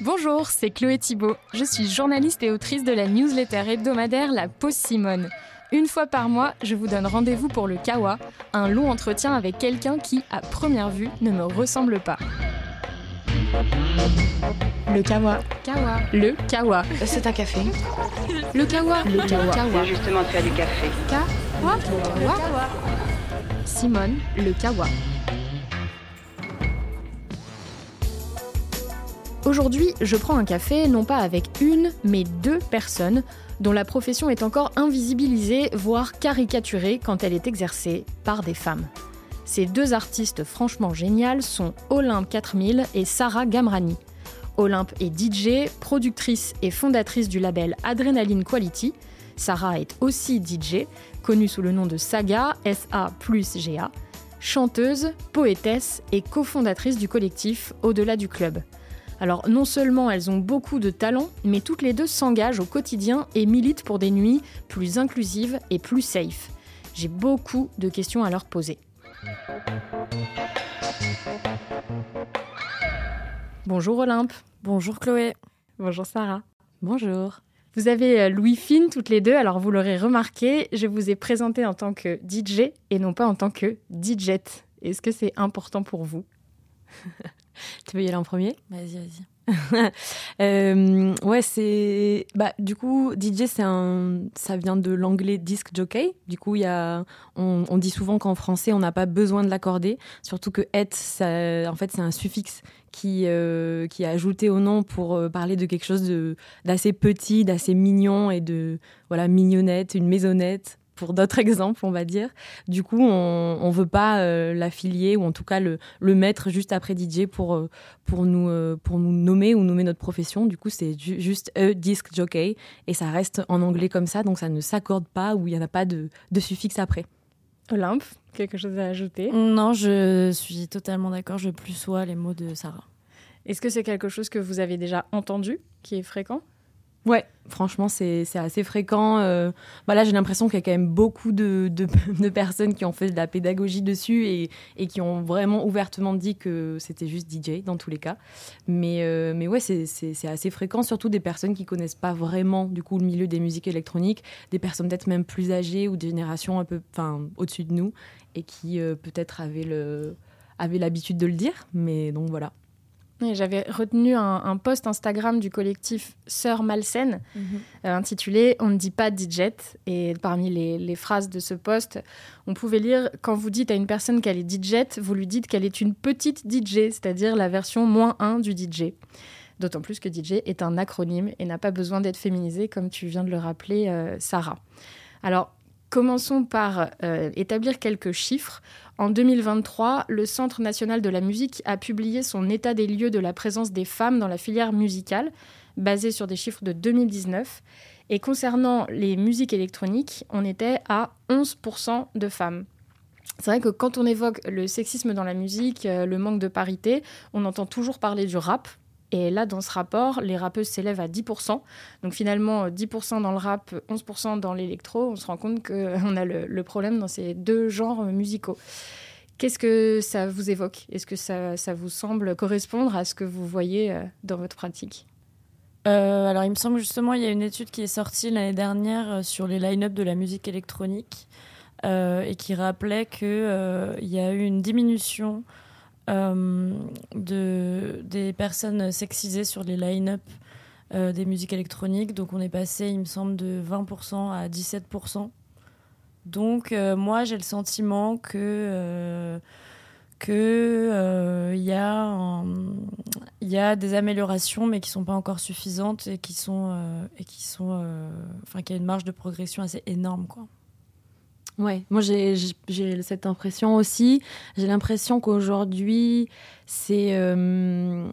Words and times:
Bonjour, 0.00 0.48
c'est 0.48 0.70
Chloé 0.70 0.98
Thibault. 0.98 1.36
Je 1.52 1.62
suis 1.64 1.88
journaliste 1.88 2.42
et 2.42 2.50
autrice 2.50 2.82
de 2.82 2.90
la 2.90 3.06
newsletter 3.06 3.62
hebdomadaire 3.68 4.32
La 4.32 4.48
Pause 4.48 4.74
Simone. 4.74 5.28
Une 5.70 5.86
fois 5.86 6.08
par 6.08 6.28
mois, 6.28 6.52
je 6.64 6.74
vous 6.74 6.88
donne 6.88 7.06
rendez-vous 7.06 7.46
pour 7.46 7.68
le 7.68 7.76
Kawa, 7.76 8.18
un 8.52 8.66
long 8.66 8.90
entretien 8.90 9.34
avec 9.34 9.56
quelqu'un 9.56 9.98
qui, 9.98 10.24
à 10.32 10.40
première 10.40 10.90
vue, 10.90 11.10
ne 11.20 11.30
me 11.30 11.44
ressemble 11.44 12.00
pas. 12.00 12.18
Le 14.92 15.02
Kawa. 15.02 15.38
Kawa. 15.62 16.00
Le 16.12 16.34
Kawa. 16.48 16.82
C'est 17.06 17.28
un 17.28 17.32
café. 17.32 17.60
Le 18.52 18.66
Kawa. 18.66 19.04
Le 19.04 19.28
Kawa. 19.28 19.84
Justement, 19.84 20.24
tu 20.28 20.36
as 20.36 20.42
du 20.42 20.50
café. 20.50 20.88
Kawa. 21.08 21.78
Kawa. 22.18 22.68
Simone, 23.64 24.16
le 24.36 24.52
Kawa. 24.60 24.86
Aujourd'hui, 29.46 29.92
je 30.00 30.16
prends 30.16 30.38
un 30.38 30.46
café 30.46 30.88
non 30.88 31.04
pas 31.04 31.18
avec 31.18 31.60
une, 31.60 31.92
mais 32.02 32.24
deux 32.24 32.58
personnes 32.70 33.22
dont 33.60 33.72
la 33.72 33.84
profession 33.84 34.30
est 34.30 34.42
encore 34.42 34.72
invisibilisée, 34.74 35.68
voire 35.74 36.18
caricaturée 36.18 36.98
quand 36.98 37.22
elle 37.22 37.34
est 37.34 37.46
exercée 37.46 38.06
par 38.24 38.42
des 38.42 38.54
femmes. 38.54 38.86
Ces 39.44 39.66
deux 39.66 39.92
artistes 39.92 40.44
franchement 40.44 40.94
géniales 40.94 41.42
sont 41.42 41.74
Olympe 41.90 42.30
4000 42.30 42.86
et 42.94 43.04
Sarah 43.04 43.44
Gamrani. 43.44 43.96
Olympe 44.56 44.94
est 44.98 45.12
DJ, 45.12 45.68
productrice 45.78 46.54
et 46.62 46.70
fondatrice 46.70 47.28
du 47.28 47.38
label 47.38 47.76
Adrenaline 47.82 48.44
Quality. 48.44 48.94
Sarah 49.36 49.78
est 49.78 49.94
aussi 50.00 50.40
DJ, 50.42 50.86
connue 51.22 51.48
sous 51.48 51.60
le 51.60 51.72
nom 51.72 51.84
de 51.84 51.98
Saga, 51.98 52.54
SA 52.64 53.12
plus 53.18 53.58
GA, 53.58 53.90
chanteuse, 54.40 55.12
poétesse 55.34 56.02
et 56.12 56.22
cofondatrice 56.22 56.96
du 56.96 57.08
collectif 57.08 57.74
Au-delà 57.82 58.16
du 58.16 58.28
club. 58.28 58.62
Alors 59.24 59.48
non 59.48 59.64
seulement 59.64 60.10
elles 60.10 60.30
ont 60.30 60.36
beaucoup 60.36 60.78
de 60.78 60.90
talent, 60.90 61.30
mais 61.44 61.62
toutes 61.62 61.80
les 61.80 61.94
deux 61.94 62.06
s'engagent 62.06 62.60
au 62.60 62.66
quotidien 62.66 63.26
et 63.34 63.46
militent 63.46 63.82
pour 63.82 63.98
des 63.98 64.10
nuits 64.10 64.42
plus 64.68 64.98
inclusives 64.98 65.58
et 65.70 65.78
plus 65.78 66.02
safe. 66.02 66.50
J'ai 66.92 67.08
beaucoup 67.08 67.70
de 67.78 67.88
questions 67.88 68.22
à 68.22 68.28
leur 68.28 68.44
poser. 68.44 68.76
Bonjour 73.64 73.96
Olympe. 73.96 74.34
Bonjour 74.62 75.00
Chloé. 75.00 75.32
Bonjour 75.78 76.04
Sarah. 76.04 76.42
Bonjour. 76.82 77.40
Vous 77.76 77.88
avez 77.88 78.20
euh, 78.20 78.28
Louis 78.28 78.56
Fine 78.56 78.90
toutes 78.90 79.08
les 79.08 79.22
deux, 79.22 79.34
alors 79.34 79.58
vous 79.58 79.70
l'aurez 79.70 79.96
remarqué, 79.96 80.68
je 80.74 80.86
vous 80.86 81.08
ai 81.08 81.16
présenté 81.16 81.64
en 81.64 81.72
tant 81.72 81.94
que 81.94 82.20
DJ 82.28 82.72
et 82.90 82.98
non 82.98 83.14
pas 83.14 83.26
en 83.26 83.34
tant 83.34 83.50
que 83.50 83.78
DJ. 83.90 84.32
Est-ce 84.82 85.00
que 85.00 85.12
c'est 85.12 85.32
important 85.36 85.82
pour 85.82 86.04
vous? 86.04 86.26
Tu 87.86 87.96
veux 87.96 88.02
y 88.02 88.06
aller 88.06 88.16
en 88.16 88.22
premier 88.22 88.56
Vas-y, 88.70 88.96
vas-y. 88.96 89.24
Euh, 90.40 91.14
ouais, 91.22 91.42
c'est. 91.42 92.26
Bah, 92.34 92.52
du 92.58 92.74
coup, 92.74 93.12
DJ, 93.12 93.46
c'est 93.46 93.62
un. 93.62 94.22
Ça 94.34 94.56
vient 94.56 94.76
de 94.76 94.90
l'anglais 94.90 95.38
disc 95.38 95.68
jockey. 95.72 96.16
Du 96.26 96.38
coup, 96.38 96.56
y 96.56 96.64
a. 96.64 97.04
On, 97.36 97.64
on 97.68 97.78
dit 97.78 97.90
souvent 97.90 98.18
qu'en 98.18 98.34
français, 98.34 98.72
on 98.72 98.80
n'a 98.80 98.90
pas 98.90 99.06
besoin 99.06 99.44
de 99.44 99.48
l'accorder. 99.48 99.98
Surtout 100.22 100.50
que 100.50 100.62
et, 100.72 100.88
ça... 100.90 101.26
en 101.70 101.76
fait, 101.76 101.92
c'est 101.92 102.00
un 102.00 102.10
suffixe 102.10 102.62
qui, 102.90 103.26
euh, 103.26 103.86
qui 103.86 104.02
est 104.02 104.06
ajouté 104.06 104.50
au 104.50 104.58
nom 104.58 104.82
pour 104.82 105.14
euh, 105.14 105.28
parler 105.28 105.56
de 105.56 105.66
quelque 105.66 105.84
chose 105.84 106.02
de 106.02 106.36
d'assez 106.64 106.92
petit, 106.92 107.44
d'assez 107.44 107.74
mignon 107.74 108.30
et 108.30 108.40
de. 108.40 108.80
Voilà, 109.08 109.28
mignonnette, 109.28 109.94
une 109.94 110.08
maisonnette 110.08 110.78
pour 110.94 111.12
d'autres 111.12 111.38
exemples, 111.44 111.84
on 111.84 111.90
va 111.90 112.04
dire. 112.04 112.30
Du 112.68 112.82
coup, 112.82 113.00
on 113.00 113.66
ne 113.66 113.72
veut 113.72 113.86
pas 113.86 114.20
euh, 114.20 114.54
l'affilier 114.54 115.16
ou 115.16 115.24
en 115.24 115.32
tout 115.32 115.44
cas 115.44 115.60
le, 115.60 115.78
le, 116.00 116.14
mettre 116.14 116.50
juste 116.50 116.72
après 116.72 116.94
DJ 116.96 117.26
pour, 117.26 117.54
euh, 117.54 117.68
pour, 118.04 118.24
nous, 118.24 118.48
euh, 118.48 118.76
pour 118.82 118.98
nous 118.98 119.12
nommer 119.12 119.54
ou 119.54 119.62
nommer 119.62 119.84
notre 119.84 119.98
profession. 119.98 120.46
Du 120.46 120.56
coup, 120.56 120.70
c'est 120.70 120.98
ju 120.98 121.20
juste 121.20 121.52
E 121.56 121.74
disc 121.74 122.08
jockey 122.14 122.56
et 122.86 122.94
ça 122.94 123.10
reste 123.10 123.42
en 123.48 123.62
anglais 123.62 123.88
comme 123.88 124.06
ça, 124.06 124.22
donc 124.22 124.38
ça 124.38 124.48
ne 124.48 124.60
s'accorde 124.60 125.06
pas 125.08 125.34
ou 125.34 125.46
il 125.48 125.52
n'y 125.52 125.58
en 125.58 125.62
a 125.62 125.68
pas 125.68 125.84
de, 125.84 126.08
de 126.30 126.40
suffixe 126.40 126.78
après. 126.78 127.04
Olympe, 127.70 128.04
quelque 128.34 128.58
chose 128.58 128.78
à 128.78 128.86
ajouter? 128.86 129.30
Non, 129.32 129.72
je 129.72 130.30
suis 130.32 130.68
totalement 130.68 131.10
d'accord. 131.10 131.38
Je 131.38 131.50
plus 131.50 131.72
sois 131.72 132.04
les 132.04 132.14
mots 132.14 132.34
de 132.34 132.54
Sarah. 132.54 132.84
Est-ce 133.46 133.60
que 133.60 133.68
c'est 133.68 133.82
quelque 133.82 134.08
chose 134.08 134.28
que 134.28 134.38
vous 134.38 134.60
avez 134.60 134.76
déjà 134.76 135.06
entendu, 135.12 135.60
qui 135.82 135.96
est 135.96 136.02
fréquent? 136.02 136.40
Ouais, 137.06 137.26
franchement, 137.48 137.88
c'est 137.88 138.24
assez 138.34 138.64
fréquent. 138.64 139.18
Euh, 139.18 139.52
voilà, 139.86 140.04
j'ai 140.04 140.12
l'impression 140.12 140.48
qu'il 140.48 140.54
y 140.54 140.62
a 140.62 140.62
quand 140.62 140.70
même 140.70 140.88
beaucoup 140.88 141.32
de, 141.32 141.68
de, 141.70 141.86
de, 142.18 142.28
personnes 142.30 142.74
qui 142.74 142.86
ont 142.86 142.92
fait 142.92 143.10
de 143.10 143.16
la 143.16 143.26
pédagogie 143.26 143.82
dessus 143.82 144.26
et, 144.26 144.50
et 144.78 144.86
qui 144.86 145.02
ont 145.02 145.22
vraiment 145.22 145.66
ouvertement 145.66 146.14
dit 146.14 146.34
que 146.34 146.78
c'était 146.80 147.06
juste 147.06 147.30
DJ 147.30 147.62
dans 147.62 147.76
tous 147.76 147.90
les 147.90 147.98
cas. 147.98 148.16
Mais, 148.66 149.02
euh, 149.02 149.34
mais 149.36 149.48
ouais, 149.48 149.60
c'est 149.60 150.28
assez 150.28 150.50
fréquent, 150.50 150.82
surtout 150.82 151.10
des 151.10 151.20
personnes 151.20 151.54
qui 151.54 151.66
connaissent 151.66 151.94
pas 151.94 152.14
vraiment 152.14 152.64
du 152.64 152.82
coup 152.82 152.98
le 152.98 153.04
milieu 153.04 153.26
des 153.26 153.40
musiques 153.40 153.68
électroniques, 153.68 154.24
des 154.50 154.58
personnes 154.58 154.88
peut-être 154.88 155.06
même 155.06 155.24
plus 155.24 155.52
âgées 155.52 155.88
ou 155.88 155.96
des 155.96 156.08
générations 156.08 156.58
un 156.58 156.64
peu 156.64 156.80
au-dessus 157.36 157.64
de 157.64 157.74
nous 157.74 157.92
et 158.34 158.42
qui 158.42 158.80
euh, 158.80 158.94
peut-être 158.94 159.42
avaient 159.42 160.78
l'habitude 160.78 161.18
de 161.18 161.26
le 161.26 161.34
dire. 161.34 161.66
Mais 161.74 162.12
donc 162.12 162.30
voilà. 162.30 162.52
J'avais 163.32 163.62
retenu 163.62 164.14
un, 164.14 164.42
un, 164.44 164.56
post 164.56 164.86
Instagram 164.86 165.40
du 165.40 165.50
collectif 165.50 166.16
Sœur 166.26 166.62
Malsaine 166.62 167.20
mm 167.34 167.40
-hmm. 167.40 167.86
euh, 167.86 167.96
intitulé 167.96 168.56
On 168.60 168.68
ne 168.68 168.76
dit 168.76 168.90
pas 168.90 169.10
DJ. 169.10 169.52
Et 169.86 170.14
parmi 170.20 170.50
les, 170.50 170.78
les, 170.78 170.96
phrases 170.96 171.28
de 171.30 171.40
ce 171.40 171.54
post, 171.54 172.02
on 172.46 172.54
pouvait 172.54 172.80
lire 172.80 173.10
Quand 173.22 173.34
vous 173.34 173.50
dites 173.50 173.70
à 173.70 173.74
une 173.74 173.86
personne 173.86 174.20
qu'elle 174.20 174.38
est 174.38 174.50
DJ, 174.50 174.98
vous 175.00 175.14
lui 175.14 175.26
dites 175.26 175.46
qu'elle 175.46 175.64
est 175.64 175.80
une 175.80 175.94
petite 175.94 176.40
DJ, 176.50 176.90
c'est-à-dire 176.90 177.36
la 177.36 177.48
version 177.48 177.86
moins 177.86 178.16
1 178.18 178.40
du 178.40 178.52
DJ. 178.52 178.92
D'autant 179.60 179.80
plus 179.80 180.00
que 180.00 180.08
DJ 180.12 180.42
est 180.46 180.62
un 180.62 180.76
acronyme 180.78 181.30
et 181.38 181.44
n'a 181.44 181.58
pas 181.58 181.70
besoin 181.70 182.00
d'être 182.00 182.16
féminisé, 182.16 182.68
comme 182.68 182.90
tu 182.90 183.06
viens 183.06 183.24
de 183.24 183.30
le 183.30 183.38
rappeler, 183.38 183.88
euh, 183.88 184.16
Sarah. 184.18 184.58
Alors, 185.22 185.54
Commençons 185.94 186.42
par 186.42 186.90
euh, 187.04 187.30
établir 187.36 187.78
quelques 187.78 188.10
chiffres. 188.10 188.62
En 188.98 189.10
2023, 189.10 190.06
le 190.08 190.26
Centre 190.26 190.60
national 190.60 191.00
de 191.00 191.08
la 191.08 191.20
musique 191.20 191.62
a 191.66 191.76
publié 191.76 192.24
son 192.24 192.50
état 192.50 192.74
des 192.74 192.88
lieux 192.88 193.12
de 193.12 193.20
la 193.20 193.32
présence 193.32 193.70
des 193.70 193.84
femmes 193.84 194.18
dans 194.18 194.26
la 194.26 194.36
filière 194.36 194.72
musicale, 194.72 195.30
basé 195.76 196.10
sur 196.10 196.26
des 196.26 196.34
chiffres 196.34 196.64
de 196.64 196.72
2019. 196.72 197.62
Et 198.10 198.18
concernant 198.18 198.88
les 198.90 199.16
musiques 199.16 199.52
électroniques, 199.52 200.24
on 200.30 200.44
était 200.44 200.80
à 200.88 201.12
11% 201.30 202.08
de 202.16 202.28
femmes. 202.28 202.64
C'est 203.38 203.52
vrai 203.52 203.60
que 203.60 203.68
quand 203.68 203.96
on 203.96 204.04
évoque 204.04 204.40
le 204.48 204.66
sexisme 204.66 205.14
dans 205.14 205.22
la 205.22 205.34
musique, 205.34 205.86
euh, 205.86 206.06
le 206.06 206.18
manque 206.18 206.40
de 206.40 206.48
parité, 206.48 207.04
on 207.34 207.44
entend 207.44 207.66
toujours 207.66 208.00
parler 208.00 208.26
du 208.26 208.36
rap, 208.36 208.66
et 209.14 209.30
là, 209.30 209.46
dans 209.46 209.60
ce 209.60 209.70
rapport, 209.70 210.20
les 210.20 210.36
rappeuses 210.36 210.66
s'élèvent 210.66 211.00
à 211.00 211.06
10%. 211.06 211.60
Donc 212.02 212.12
finalement, 212.12 212.68
10% 212.68 213.22
dans 213.22 213.30
le 213.30 213.36
rap, 213.36 213.74
11% 213.88 214.40
dans 214.40 214.54
l'électro. 214.54 215.10
On 215.10 215.16
se 215.16 215.26
rend 215.26 215.36
compte 215.36 215.64
qu'on 215.64 216.16
a 216.16 216.24
le, 216.24 216.62
problème 216.64 216.98
dans 216.98 217.08
ces 217.08 217.34
deux 217.34 217.68
genres 217.68 218.04
musicaux. 218.04 218.58
Qu'est-ce 219.38 219.58
que 219.58 220.00
ça 220.00 220.26
vous 220.26 220.50
évoque? 220.50 220.86
Est-ce 220.90 221.06
que 221.06 221.16
ça, 221.16 221.56
ça, 221.56 221.74
vous 221.74 221.88
semble 221.88 222.34
correspondre 222.34 222.96
à 222.96 223.04
ce 223.04 223.14
que 223.14 223.24
vous 223.24 223.46
voyez 223.46 223.96
dans 224.24 224.36
votre 224.36 224.56
pratique? 224.56 225.06
Euh, 225.86 226.26
alors, 226.26 226.44
il 226.44 226.50
me 226.50 226.54
semble 226.56 226.78
justement, 226.78 227.12
il 227.12 227.22
y 227.22 227.26
a 227.26 227.30
une 227.30 227.42
étude 227.42 227.70
qui 227.70 227.82
est 227.82 227.86
sortie 227.86 228.30
l'année 228.30 228.54
dernière 228.54 229.24
sur 229.24 229.46
les 229.46 229.58
line-up 229.58 229.92
de 229.92 230.02
la 230.02 230.14
musique 230.14 230.48
électronique 230.48 231.28
euh, 231.84 232.22
et 232.22 232.34
qui 232.34 232.54
rappelait 232.54 233.04
qu'il 233.04 233.28
euh, 233.28 233.94
y 234.00 234.18
a 234.18 234.32
eu 234.32 234.42
une 234.42 234.62
diminution 234.62 235.42
euh, 235.48 235.63
de, 236.08 238.00
des 238.02 238.32
personnes 238.32 238.92
sexisées 238.92 239.44
sur 239.44 239.64
les 239.64 239.76
line-up 239.76 240.20
euh, 240.94 241.12
des 241.12 241.24
musiques 241.24 241.52
électroniques. 241.52 242.14
Donc 242.14 242.32
on 242.32 242.40
est 242.40 242.48
passé, 242.48 242.88
il 242.88 243.00
me 243.00 243.04
semble, 243.04 243.36
de 243.36 243.60
20% 243.60 244.32
à 244.32 244.48
17%. 244.48 245.30
Donc 246.26 246.72
euh, 246.72 246.94
moi 246.94 247.24
j'ai 247.24 247.36
le 247.36 247.42
sentiment 247.42 248.16
que 248.16 248.38
euh, 248.38 249.38
que 250.18 251.52
il 251.54 251.60
y, 251.60 253.48
y, 253.48 253.58
a 253.58 253.76
des 253.76 253.94
améliorations 253.94 254.66
mais 254.66 254.80
qui 254.80 254.90
sont 254.90 255.04
pas 255.04 255.14
encore 255.14 255.40
suffisantes 255.40 256.06
et 256.06 256.18
qui 256.18 256.32
sont 256.32 256.78
et 257.18 257.24
qui 257.24 257.42
sont 257.42 257.84
enfin 258.44 258.62
qu'il 258.62 258.76
y 258.76 258.78
a 258.78 258.80
une 258.80 258.86
marge 258.86 259.04
de 259.04 259.10
progression 259.10 259.62
assez 259.62 259.82
énorme 259.86 260.26
quoi. 260.26 260.46
Ouais, 261.58 261.84
moi 261.88 262.00
j'ai 262.00 262.34
cette 263.02 263.26
impression 263.26 263.76
aussi. 263.76 264.22
J'ai 264.56 264.66
l'impression 264.66 265.20
qu'aujourd'hui, 265.20 266.28
c'est. 266.66 267.16
Euh, 267.16 268.08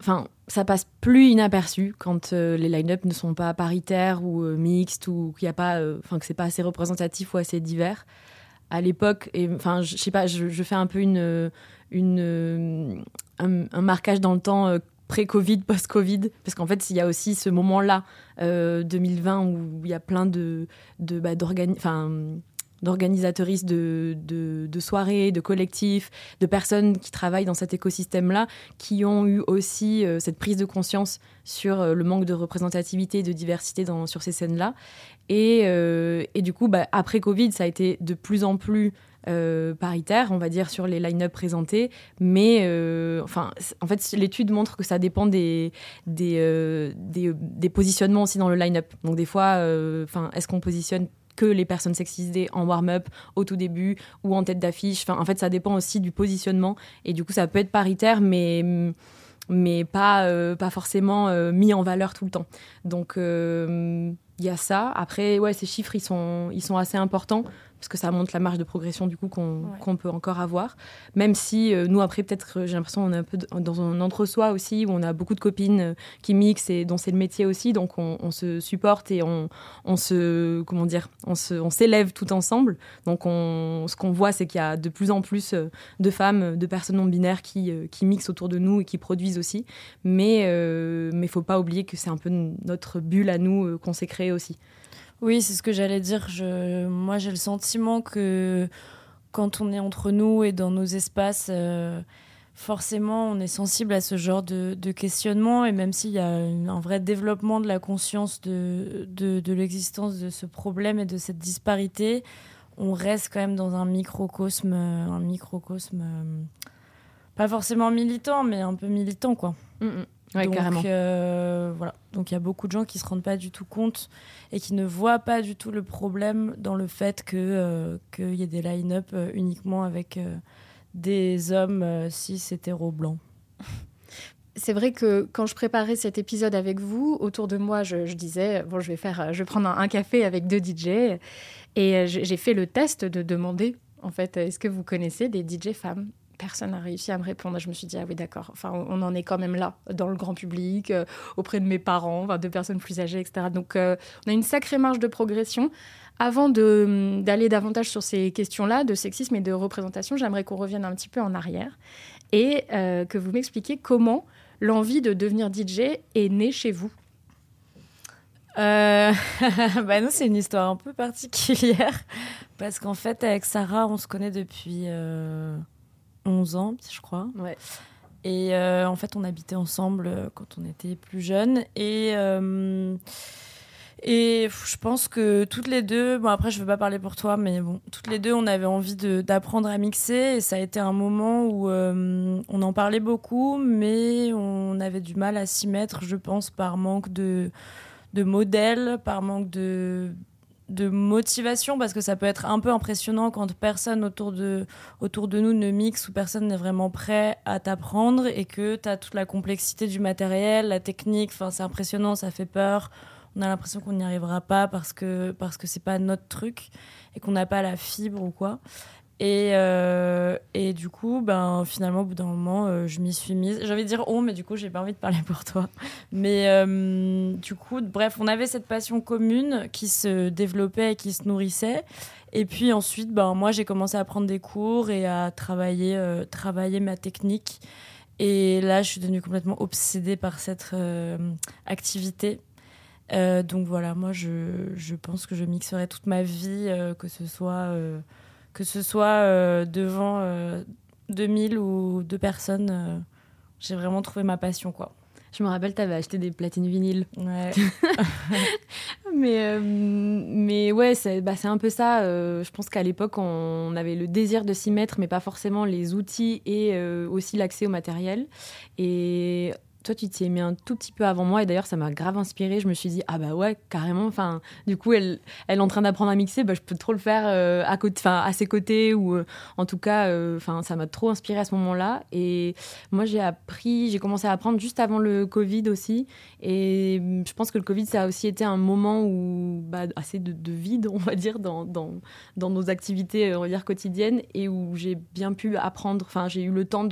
enfin, 0.00 0.26
ça 0.46 0.64
passe 0.66 0.86
plus 1.00 1.28
inaperçu 1.28 1.94
quand 1.96 2.32
euh, 2.32 2.58
les 2.58 2.68
line-up 2.68 3.06
ne 3.06 3.14
sont 3.14 3.32
pas 3.32 3.54
paritaires 3.54 4.22
ou 4.22 4.42
euh, 4.42 4.56
mixtes 4.56 5.08
ou 5.08 5.34
qu'il 5.38 5.48
a 5.48 5.54
pas. 5.54 5.80
Enfin, 5.98 6.18
que 6.18 6.26
c'est 6.26 6.34
pas 6.34 6.44
assez 6.44 6.62
représentatif 6.62 7.32
ou 7.32 7.38
assez 7.38 7.60
divers. 7.60 8.04
À 8.68 8.80
l'époque, 8.82 9.30
enfin, 9.54 9.80
je 9.82 9.96
sais 9.96 10.10
pas, 10.10 10.26
je, 10.26 10.62
fais 10.62 10.74
un 10.74 10.86
peu 10.86 10.98
une. 11.00 11.50
une 11.90 13.04
un, 13.38 13.64
un, 13.72 13.82
marquage 13.82 14.20
dans 14.20 14.34
le 14.34 14.40
temps 14.40 14.78
pré-Covid, 15.12 15.58
post-Covid, 15.58 16.30
parce 16.42 16.54
qu'en 16.54 16.66
fait, 16.66 16.88
il 16.88 16.96
y 16.96 17.00
a 17.00 17.06
aussi 17.06 17.34
ce 17.34 17.50
moment-là, 17.50 18.04
euh, 18.40 18.82
2020, 18.82 19.44
où 19.44 19.82
il 19.84 19.90
y 19.90 19.92
a 19.92 20.00
plein 20.00 20.24
de, 20.24 20.68
de, 21.00 21.20
bah, 21.20 21.34
d'organisatrices 21.34 23.66
de, 23.66 24.16
de, 24.16 24.80
soirées, 24.80 25.30
de 25.30 25.42
collectifs, 25.42 26.10
de 26.40 26.46
personnes 26.46 26.96
qui 26.96 27.10
travaillent 27.10 27.44
dans 27.44 27.52
cet 27.52 27.74
écosystème-là, 27.74 28.46
qui 28.78 29.04
ont 29.04 29.26
eu 29.26 29.42
aussi 29.46 30.06
euh, 30.06 30.18
cette 30.18 30.38
prise 30.38 30.56
de 30.56 30.64
conscience 30.64 31.20
sur 31.44 31.82
euh, 31.82 31.92
le 31.92 32.04
manque 32.04 32.24
de 32.24 32.32
représentativité 32.32 33.18
et 33.18 33.22
de 33.22 33.34
diversité 33.34 33.84
dans, 33.84 34.06
sur 34.06 34.22
ces 34.22 34.32
scènes-là. 34.32 34.72
Et, 35.28 35.64
euh, 35.64 36.24
et, 36.34 36.40
du 36.40 36.54
coup, 36.54 36.68
bah, 36.68 36.88
après 36.90 37.20
Covid, 37.20 37.52
ça 37.52 37.64
a 37.64 37.66
été 37.66 37.98
de 38.00 38.14
plus 38.14 38.44
en 38.44 38.56
plus 38.56 38.94
paritaire, 39.78 40.28
on 40.30 40.38
va 40.38 40.48
dire, 40.48 40.70
sur 40.70 40.86
les 40.86 41.00
line-up 41.00 41.32
présentés. 41.32 41.90
Mais 42.20 42.60
enfin, 43.22 43.50
en 43.80 43.86
fait, 43.86 44.14
l'étude 44.16 44.50
montre 44.50 44.76
que 44.76 44.84
ça 44.84 44.98
dépend 44.98 45.26
des, 45.26 45.72
des, 46.06 46.92
des, 46.96 47.68
positionnements 47.68 48.22
aussi 48.22 48.38
dans 48.38 48.48
le 48.48 48.56
line-up. 48.56 48.92
Donc, 49.04 49.16
des 49.16 49.26
fois, 49.26 49.58
est-ce 50.34 50.48
qu'on 50.48 50.60
positionne 50.60 51.08
que 51.36 51.46
les 51.46 51.64
personnes 51.64 51.94
sexisées 51.94 52.48
en 52.52 52.66
warm-up 52.66 53.08
au 53.36 53.44
tout 53.44 53.56
début 53.56 53.96
ou 54.24 54.34
en 54.34 54.44
tête 54.44 54.58
d'affiche? 54.58 55.08
En 55.08 55.24
fait, 55.24 55.38
ça 55.38 55.48
dépend 55.48 55.74
aussi 55.74 56.00
du 56.00 56.12
positionnement. 56.12 56.76
Et 57.04 57.12
du 57.12 57.24
coup, 57.24 57.32
ça 57.32 57.46
peut 57.46 57.58
être 57.58 57.70
paritaire, 57.70 58.20
mais, 58.20 58.92
mais 59.48 59.84
pas, 59.84 60.26
euh, 60.26 60.56
pas 60.56 60.70
forcément 60.70 61.28
euh, 61.28 61.52
mis 61.52 61.74
en 61.74 61.82
valeur 61.82 62.14
tout 62.14 62.24
le 62.24 62.30
temps. 62.30 62.46
Donc, 62.84 63.14
euh, 63.16 64.12
il 64.38 64.44
y 64.44 64.48
a 64.48 64.56
ça. 64.56 64.90
Après, 64.90 65.38
ouais, 65.38 65.52
ces 65.52 65.66
chiffres, 65.66 65.94
ils 65.94 66.00
sont, 66.00 66.50
ils 66.52 66.62
sont 66.62 66.76
assez 66.76 66.96
importants 66.96 67.44
parce 67.82 67.88
que 67.88 67.98
ça 67.98 68.12
montre 68.12 68.30
la 68.32 68.38
marge 68.38 68.58
de 68.58 68.64
progression 68.64 69.08
du 69.08 69.16
coup 69.16 69.26
qu'on 69.26 69.96
peut 69.96 70.08
encore 70.08 70.38
avoir. 70.38 70.76
Même 71.16 71.34
si 71.34 71.74
euh, 71.74 71.88
nous 71.88 72.00
après 72.00 72.22
peut-être 72.22 72.64
j'ai 72.64 72.74
l'impression 72.74 73.04
on 73.04 73.12
est 73.12 73.16
un 73.16 73.24
peu 73.24 73.36
dans 73.58 73.80
un 73.80 74.00
entre-soi 74.00 74.52
aussi 74.52 74.86
où 74.86 74.90
on 74.90 75.02
a 75.02 75.12
beaucoup 75.12 75.34
de 75.34 75.40
copines 75.40 75.80
euh, 75.80 75.94
qui 76.22 76.32
mixent 76.32 76.70
et 76.70 76.84
dont 76.84 76.96
c'est 76.96 77.10
le 77.10 77.16
métier 77.16 77.44
aussi, 77.44 77.72
donc 77.72 77.98
on, 77.98 78.30
se 78.30 78.60
supporte 78.60 79.10
et 79.10 79.24
on, 79.24 79.48
on, 79.84 79.96
se 79.96 80.62
comment 80.62 80.86
dire, 80.86 81.08
on 81.26 81.34
s'élève 81.34 82.12
tout 82.12 82.32
ensemble. 82.32 82.78
Donc 83.04 83.26
on, 83.26 83.86
ce 83.88 83.96
qu'on 83.96 84.12
voit 84.12 84.30
c'est 84.30 84.46
qu'il 84.46 84.60
y 84.60 84.62
a 84.62 84.76
de 84.76 84.88
plus 84.88 85.10
en 85.10 85.20
plus 85.20 85.52
euh, 85.52 85.68
de 85.98 86.10
femmes, 86.10 86.56
de 86.56 86.66
personnes 86.66 86.96
non 86.96 87.06
binaires 87.06 87.42
qui, 87.42 87.72
qui 87.90 88.06
mixent 88.06 88.30
autour 88.30 88.48
de 88.48 88.58
nous 88.58 88.82
et 88.82 88.84
qui 88.84 88.96
produisent 88.96 89.38
aussi. 89.38 89.66
Mais 90.04 90.46
mais 91.12 91.26
faut 91.26 91.42
pas 91.42 91.58
oublier 91.58 91.84
que 91.84 91.96
c'est 91.96 92.10
un 92.10 92.16
peu 92.16 92.30
notre 92.30 93.00
bulle 93.00 93.28
à 93.28 93.38
nous 93.38 93.76
qu'on 93.78 93.92
s'est 93.92 94.06
créée 94.06 94.21
aussi. 94.30 94.58
Oui, 95.22 95.40
c'est 95.40 95.54
ce 95.54 95.62
que 95.62 95.72
j'allais 95.72 96.00
dire. 96.00 96.28
Je, 96.28 96.86
moi, 96.86 97.18
j'ai 97.18 97.30
le 97.30 97.36
sentiment 97.36 98.00
que 98.02 98.68
quand 99.30 99.60
on 99.60 99.72
est 99.72 99.78
entre 99.78 100.10
nous 100.10 100.44
et 100.44 100.52
dans 100.52 100.70
nos 100.70 100.84
espaces, 100.84 101.46
euh, 101.50 102.00
forcément, 102.54 103.30
on 103.30 103.40
est 103.40 103.46
sensible 103.46 103.92
à 103.94 104.00
ce 104.00 104.16
genre 104.16 104.42
de, 104.42 104.92
questionnement. 104.92 105.64
Et 105.64 105.72
même 105.72 105.92
s'il 105.92 106.10
y 106.10 106.18
a 106.18 106.28
un 106.28 106.80
vrai 106.80 107.00
développement 107.00 107.60
de 107.60 107.68
la 107.68 107.78
conscience 107.78 108.40
de, 108.40 109.06
de, 109.08 109.52
l'existence 109.52 110.18
de 110.18 110.28
ce 110.28 110.44
problème 110.44 110.98
et 110.98 111.06
de 111.06 111.16
cette 111.16 111.38
disparité, 111.38 112.22
on 112.76 112.92
reste 112.92 113.30
quand 113.32 113.40
même 113.40 113.56
dans 113.56 113.74
un 113.74 113.84
microcosme, 113.84 114.72
un 114.72 115.20
microcosme 115.20 116.02
euh, 116.02 116.42
pas 117.34 117.48
forcément 117.48 117.90
militant, 117.90 118.44
mais 118.44 118.60
un 118.60 118.74
peu 118.74 118.88
militant, 118.88 119.34
quoi. 119.34 119.54
Mm, 119.80 119.86
mm. 119.86 120.06
Ouais, 120.34 120.44
Donc, 120.44 120.54
carrément. 120.54 120.82
Euh, 120.84 121.72
voilà. 121.76 121.94
Donc 122.12 122.30
il 122.30 122.34
y 122.34 122.36
a 122.36 122.40
beaucoup 122.40 122.66
de 122.66 122.72
gens 122.72 122.84
qui 122.84 122.98
se 122.98 123.06
rendent 123.06 123.22
pas 123.22 123.36
du 123.36 123.50
tout 123.50 123.64
compte 123.64 124.08
et 124.50 124.60
qui 124.60 124.74
ne 124.74 124.84
voient 124.84 125.18
pas 125.18 125.42
du 125.42 125.56
tout 125.56 125.70
le 125.70 125.82
problème 125.82 126.54
dans 126.58 126.74
le 126.74 126.86
fait 126.86 127.22
que 127.22 127.36
euh, 127.36 127.98
qu'il 128.12 128.34
y 128.34 128.42
ait 128.42 128.46
des 128.46 128.62
line-up 128.62 129.10
euh, 129.12 129.30
uniquement 129.34 129.84
avec 129.84 130.18
des 130.94 131.52
hommes 131.52 132.10
cis 132.10 132.42
hétéros 132.50 132.92
blancs. 132.92 133.18
C'est 134.54 134.74
vrai 134.74 134.92
que 134.92 135.26
quand 135.32 135.46
je 135.46 135.54
préparais 135.54 135.96
cet 135.96 136.18
épisode 136.18 136.54
avec 136.54 136.78
vous, 136.78 137.16
autour 137.20 137.48
de 137.48 137.56
moi, 137.56 137.82
je, 137.84 138.12
disais 138.12 138.62
bon, 138.64 138.80
je 138.80 138.88
vais 138.88 138.98
faire, 138.98 139.32
je 139.32 139.38
vais 139.38 139.44
prendre 139.46 139.68
un 139.70 139.88
café 139.88 140.26
avec 140.26 140.46
deux 140.46 140.58
DJ 140.58 141.18
et 141.74 142.06
j'ai 142.06 142.36
fait 142.36 142.52
le 142.52 142.66
test 142.66 143.06
de 143.06 143.22
demander 143.22 143.76
en 144.02 144.10
fait, 144.10 144.36
est-ce 144.36 144.58
que 144.58 144.68
vous 144.68 144.82
connaissez 144.82 145.28
des 145.28 145.42
DJ 145.42 145.72
femmes? 145.72 146.10
Personne 146.42 146.72
n'a 146.72 146.80
réussi 146.80 147.12
à 147.12 147.18
me 147.18 147.22
répondre. 147.22 147.58
Je 147.60 147.68
me 147.68 147.72
suis 147.72 147.86
dit, 147.86 147.96
ah 147.96 148.04
oui, 148.06 148.16
d'accord. 148.16 148.50
Enfin, 148.52 148.72
on 148.72 149.00
en 149.02 149.14
est 149.14 149.22
quand 149.22 149.38
même 149.38 149.54
là, 149.54 149.76
dans 149.92 150.08
le 150.08 150.16
grand 150.16 150.34
public, 150.34 150.90
euh, 150.90 151.04
auprès 151.36 151.60
de 151.60 151.64
mes 151.64 151.78
parents, 151.78 152.26
de 152.36 152.48
personnes 152.48 152.78
plus 152.78 152.98
âgées, 152.98 153.20
etc. 153.20 153.46
Donc, 153.52 153.76
euh, 153.76 153.94
on 154.26 154.30
a 154.30 154.32
une 154.34 154.42
sacrée 154.42 154.78
marge 154.78 154.98
de 154.98 155.06
progression. 155.06 155.70
Avant 156.18 156.46
hum, 156.46 157.22
d'aller 157.22 157.48
davantage 157.48 157.88
sur 157.88 158.02
ces 158.02 158.32
questions-là, 158.32 158.82
de 158.82 158.94
sexisme 158.94 159.36
et 159.36 159.40
de 159.40 159.52
représentation, 159.52 160.16
j'aimerais 160.16 160.42
qu'on 160.42 160.56
revienne 160.56 160.84
un 160.84 160.94
petit 160.94 161.08
peu 161.08 161.20
en 161.20 161.34
arrière 161.34 161.78
et 162.32 162.64
euh, 162.72 163.04
que 163.04 163.18
vous 163.18 163.30
m'expliquiez 163.30 163.76
comment 163.76 164.26
l'envie 164.60 165.00
de 165.00 165.12
devenir 165.12 165.48
DJ 165.52 165.98
est 166.14 166.28
née 166.28 166.50
chez 166.50 166.72
vous. 166.72 166.90
bah 168.56 169.12
nous, 170.02 170.10
c'est 170.10 170.26
une 170.26 170.36
histoire 170.36 170.68
un 170.68 170.76
peu 170.76 170.92
particulière 170.92 172.02
parce 172.58 172.78
qu'en 172.78 172.94
fait, 172.94 173.24
avec 173.24 173.46
Sarah, 173.46 173.86
on 173.86 173.96
se 173.96 174.06
connaît 174.06 174.30
depuis 174.30 174.84
11 176.24 176.56
ans, 176.56 176.76
je 176.90 177.00
crois. 177.00 177.28
Ouais. 177.36 177.56
Et 178.24 178.54
euh, 178.54 178.88
en 178.88 178.96
fait, 178.96 179.16
on 179.16 179.24
habitait 179.24 179.56
ensemble 179.56 180.06
euh, 180.06 180.28
quand 180.34 180.56
on 180.58 180.64
était 180.64 180.94
plus 180.94 181.20
jeunes. 181.20 181.64
Et, 181.74 182.12
euh, 182.14 182.96
et 184.02 184.48
je 184.48 184.76
pense 184.76 185.08
que 185.08 185.44
toutes 185.44 185.66
les 185.66 185.82
deux, 185.82 186.18
bon 186.18 186.28
après 186.28 186.50
je 186.50 186.58
ne 186.58 186.60
veux 186.62 186.66
pas 186.66 186.76
parler 186.76 186.98
pour 186.98 187.16
toi, 187.16 187.36
mais 187.36 187.60
bon, 187.60 187.80
toutes 187.90 188.08
les 188.08 188.18
deux, 188.18 188.32
on 188.32 188.46
avait 188.46 188.66
envie 188.66 188.96
d'apprendre 188.96 189.68
à 189.68 189.76
mixer. 189.78 190.36
Et 190.36 190.40
ça 190.40 190.56
a 190.56 190.58
été 190.60 190.78
un 190.78 190.92
moment 190.92 191.46
où 191.46 191.68
on 191.68 192.62
en 192.62 192.72
parlait 192.72 193.00
beaucoup, 193.00 193.58
mais 193.58 194.32
on 194.32 194.78
avait 194.80 195.00
du 195.00 195.14
mal 195.16 195.36
à 195.36 195.46
s'y 195.46 195.66
mettre, 195.66 196.04
je 196.04 196.16
pense, 196.16 196.50
par 196.50 196.76
manque 196.76 197.12
de, 197.12 197.50
de 198.12 198.22
modèles, 198.22 198.98
par 199.04 199.22
manque 199.22 199.50
de 199.50 200.12
de 200.72 200.88
motivation 200.88 201.78
parce 201.78 201.92
que 201.92 202.00
ça 202.00 202.16
peut 202.16 202.26
être 202.26 202.46
un 202.46 202.60
peu 202.60 202.70
impressionnant 202.70 203.30
quand 203.30 203.52
personne 203.54 204.04
autour 204.04 204.32
de, 204.32 204.66
autour 205.00 205.28
de 205.28 205.40
nous 205.40 205.52
ne 205.52 205.70
mixe 205.70 206.08
ou 206.08 206.12
personne 206.12 206.48
n'est 206.48 206.56
vraiment 206.56 206.90
prêt 206.90 207.38
à 207.44 207.60
t'apprendre 207.60 208.26
et 208.26 208.44
que 208.44 208.76
tu 208.76 208.88
as 208.88 208.96
toute 208.96 209.14
la 209.14 209.26
complexité 209.26 209.86
du 209.86 210.00
matériel, 210.00 210.68
la 210.68 210.80
technique, 210.80 211.32
c'est 211.32 211.62
impressionnant, 211.62 212.14
ça 212.14 212.30
fait 212.30 212.46
peur. 212.46 212.90
On 213.36 213.42
a 213.42 213.48
l'impression 213.48 213.80
qu'on 213.80 213.92
n'y 213.92 214.04
arrivera 214.04 214.40
pas 214.40 214.68
parce 214.68 214.92
que 214.92 215.30
parce 215.32 215.56
que 215.56 215.66
c'est 215.66 215.82
pas 215.82 215.98
notre 215.98 216.26
truc 216.28 216.68
et 217.14 217.20
qu'on 217.20 217.32
n'a 217.32 217.46
pas 217.46 217.62
la 217.62 217.76
fibre 217.76 218.22
ou 218.22 218.30
quoi. 218.30 218.58
Et, 219.22 219.52
euh, 219.54 220.36
et 220.52 220.72
du 220.72 220.88
coup, 220.88 221.20
ben, 221.22 221.62
finalement, 221.64 222.00
au 222.00 222.04
bout 222.04 222.16
d'un 222.16 222.24
moment, 222.24 222.66
euh, 222.66 222.88
je 222.88 222.98
m'y 222.98 223.14
suis 223.14 223.36
mise. 223.36 223.60
De 223.60 223.82
dire 223.84 224.02
oh, 224.08 224.20
mais 224.20 224.32
du 224.32 224.42
coup, 224.42 224.56
j'ai 224.56 224.68
pas 224.68 224.80
envie 224.80 224.94
de 224.94 224.98
parler 224.98 225.20
pour 225.24 225.44
toi. 225.44 225.68
Mais 226.10 226.48
euh, 226.48 227.32
du 227.34 227.54
coup, 227.54 227.80
bref, 227.80 228.16
on 228.18 228.26
avait 228.26 228.48
cette 228.48 228.66
passion 228.66 229.00
commune 229.00 229.68
qui 229.70 229.86
se 229.86 230.28
développait 230.28 230.94
et 230.94 230.96
qui 230.96 231.12
se 231.12 231.22
nourrissait. 231.28 231.84
Et 232.32 232.44
puis 232.46 232.72
ensuite, 232.72 233.14
ben, 233.14 233.34
moi, 233.34 233.52
j'ai 233.52 233.64
commencé 233.64 233.96
à 233.96 234.04
prendre 234.04 234.26
des 234.26 234.40
cours 234.40 234.90
et 234.90 235.06
à 235.06 235.30
travailler, 235.30 235.96
travailler 236.32 236.80
ma 236.80 236.96
technique. 236.96 237.60
Et 238.18 238.60
là, 238.60 238.82
je 238.82 238.90
suis 238.90 239.00
devenue 239.00 239.22
complètement 239.22 239.62
obsédée 239.62 240.16
par 240.16 240.40
cette 240.40 240.74
activité. 241.66 242.40
donc 243.12 243.68
voilà, 243.68 243.94
moi, 243.94 244.12
je, 244.12 244.72
je, 244.74 244.96
pense 244.96 245.26
que 245.26 245.36
je 245.36 245.44
mixerai 245.44 245.86
toute 245.86 246.06
ma 246.06 246.24
vie, 246.24 246.68
que 246.98 247.06
ce 247.06 247.24
soit 247.26 247.72
que 248.52 248.64
ce 248.64 248.82
soit 248.82 249.06
euh, 249.06 249.64
devant 249.64 250.22
2000 251.08 251.56
euh, 251.56 251.60
ou 251.60 252.02
deux 252.02 252.18
personnes, 252.18 252.70
euh, 252.70 252.98
j'ai 253.60 253.74
vraiment 253.74 254.02
trouvé 254.02 254.24
ma 254.24 254.36
passion, 254.36 254.72
quoi. 254.72 254.94
Je 255.32 255.42
me 255.42 255.48
rappelle, 255.48 255.74
tu 255.74 255.80
avais 255.80 255.94
acheté 255.94 256.18
des 256.18 256.30
platines 256.30 256.66
vinyles. 256.66 257.06
Ouais. 257.16 257.52
mais, 259.16 259.58
mais 259.58 260.72
ouais, 260.72 260.94
c'est 260.94 261.22
bah, 261.22 261.32
un 261.44 261.56
peu 261.56 261.70
ça. 261.70 262.02
je 262.02 262.50
pense 262.50 262.68
qu'à 262.68 262.82
l'époque, 262.82 263.16
on 263.16 263.74
avait 263.74 263.94
le 263.94 264.06
désir 264.08 264.44
de 264.44 264.52
s'y 264.52 264.70
mettre, 264.70 265.00
mais 265.00 265.08
pas 265.08 265.20
forcément 265.20 265.64
les 265.64 265.94
outils 265.94 266.42
et 266.44 266.78
aussi 267.06 267.38
l'accès 267.38 267.64
au 267.64 267.70
matériel. 267.70 268.26
Et 268.76 269.54
toi, 269.82 269.94
tu 269.94 270.08
t'y 270.08 270.24
es 270.24 270.28
mis 270.28 270.40
un 270.40 270.54
tout 270.54 270.76
petit 270.76 270.92
peu 270.92 271.04
avant 271.04 271.24
moi 271.24 271.42
et 271.42 271.46
d'ailleurs, 271.46 271.66
ça 271.66 271.76
m'a 271.76 271.90
grave 271.90 272.16
inspiré. 272.16 272.60
Je 272.60 272.68
me 272.68 272.74
suis 272.74 272.88
dit, 272.88 273.02
ah 273.08 273.18
bah 273.18 273.34
ouais, 273.34 273.56
carrément. 273.68 274.06
Enfin, 274.06 274.40
du 274.66 274.76
coup, 274.76 274.92
elle, 274.92 275.20
est 275.48 275.58
en 275.58 275.68
train 275.68 275.82
d'apprendre 275.82 276.10
à 276.10 276.14
mixer, 276.14 276.44
bah, 276.44 276.54
je 276.54 276.60
peux 276.60 276.76
trop 276.76 276.92
le 276.92 276.98
faire 276.98 277.24
euh, 277.26 277.64
à, 277.64 278.32
ses 278.32 278.46
côtés 278.46 278.94
ou 278.94 279.16
euh, 279.16 279.24
en 279.56 279.66
tout 279.66 279.78
cas, 279.78 280.06
euh, 280.06 280.36
enfin, 280.36 280.62
ça 280.62 280.76
m'a 280.76 280.86
trop 280.86 281.10
inspiré 281.10 281.38
à 281.38 281.44
ce 281.44 281.54
moment-là. 281.54 282.02
Et 282.12 282.54
moi, 282.90 283.04
j'ai 283.04 283.20
appris, 283.20 283.90
j'ai 283.90 283.98
commencé 283.98 284.26
à 284.26 284.32
apprendre 284.32 284.60
juste 284.60 284.80
avant 284.80 284.98
le 284.98 285.26
Covid 285.26 285.68
aussi. 285.68 286.06
Et 286.40 287.00
mm, 287.00 287.24
je 287.26 287.32
pense 287.34 287.50
que 287.50 287.58
le 287.58 287.64
Covid, 287.64 287.86
ça 287.86 288.02
a 288.02 288.06
aussi 288.06 288.26
été 288.28 288.44
un 288.44 288.56
moment 288.56 289.02
où, 289.02 289.62
bah, 289.64 289.86
assez 289.96 290.18
de, 290.18 290.32
de, 290.32 290.52
vide, 290.52 290.88
on 290.92 290.98
va 290.98 291.14
dire, 291.14 291.38
dans, 291.38 291.64
dans, 291.64 291.94
dans, 292.36 292.50
nos 292.50 292.70
activités, 292.70 293.34
on 293.34 293.40
va 293.40 293.48
dire, 293.48 293.64
quotidiennes 293.64 294.22
et 294.34 294.48
où 294.48 294.76
j'ai 294.76 294.94
bien 294.94 295.32
pu 295.32 295.56
apprendre, 295.56 296.04
enfin, 296.06 296.28
j'ai 296.28 296.42
eu 296.42 296.50
le 296.50 296.64
temps 296.64 296.86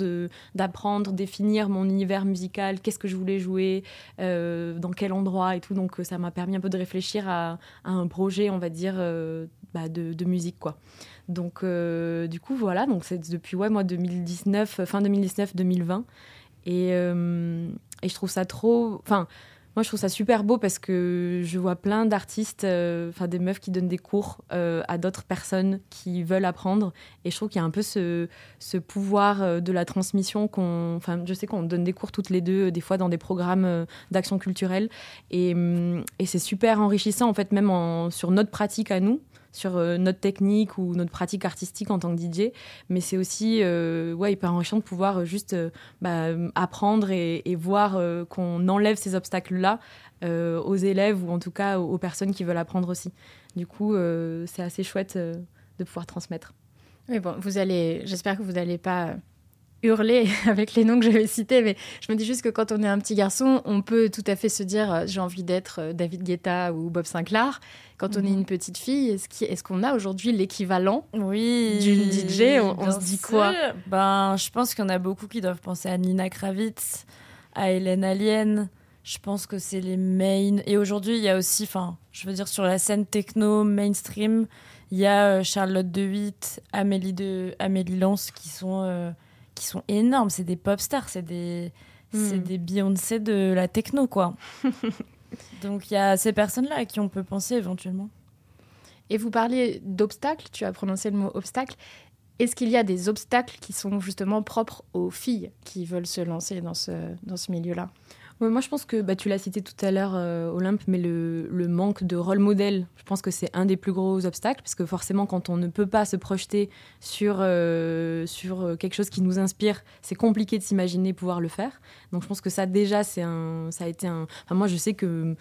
d'apprendre, 0.54 1.12
définir 1.12 1.68
mon 1.68 1.84
univers 1.84 2.24
musical 2.24 2.79
qu'est-ce 2.82 2.98
que 2.98 3.08
je 3.08 3.16
voulais 3.16 3.38
jouer, 3.38 3.84
euh, 4.18 4.78
dans 4.78 4.90
quel 4.90 5.12
endroit 5.12 5.56
et 5.56 5.60
tout. 5.60 5.74
Donc 5.74 5.96
ça 6.02 6.18
m'a 6.18 6.30
permis 6.30 6.56
un 6.56 6.60
peu 6.60 6.68
de 6.68 6.78
réfléchir 6.78 7.28
à, 7.28 7.58
un 7.84 8.06
projet, 8.06 8.50
on 8.50 8.58
va 8.58 8.68
dire, 8.68 8.94
euh, 8.96 9.46
bah, 9.74 9.88
de, 9.88 10.24
musique, 10.24 10.58
quoi. 10.58 10.78
Donc 11.28 11.60
euh, 11.62 12.26
du 12.26 12.40
coup 12.40 12.56
voilà, 12.56 12.86
donc 12.86 13.04
c'est 13.04 13.30
depuis 13.30 13.56
ouais 13.56 13.68
moi 13.68 13.84
2019, 13.84 14.84
fin 14.84 15.00
2019-2020, 15.00 16.02
et, 16.66 16.88
et 16.88 18.08
je 18.08 18.14
trouve 18.14 18.30
ça 18.30 18.44
trop, 18.44 19.00
enfin 19.02 19.26
moi, 19.76 19.84
je 19.84 19.88
trouve 19.88 20.00
ça 20.00 20.08
super 20.08 20.42
beau 20.42 20.58
parce 20.58 20.80
que 20.80 21.42
je 21.44 21.58
vois 21.58 21.76
plein 21.76 22.04
d'artistes, 22.04 22.64
euh, 22.64 23.10
enfin 23.10 23.28
des 23.28 23.38
meufs 23.38 23.60
qui 23.60 23.70
donnent 23.70 23.88
des 23.88 23.98
cours 23.98 24.38
euh, 24.52 24.82
à 24.88 24.98
d'autres 24.98 25.22
personnes 25.22 25.78
qui 25.90 26.24
veulent 26.24 26.44
apprendre. 26.44 26.92
Et 27.24 27.30
je 27.30 27.36
trouve 27.36 27.48
qu'il 27.48 27.60
y 27.60 27.62
a 27.62 27.64
un 27.64 27.70
peu 27.70 27.82
ce, 27.82 28.26
pouvoir 28.88 29.42
euh, 29.42 29.60
de 29.60 29.70
la 29.70 29.84
transmission. 29.84 30.50
Enfin, 30.52 31.22
je 31.24 31.34
sais 31.34 31.46
qu'on 31.46 31.62
donne 31.62 31.84
des 31.84 31.92
cours 31.92 32.10
toutes 32.10 32.30
les 32.30 32.40
deux, 32.40 32.72
des 32.72 32.80
fois 32.80 32.96
dans 32.96 33.08
des 33.08 33.18
programmes 33.18 33.86
d'action 34.10 34.38
culturelle. 34.38 34.88
Et, 35.30 35.54
hum, 35.54 36.04
et 36.18 36.26
c'est 36.26 36.40
super 36.40 36.80
enrichissant, 36.80 37.28
en 37.28 37.34
fait, 37.34 37.52
même 37.52 37.70
sur 38.10 38.32
notre 38.32 38.50
pratique 38.50 38.90
à 38.90 38.98
nous 38.98 39.20
sur 39.52 39.76
euh, 39.76 39.98
notre 39.98 40.20
technique 40.20 40.78
ou 40.78 40.94
notre 40.94 41.10
pratique 41.10 41.44
artistique 41.44 41.90
en 41.90 41.98
tant 41.98 42.14
que 42.14 42.20
DJ. 42.20 42.52
Mais 42.88 43.00
c'est 43.00 43.16
aussi 43.16 43.60
euh, 43.62 44.12
ouais, 44.14 44.32
hyper 44.32 44.52
enrichissant 44.52 44.78
de 44.78 44.82
pouvoir 44.82 45.18
euh, 45.18 45.24
juste 45.24 45.56
bah, 46.00 46.28
apprendre 46.54 47.10
et, 47.10 47.42
voir 47.54 48.00
qu'on 48.28 48.68
enlève 48.68 48.96
ces 48.96 49.14
obstacles-là 49.14 49.80
aux 50.22 50.76
élèves 50.76 51.24
ou 51.24 51.30
en 51.30 51.38
tout 51.38 51.50
cas 51.50 51.78
aux, 51.78 51.98
personnes 51.98 52.32
qui 52.32 52.44
veulent 52.44 52.56
apprendre 52.56 52.88
aussi. 52.88 53.12
Du 53.56 53.66
coup, 53.66 53.94
c'est 54.46 54.62
assez 54.62 54.82
chouette 54.82 55.16
de 55.16 55.84
pouvoir 55.84 56.06
transmettre. 56.06 56.54
Vous 57.08 57.58
allez, 57.58 58.02
j'espère 58.04 58.38
que 58.38 58.42
vous 58.42 58.52
n'allez 58.52 58.78
pas 58.78 59.16
hurler 59.82 60.28
avec 60.46 60.74
les 60.74 60.84
noms 60.84 60.98
que 60.98 61.06
je 61.06 61.10
vais 61.10 61.26
citer, 61.26 61.62
mais 61.62 61.76
je 62.00 62.12
me 62.12 62.16
dis 62.16 62.24
juste 62.24 62.42
que 62.42 62.48
quand 62.48 62.72
on 62.72 62.82
est 62.82 62.88
un 62.88 62.98
petit 62.98 63.14
garçon, 63.14 63.62
on 63.64 63.82
peut 63.82 64.10
tout 64.10 64.24
à 64.26 64.36
fait 64.36 64.48
se 64.48 64.62
dire 64.62 65.04
j'ai 65.06 65.20
envie 65.20 65.44
d'être 65.44 65.92
David 65.92 66.22
Guetta 66.22 66.72
ou 66.72 66.90
Bob 66.90 67.06
Sinclair. 67.06 67.60
Quand 67.98 68.16
on 68.16 68.20
est 68.20 68.30
mhm. 68.30 68.38
une 68.38 68.44
petite 68.46 68.78
fille, 68.78 69.10
est-ce 69.10 69.62
qu'on 69.62 69.82
a 69.82 69.94
aujourd'hui 69.94 70.32
l'équivalent 70.32 71.06
oui, 71.12 71.78
d'une 71.80 72.10
DJ 72.10 72.58
on, 72.62 72.90
se 72.90 72.98
dit 72.98 73.18
quoi? 73.18 73.52
Ben, 73.86 74.36
je 74.38 74.50
pense 74.50 74.74
qu'il 74.74 74.82
y 74.82 74.86
en 74.86 74.88
a 74.88 74.98
beaucoup 74.98 75.26
qui 75.26 75.42
doivent 75.42 75.60
penser 75.60 75.90
à 75.90 75.98
Nina 75.98 76.30
Kravitz, 76.30 77.04
à 77.54 77.70
Hélène 77.70 78.02
Alien. 78.02 78.70
Je 79.02 79.18
pense 79.18 79.46
que 79.46 79.58
c'est 79.58 79.80
les 79.80 79.96
main. 79.96 80.58
Et 80.66 80.78
aujourd'hui, 80.78 81.16
il 81.16 81.22
y 81.22 81.28
a 81.28 81.36
aussi, 81.36 81.64
enfin, 81.64 81.98
je 82.12 82.26
veux 82.26 82.32
dire, 82.32 82.48
sur 82.48 82.62
la 82.62 82.78
scène 82.78 83.04
techno 83.04 83.64
mainstream, 83.64 84.46
il 84.90 84.98
y 84.98 85.06
a 85.06 85.26
euh, 85.26 85.42
Charlotte 85.42 85.90
DeWitt, 85.90 86.62
Amélie 86.72 87.12
de 87.12 87.54
Amélie 87.58 87.98
Lance 87.98 88.30
qui 88.30 88.48
sont 88.48 88.82
euh, 88.84 89.10
qui 89.60 89.66
sont 89.66 89.84
énormes. 89.88 90.30
C'est 90.30 90.44
des 90.44 90.56
pop 90.56 90.80
stars, 90.80 91.08
c'est 91.08 91.22
des 91.22 91.70
hmm. 92.12 92.38
des 92.38 92.58
Beyoncé 92.58 93.20
de 93.20 93.52
la 93.54 93.68
techno, 93.68 94.06
quoi. 94.06 94.34
Donc 95.62 95.90
il 95.90 95.94
y 95.94 95.96
a 95.96 96.16
ces 96.16 96.32
personnes-là 96.32 96.76
à 96.76 96.84
qui 96.86 96.98
on 96.98 97.08
peut 97.08 97.22
penser 97.22 97.54
éventuellement. 97.54 98.08
Et 99.10 99.18
vous 99.18 99.30
parliez 99.30 99.80
d'obstacles, 99.84 100.46
tu 100.50 100.64
as 100.64 100.72
prononcé 100.72 101.10
le 101.10 101.18
mot 101.18 101.30
obstacle. 101.34 101.76
Est-ce 102.38 102.56
qu'il 102.56 102.70
y 102.70 102.76
a 102.76 102.82
des 102.82 103.08
obstacles 103.08 103.58
qui 103.60 103.72
sont 103.72 104.00
justement 104.00 104.42
propres 104.42 104.82
aux 104.94 105.10
filles 105.10 105.50
qui 105.64 105.84
veulent 105.84 106.06
se 106.06 106.22
lancer 106.22 106.60
dans 106.62 106.74
ce, 106.74 106.92
dans 107.22 107.36
ce 107.36 107.52
milieu-là? 107.52 107.90
Moi, 108.48 108.62
je 108.62 108.68
pense 108.68 108.86
que 108.86 109.02
bah, 109.02 109.16
tu 109.16 109.28
l'as 109.28 109.38
cité 109.38 109.60
tout 109.60 109.74
à 109.84 109.90
l'heure, 109.90 110.12
euh, 110.14 110.50
Olympe, 110.50 110.80
mais 110.86 110.96
le, 110.96 111.46
le, 111.50 111.68
manque 111.68 112.04
de 112.04 112.16
rôle 112.16 112.38
modèle, 112.38 112.86
je 112.96 113.02
pense 113.02 113.20
que 113.20 113.30
c'est 113.30 113.50
un 113.54 113.66
des 113.66 113.76
plus 113.76 113.92
gros 113.92 114.24
obstacles, 114.24 114.62
parce 114.62 114.74
que 114.74 114.86
forcément, 114.86 115.26
quand 115.26 115.50
on 115.50 115.58
ne 115.58 115.66
peut 115.66 115.86
pas 115.86 116.06
se 116.06 116.16
projeter 116.16 116.70
sur, 117.00 117.36
euh, 117.40 118.24
sur 118.24 118.62
euh, 118.62 118.76
quelque 118.76 118.94
chose 118.94 119.10
qui 119.10 119.20
nous 119.20 119.38
inspire, 119.38 119.82
c'est 120.00 120.14
compliqué 120.14 120.56
de 120.56 120.62
s'imaginer 120.62 121.12
pouvoir 121.12 121.40
le 121.40 121.48
faire. 121.48 121.82
Donc, 122.12 122.22
je 122.22 122.28
pense 122.28 122.40
que 122.40 122.48
ça, 122.48 122.64
déjà, 122.64 123.02
c'est 123.02 123.22
un, 123.22 123.68
ça 123.70 123.84
a 123.84 123.88
été 123.88 124.06
un. 124.06 124.26
Enfin, 124.44 124.54
moi, 124.54 124.68
je 124.68 124.76
sais 124.76 124.94
que 124.94 125.36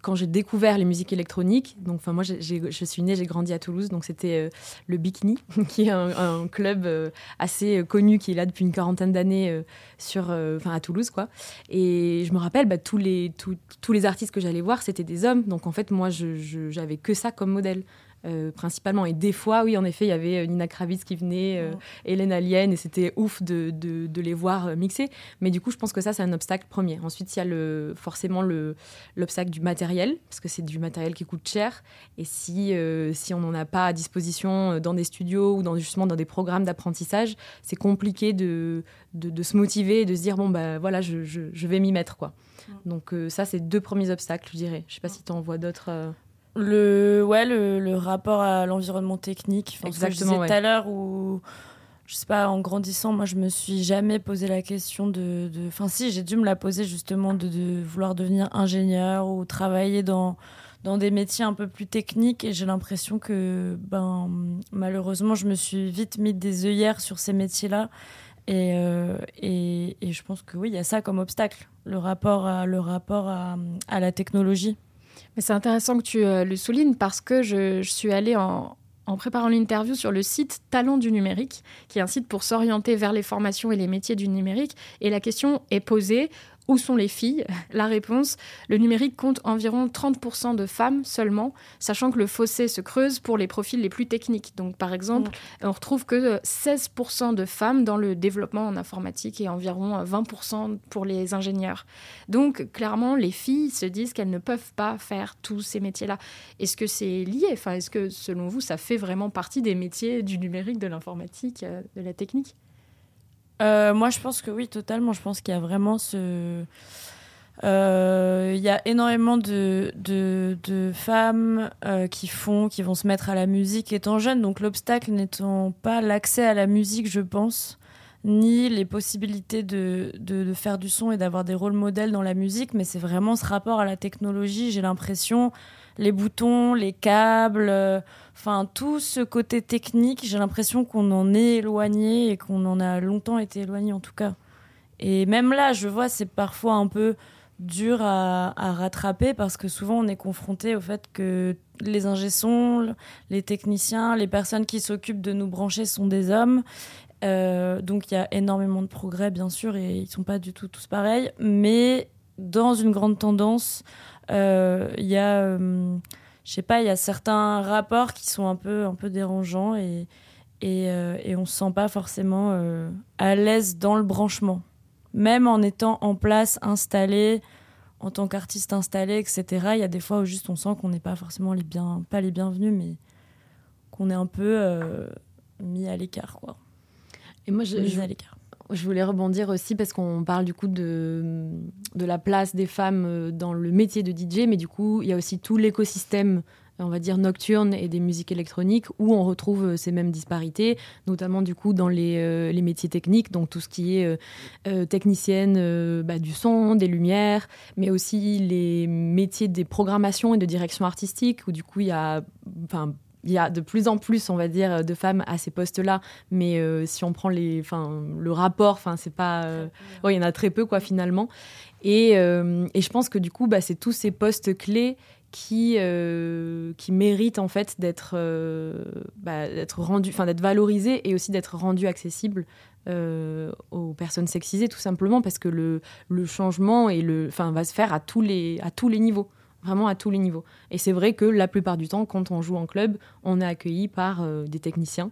quand 0.00 0.14
j'ai 0.14 0.26
découvert 0.26 0.78
les 0.78 0.84
musiques 0.84 1.12
électroniques, 1.12 1.76
donc 1.78 1.96
enfin 1.96 2.12
moi 2.12 2.24
je 2.24 2.84
suis 2.84 3.02
née, 3.02 3.16
j'ai 3.16 3.26
grandi 3.26 3.52
à 3.52 3.58
Toulouse, 3.58 3.88
donc 3.88 4.04
c'était 4.04 4.46
euh, 4.46 4.50
le 4.86 4.96
Bikini, 4.96 5.38
qui 5.68 5.82
est 5.82 5.90
un, 5.90 6.46
club 6.48 6.86
euh, 6.86 7.10
assez 7.38 7.78
euh, 7.78 7.84
connu 7.84 8.18
qui 8.18 8.32
est 8.32 8.34
là 8.34 8.46
depuis 8.46 8.64
une 8.64 8.72
quarantaine 8.72 9.12
d'années 9.12 9.62
sur, 9.98 10.24
enfin 10.30 10.72
à 10.72 10.80
Toulouse 10.80 11.10
quoi. 11.10 11.28
Et 11.68 12.24
je 12.26 12.32
me 12.32 12.38
rappelle 12.38 12.66
bah, 12.66 12.78
tous 12.78 12.96
les 12.96 13.32
tous 13.36 13.92
les 13.92 14.06
artistes 14.06 14.32
que 14.32 14.40
j'allais 14.40 14.60
voir 14.60 14.82
c'était 14.82 15.04
des 15.04 15.24
hommes, 15.24 15.42
donc 15.42 15.66
en 15.66 15.72
fait 15.72 15.90
moi 15.90 16.10
je 16.10 16.70
j'avais 16.70 16.96
que 16.96 17.14
ça 17.14 17.32
comme 17.32 17.50
modèle. 17.50 17.84
Euh, 18.24 18.52
principalement. 18.52 19.04
Et 19.04 19.14
des 19.14 19.32
fois, 19.32 19.64
oui, 19.64 19.76
en 19.76 19.84
effet, 19.84 20.04
il 20.04 20.08
y 20.08 20.12
avait 20.12 20.38
euh, 20.38 20.46
Nina 20.46 20.68
Kravitz 20.68 21.02
qui 21.02 21.16
venait, 21.16 21.58
euh, 21.58 21.72
Hélène 22.04 22.30
Alien, 22.30 22.72
et 22.72 22.76
c'était 22.76 23.12
ouf 23.16 23.42
de, 23.42 23.70
de, 23.72 24.20
les 24.20 24.32
voir 24.32 24.76
mixer. 24.76 25.08
Mais 25.40 25.50
du 25.50 25.60
coup, 25.60 25.72
je 25.72 25.76
pense 25.76 25.92
que 25.92 26.00
ça, 26.00 26.12
c'est 26.12 26.22
un 26.22 26.32
obstacle 26.32 26.66
premier. 26.68 27.00
Ensuite, 27.02 27.34
il 27.34 27.40
y 27.40 27.42
a 27.42 27.44
le, 27.44 27.94
forcément 27.96 28.42
l'obstacle 29.16 29.50
du 29.50 29.60
matériel, 29.60 30.18
parce 30.28 30.38
que 30.38 30.48
c'est 30.48 30.64
du 30.64 30.78
matériel 30.78 31.14
qui 31.14 31.24
coûte 31.24 31.48
cher. 31.48 31.82
Et 32.16 32.24
si, 32.24 32.72
si 33.12 33.34
on 33.34 33.40
n'en 33.40 33.54
a 33.54 33.64
pas 33.64 33.86
à 33.86 33.92
disposition 33.92 34.78
dans 34.78 34.94
des 34.94 35.02
studios 35.02 35.56
ou 35.56 35.64
dans, 35.64 35.76
justement 35.76 36.06
dans 36.06 36.14
des 36.14 36.24
programmes 36.24 36.62
d'apprentissage, 36.62 37.34
c'est 37.62 37.74
compliqué 37.74 38.32
de, 38.32 38.84
de, 39.14 39.42
se 39.42 39.56
motiver 39.56 40.02
et 40.02 40.04
de 40.04 40.14
se 40.14 40.22
dire, 40.22 40.36
bon, 40.36 40.48
bah 40.48 40.78
voilà, 40.78 41.00
je, 41.00 41.24
je, 41.24 41.66
vais 41.66 41.80
m'y 41.80 41.90
mettre. 41.90 42.16
quoi. 42.16 42.34
Donc 42.86 43.12
ça, 43.28 43.44
c'est 43.44 43.58
deux 43.58 43.80
premiers 43.80 44.10
obstacles, 44.10 44.48
je 44.52 44.58
dirais. 44.58 44.84
Je 44.86 44.94
sais 44.94 45.00
pas 45.00 45.08
si 45.08 45.24
tu 45.24 45.32
en 45.32 45.40
vois 45.40 45.58
d'autres. 45.58 46.14
Le, 46.54 47.24
ouais, 47.26 47.46
le, 47.46 47.78
le 47.78 47.96
rapport 47.96 48.40
à 48.40 48.66
l'environnement 48.66 49.16
technique. 49.16 49.78
Enfin, 49.78 49.88
Exactement. 49.88 50.46
tout 50.46 50.52
à 50.52 50.60
l'heure 50.60 50.86
où, 50.86 51.40
je 52.06 52.14
sais 52.14 52.26
pas, 52.26 52.48
en 52.48 52.60
grandissant, 52.60 53.12
moi, 53.12 53.24
je 53.24 53.36
me 53.36 53.48
suis 53.48 53.82
jamais 53.82 54.18
posé 54.18 54.46
la 54.46 54.60
question 54.60 55.06
de. 55.06 55.50
Enfin, 55.68 55.88
si, 55.88 56.10
j'ai 56.10 56.22
dû 56.22 56.36
me 56.36 56.44
la 56.44 56.56
poser 56.56 56.84
justement 56.84 57.32
de, 57.32 57.48
de, 57.48 57.82
vouloir 57.82 58.14
devenir 58.14 58.48
ingénieur 58.52 59.28
ou 59.28 59.46
travailler 59.46 60.02
dans, 60.02 60.36
dans 60.84 60.98
des 60.98 61.10
métiers 61.10 61.44
un 61.44 61.54
peu 61.54 61.68
plus 61.68 61.86
techniques. 61.86 62.44
Et 62.44 62.52
j'ai 62.52 62.66
l'impression 62.66 63.18
que, 63.18 63.78
ben, 63.80 64.30
malheureusement, 64.72 65.34
je 65.34 65.46
me 65.46 65.54
suis 65.54 65.90
vite 65.90 66.18
mis 66.18 66.34
des 66.34 66.66
œillères 66.66 67.00
sur 67.00 67.18
ces 67.18 67.32
métiers-là. 67.32 67.88
Et, 68.46 68.74
euh, 68.76 69.16
et, 69.38 69.96
et, 70.00 70.12
je 70.12 70.22
pense 70.22 70.42
que 70.42 70.58
oui, 70.58 70.68
il 70.68 70.74
y 70.74 70.78
a 70.78 70.84
ça 70.84 71.00
comme 71.00 71.20
obstacle, 71.20 71.68
le 71.84 71.96
rapport 71.96 72.44
à, 72.44 72.66
le 72.66 72.80
rapport 72.80 73.28
à, 73.28 73.56
à 73.86 74.00
la 74.00 74.10
technologie. 74.10 74.76
Mais 75.36 75.42
c'est 75.42 75.52
intéressant 75.52 75.98
que 75.98 76.02
tu 76.02 76.24
euh, 76.24 76.44
le 76.44 76.56
soulignes 76.56 76.94
parce 76.94 77.20
que 77.20 77.42
je, 77.42 77.82
suis 77.82 78.12
allée 78.12 78.36
en, 78.36 78.76
en 79.06 79.16
préparant 79.16 79.48
l'interview 79.48 79.94
sur 79.94 80.12
le 80.12 80.22
site 80.22 80.60
Talent 80.70 80.98
du 80.98 81.10
numérique, 81.10 81.62
qui 81.88 81.98
est 81.98 82.02
un 82.02 82.06
site 82.06 82.28
pour 82.28 82.42
s'orienter 82.42 82.96
vers 82.96 83.12
les 83.12 83.22
formations 83.22 83.72
et 83.72 83.76
les 83.76 83.86
métiers 83.86 84.16
du 84.16 84.28
numérique. 84.28 84.76
Et 85.00 85.10
la 85.10 85.20
question 85.20 85.62
est 85.70 85.80
posée 85.80 86.30
où 86.72 86.78
sont 86.78 86.96
les 86.96 87.08
filles? 87.08 87.44
La 87.72 87.86
réponse, 87.86 88.36
le 88.68 88.78
numérique 88.78 89.16
compte 89.16 89.40
environ 89.44 89.86
30% 89.86 90.56
de 90.56 90.66
femmes 90.66 91.04
seulement, 91.04 91.54
sachant 91.78 92.10
que 92.10 92.18
le 92.18 92.26
fossé 92.26 92.68
se 92.68 92.80
creuse 92.80 93.20
pour 93.20 93.38
les 93.38 93.46
profils 93.46 93.80
les 93.80 93.88
plus 93.88 94.06
techniques. 94.06 94.52
Donc 94.56 94.76
par 94.76 94.92
exemple, 94.92 95.30
mm. 95.30 95.66
on 95.66 95.72
retrouve 95.72 96.06
que 96.06 96.38
16% 96.38 97.34
de 97.34 97.44
femmes 97.44 97.84
dans 97.84 97.96
le 97.96 98.14
développement 98.14 98.66
en 98.66 98.76
informatique 98.76 99.40
et 99.40 99.48
environ 99.48 100.02
20% 100.04 100.78
pour 100.90 101.04
les 101.04 101.34
ingénieurs. 101.34 101.86
Donc 102.28 102.72
clairement, 102.72 103.16
les 103.16 103.30
filles 103.30 103.70
se 103.70 103.86
disent 103.86 104.12
qu'elles 104.12 104.30
ne 104.30 104.38
peuvent 104.38 104.72
pas 104.74 104.98
faire 104.98 105.36
tous 105.36 105.60
ces 105.60 105.80
métiers-là. 105.80 106.18
Est-ce 106.58 106.76
que 106.76 106.86
c'est 106.86 107.24
lié? 107.24 107.48
Enfin, 107.52 107.72
Est-ce 107.72 107.90
que 107.90 108.08
selon 108.08 108.48
vous, 108.48 108.60
ça 108.60 108.76
fait 108.76 108.96
vraiment 108.96 109.30
partie 109.30 109.62
des 109.62 109.74
métiers 109.74 110.22
du 110.22 110.38
numérique, 110.38 110.78
de 110.78 110.86
l'informatique, 110.86 111.62
euh, 111.62 111.82
de 111.96 112.02
la 112.02 112.14
technique? 112.14 112.56
Euh, 113.62 113.94
moi, 113.94 114.10
je 114.10 114.20
pense 114.20 114.42
que 114.42 114.50
oui, 114.50 114.68
totalement. 114.68 115.12
Je 115.12 115.22
pense 115.22 115.40
qu'il 115.40 115.54
y 115.54 115.56
a 115.56 115.60
vraiment 115.60 115.98
ce. 115.98 116.64
Euh, 117.64 118.52
il 118.56 118.60
y 118.60 118.70
a 118.70 118.80
énormément 118.88 119.36
de, 119.36 119.92
femmes 120.94 121.70
euh, 121.84 122.08
qui 122.08 122.26
font, 122.26 122.68
qui 122.68 122.82
vont 122.82 122.94
se 122.94 123.06
mettre 123.06 123.30
à 123.30 123.34
la 123.34 123.46
musique 123.46 123.92
étant 123.92 124.18
jeunes. 124.18 124.42
Donc 124.42 124.60
l'obstacle 124.60 125.12
n'étant 125.12 125.72
pas 125.82 126.00
l'accès 126.00 126.44
à 126.44 126.54
la 126.54 126.66
musique, 126.66 127.08
je 127.08 127.20
pense, 127.20 127.78
ni 128.24 128.68
les 128.68 128.84
possibilités 128.84 129.62
de, 129.62 130.12
de, 130.18 130.54
faire 130.54 130.78
du 130.78 130.88
son 130.88 131.10
et 131.10 131.16
d'avoir 131.16 131.44
des 131.44 131.54
rôles 131.54 131.72
modèles 131.72 132.12
dans 132.12 132.22
la 132.22 132.34
musique, 132.34 132.72
mais 132.72 132.84
c'est 132.84 132.98
vraiment 132.98 133.34
ce 133.34 133.44
rapport 133.44 133.80
à 133.80 133.84
la 133.84 133.96
technologie. 133.96 134.70
J'ai 134.70 134.80
l'impression, 134.80 135.50
les 135.98 136.12
boutons, 136.12 136.74
les 136.74 136.92
câbles 136.92 138.02
Enfin, 138.34 138.68
tout 138.72 138.98
ce 138.98 139.20
côté 139.20 139.62
technique, 139.62 140.24
j'ai 140.24 140.38
l'impression 140.38 140.84
qu'on 140.84 141.10
en 141.12 141.34
est 141.34 141.56
éloigné 141.56 142.30
et 142.30 142.36
qu'on 142.36 142.64
en 142.64 142.80
a 142.80 143.00
longtemps 143.00 143.38
été 143.38 143.60
éloigné 143.60 143.92
en 143.92 144.00
tout 144.00 144.14
cas. 144.14 144.34
Et 144.98 145.26
même 145.26 145.52
là, 145.52 145.72
je 145.72 145.88
vois, 145.88 146.08
c'est 146.08 146.26
parfois 146.26 146.74
un 146.74 146.86
peu 146.86 147.14
dur 147.58 148.00
à, 148.00 148.52
rattraper 148.56 149.34
parce 149.34 149.56
que 149.56 149.68
souvent 149.68 149.98
on 149.98 150.08
est 150.08 150.16
confronté 150.16 150.74
au 150.74 150.80
fait 150.80 151.04
que 151.12 151.56
les 151.80 152.06
ingé 152.06 152.28
les 153.30 153.42
techniciens, 153.42 154.16
les 154.16 154.26
personnes 154.26 154.66
qui 154.66 154.80
s'occupent 154.80 155.20
de 155.20 155.32
nous 155.32 155.46
brancher 155.46 155.84
sont 155.84 156.06
des 156.06 156.30
hommes. 156.30 156.62
Euh, 157.22 157.80
donc 157.80 158.10
il 158.10 158.14
y 158.14 158.16
a 158.16 158.26
énormément 158.32 158.82
de 158.82 158.88
progrès 158.88 159.30
bien 159.30 159.48
sûr 159.48 159.76
et 159.76 159.98
ils 159.98 160.08
sont 160.08 160.24
pas 160.24 160.38
du 160.38 160.52
tout 160.52 160.68
tous 160.68 160.86
pareils. 160.86 161.30
Mais 161.38 162.10
dans 162.38 162.74
une 162.74 162.90
grande 162.90 163.18
tendance, 163.18 163.84
euh, 164.30 164.92
il 164.98 165.06
y 165.06 165.16
a 165.16 165.40
euh, 165.42 165.96
je 166.44 166.52
sais 166.52 166.62
pas, 166.62 166.80
il 166.80 166.86
y 166.86 166.90
a 166.90 166.96
certains 166.96 167.62
rapports 167.62 168.12
qui 168.12 168.28
sont 168.28 168.48
un 168.48 168.56
peu, 168.56 168.84
un 168.84 168.94
peu 168.94 169.10
dérangeants 169.10 169.76
et, 169.76 170.08
et, 170.60 170.86
et 170.86 171.36
on 171.36 171.44
se 171.44 171.56
sent 171.56 171.72
pas 171.72 171.88
forcément 171.88 172.50
à 173.18 173.34
l'aise 173.36 173.78
dans 173.78 173.94
le 173.94 174.02
branchement. 174.02 174.62
Même 175.14 175.46
en 175.46 175.62
étant 175.62 175.98
en 176.00 176.14
place, 176.16 176.58
installé, 176.62 177.42
en 178.00 178.10
tant 178.10 178.26
qu'artiste 178.26 178.72
installé, 178.72 179.18
etc., 179.18 179.44
il 179.74 179.80
y 179.80 179.84
a 179.84 179.88
des 179.88 180.00
fois 180.00 180.20
où 180.20 180.24
juste 180.24 180.50
on 180.50 180.56
sent 180.56 180.70
qu'on 180.80 180.88
n'est 180.88 181.00
pas 181.00 181.14
forcément 181.14 181.52
les 181.52 181.62
bien, 181.62 182.04
pas 182.10 182.20
les 182.20 182.32
bienvenus, 182.32 182.72
mais 182.72 182.96
qu'on 183.92 184.10
est 184.10 184.14
un 184.14 184.26
peu 184.26 185.08
mis 185.60 185.86
à 185.86 185.96
l'écart, 185.96 186.38
quoi. 186.40 186.56
Et 187.46 187.50
moi, 187.50 187.64
je, 187.64 188.84
voulais 188.84 189.04
rebondir 189.04 189.48
aussi 189.48 189.74
parce 189.74 189.92
qu'on 189.92 190.24
parle 190.24 190.44
du 190.44 190.54
coup 190.54 190.68
de, 190.68 191.48
de 191.94 192.04
la 192.04 192.18
place 192.18 192.54
des 192.54 192.66
femmes 192.66 193.30
dans 193.32 193.52
le 193.52 193.70
métier 193.70 194.02
de 194.02 194.12
DJ, 194.12 194.46
mais 194.48 194.56
du 194.56 194.68
coup, 194.68 195.02
il 195.02 195.08
y 195.08 195.12
a 195.12 195.16
aussi 195.16 195.38
tout 195.38 195.56
l'écosystème 195.56 196.42
on 196.78 196.88
va 196.88 196.98
dire 196.98 197.18
nocturne 197.18 197.74
et 197.74 197.88
des 197.88 198.00
musiques 198.00 198.32
électroniques 198.32 198.86
où 198.98 199.14
on 199.14 199.24
retrouve 199.24 199.64
euh, 199.64 199.76
ces 199.76 199.92
mêmes 199.92 200.10
disparités, 200.10 200.78
notamment 201.06 201.42
du 201.42 201.54
coup 201.54 201.72
dans 201.72 201.88
les, 201.88 202.16
euh, 202.18 202.52
les 202.52 202.62
métiers 202.62 202.88
techniques, 202.88 203.30
donc 203.30 203.50
tout 203.50 203.60
ce 203.60 203.68
qui 203.68 203.96
est 203.96 204.18
euh, 204.66 204.84
technicienne 204.86 206.02
bah, 206.02 206.18
du 206.18 206.32
son, 206.32 206.74
des 206.74 206.86
lumières, 206.86 207.48
mais 207.76 207.90
aussi 207.90 208.38
les 208.38 208.86
métiers 208.86 209.48
des 209.48 209.64
programmations 209.64 210.34
et 210.34 210.38
de 210.38 210.46
direction 210.46 210.84
artistique 210.84 211.46
où 211.46 211.52
du 211.52 211.62
coup 211.62 211.80
il 211.80 211.86
y 211.86 211.92
a, 211.92 212.24
il 213.24 213.30
y 213.30 213.38
a 213.38 213.50
de 213.50 213.60
plus 213.60 213.88
en 213.88 213.98
plus, 213.98 214.30
on 214.30 214.36
va 214.36 214.48
dire, 214.48 214.84
de 214.84 214.94
femmes 214.94 215.22
à 215.26 215.38
ces 215.38 215.50
postes-là, 215.50 216.00
mais 216.30 216.60
si 216.86 217.04
on 217.04 217.12
prend 217.12 217.28
les, 217.28 217.60
enfin, 217.60 218.02
le 218.18 218.32
rapport, 218.32 218.74
enfin, 218.74 218.96
c'est 218.96 219.14
pas, 219.14 219.46
il 220.04 220.12
y 220.12 220.18
en 220.18 220.22
a 220.22 220.32
très 220.32 220.50
peu 220.50 220.66
quoi 220.66 220.80
finalement. 220.80 221.28
Et, 221.82 222.12
et 222.12 222.80
je 222.80 222.88
pense 222.90 223.08
que 223.08 223.18
du 223.18 223.30
coup, 223.30 223.46
bah, 223.46 223.60
c'est 223.60 223.76
tous 223.76 223.92
ces 223.92 224.10
postes 224.10 224.56
clés 224.56 224.96
qui, 225.32 225.76
euh, 225.78 226.74
qui 226.76 226.92
mérite 226.92 227.38
en 227.38 227.48
fait 227.48 227.74
d'être 227.80 228.12
euh, 228.14 228.84
bah, 229.16 229.48
d'être 229.48 229.80
rendu, 229.80 230.10
enfin 230.10 230.26
d'être 230.26 230.42
valorisé 230.42 231.08
et 231.08 231.14
aussi 231.14 231.32
d'être 231.32 231.56
rendu 231.56 231.86
accessible 231.86 232.44
euh, 232.88 233.50
aux 233.70 233.94
personnes 233.94 234.26
sexisées 234.26 234.68
tout 234.68 234.78
simplement 234.78 235.22
parce 235.22 235.38
que 235.38 235.48
le, 235.48 235.80
le 236.08 236.26
changement 236.26 236.90
et 236.90 237.00
le, 237.00 237.26
enfin 237.28 237.50
va 237.50 237.64
se 237.64 237.72
faire 237.72 237.92
à 237.92 237.98
tous 237.98 238.20
les 238.20 238.60
à 238.62 238.70
tous 238.70 238.88
les 238.88 239.00
niveaux 239.00 239.28
vraiment 239.62 239.86
à 239.86 239.94
tous 239.94 240.10
les 240.10 240.18
niveaux. 240.18 240.44
Et 240.70 240.78
c'est 240.78 240.92
vrai 240.92 241.12
que 241.12 241.24
la 241.24 241.48
plupart 241.48 241.76
du 241.76 241.88
temps 241.88 242.04
quand 242.04 242.30
on 242.30 242.42
joue 242.42 242.56
en 242.56 242.66
club 242.66 242.96
on 243.22 243.40
est 243.40 243.46
accueilli 243.46 243.88
par 243.88 244.26
des 244.46 244.58
techniciens. 244.58 245.10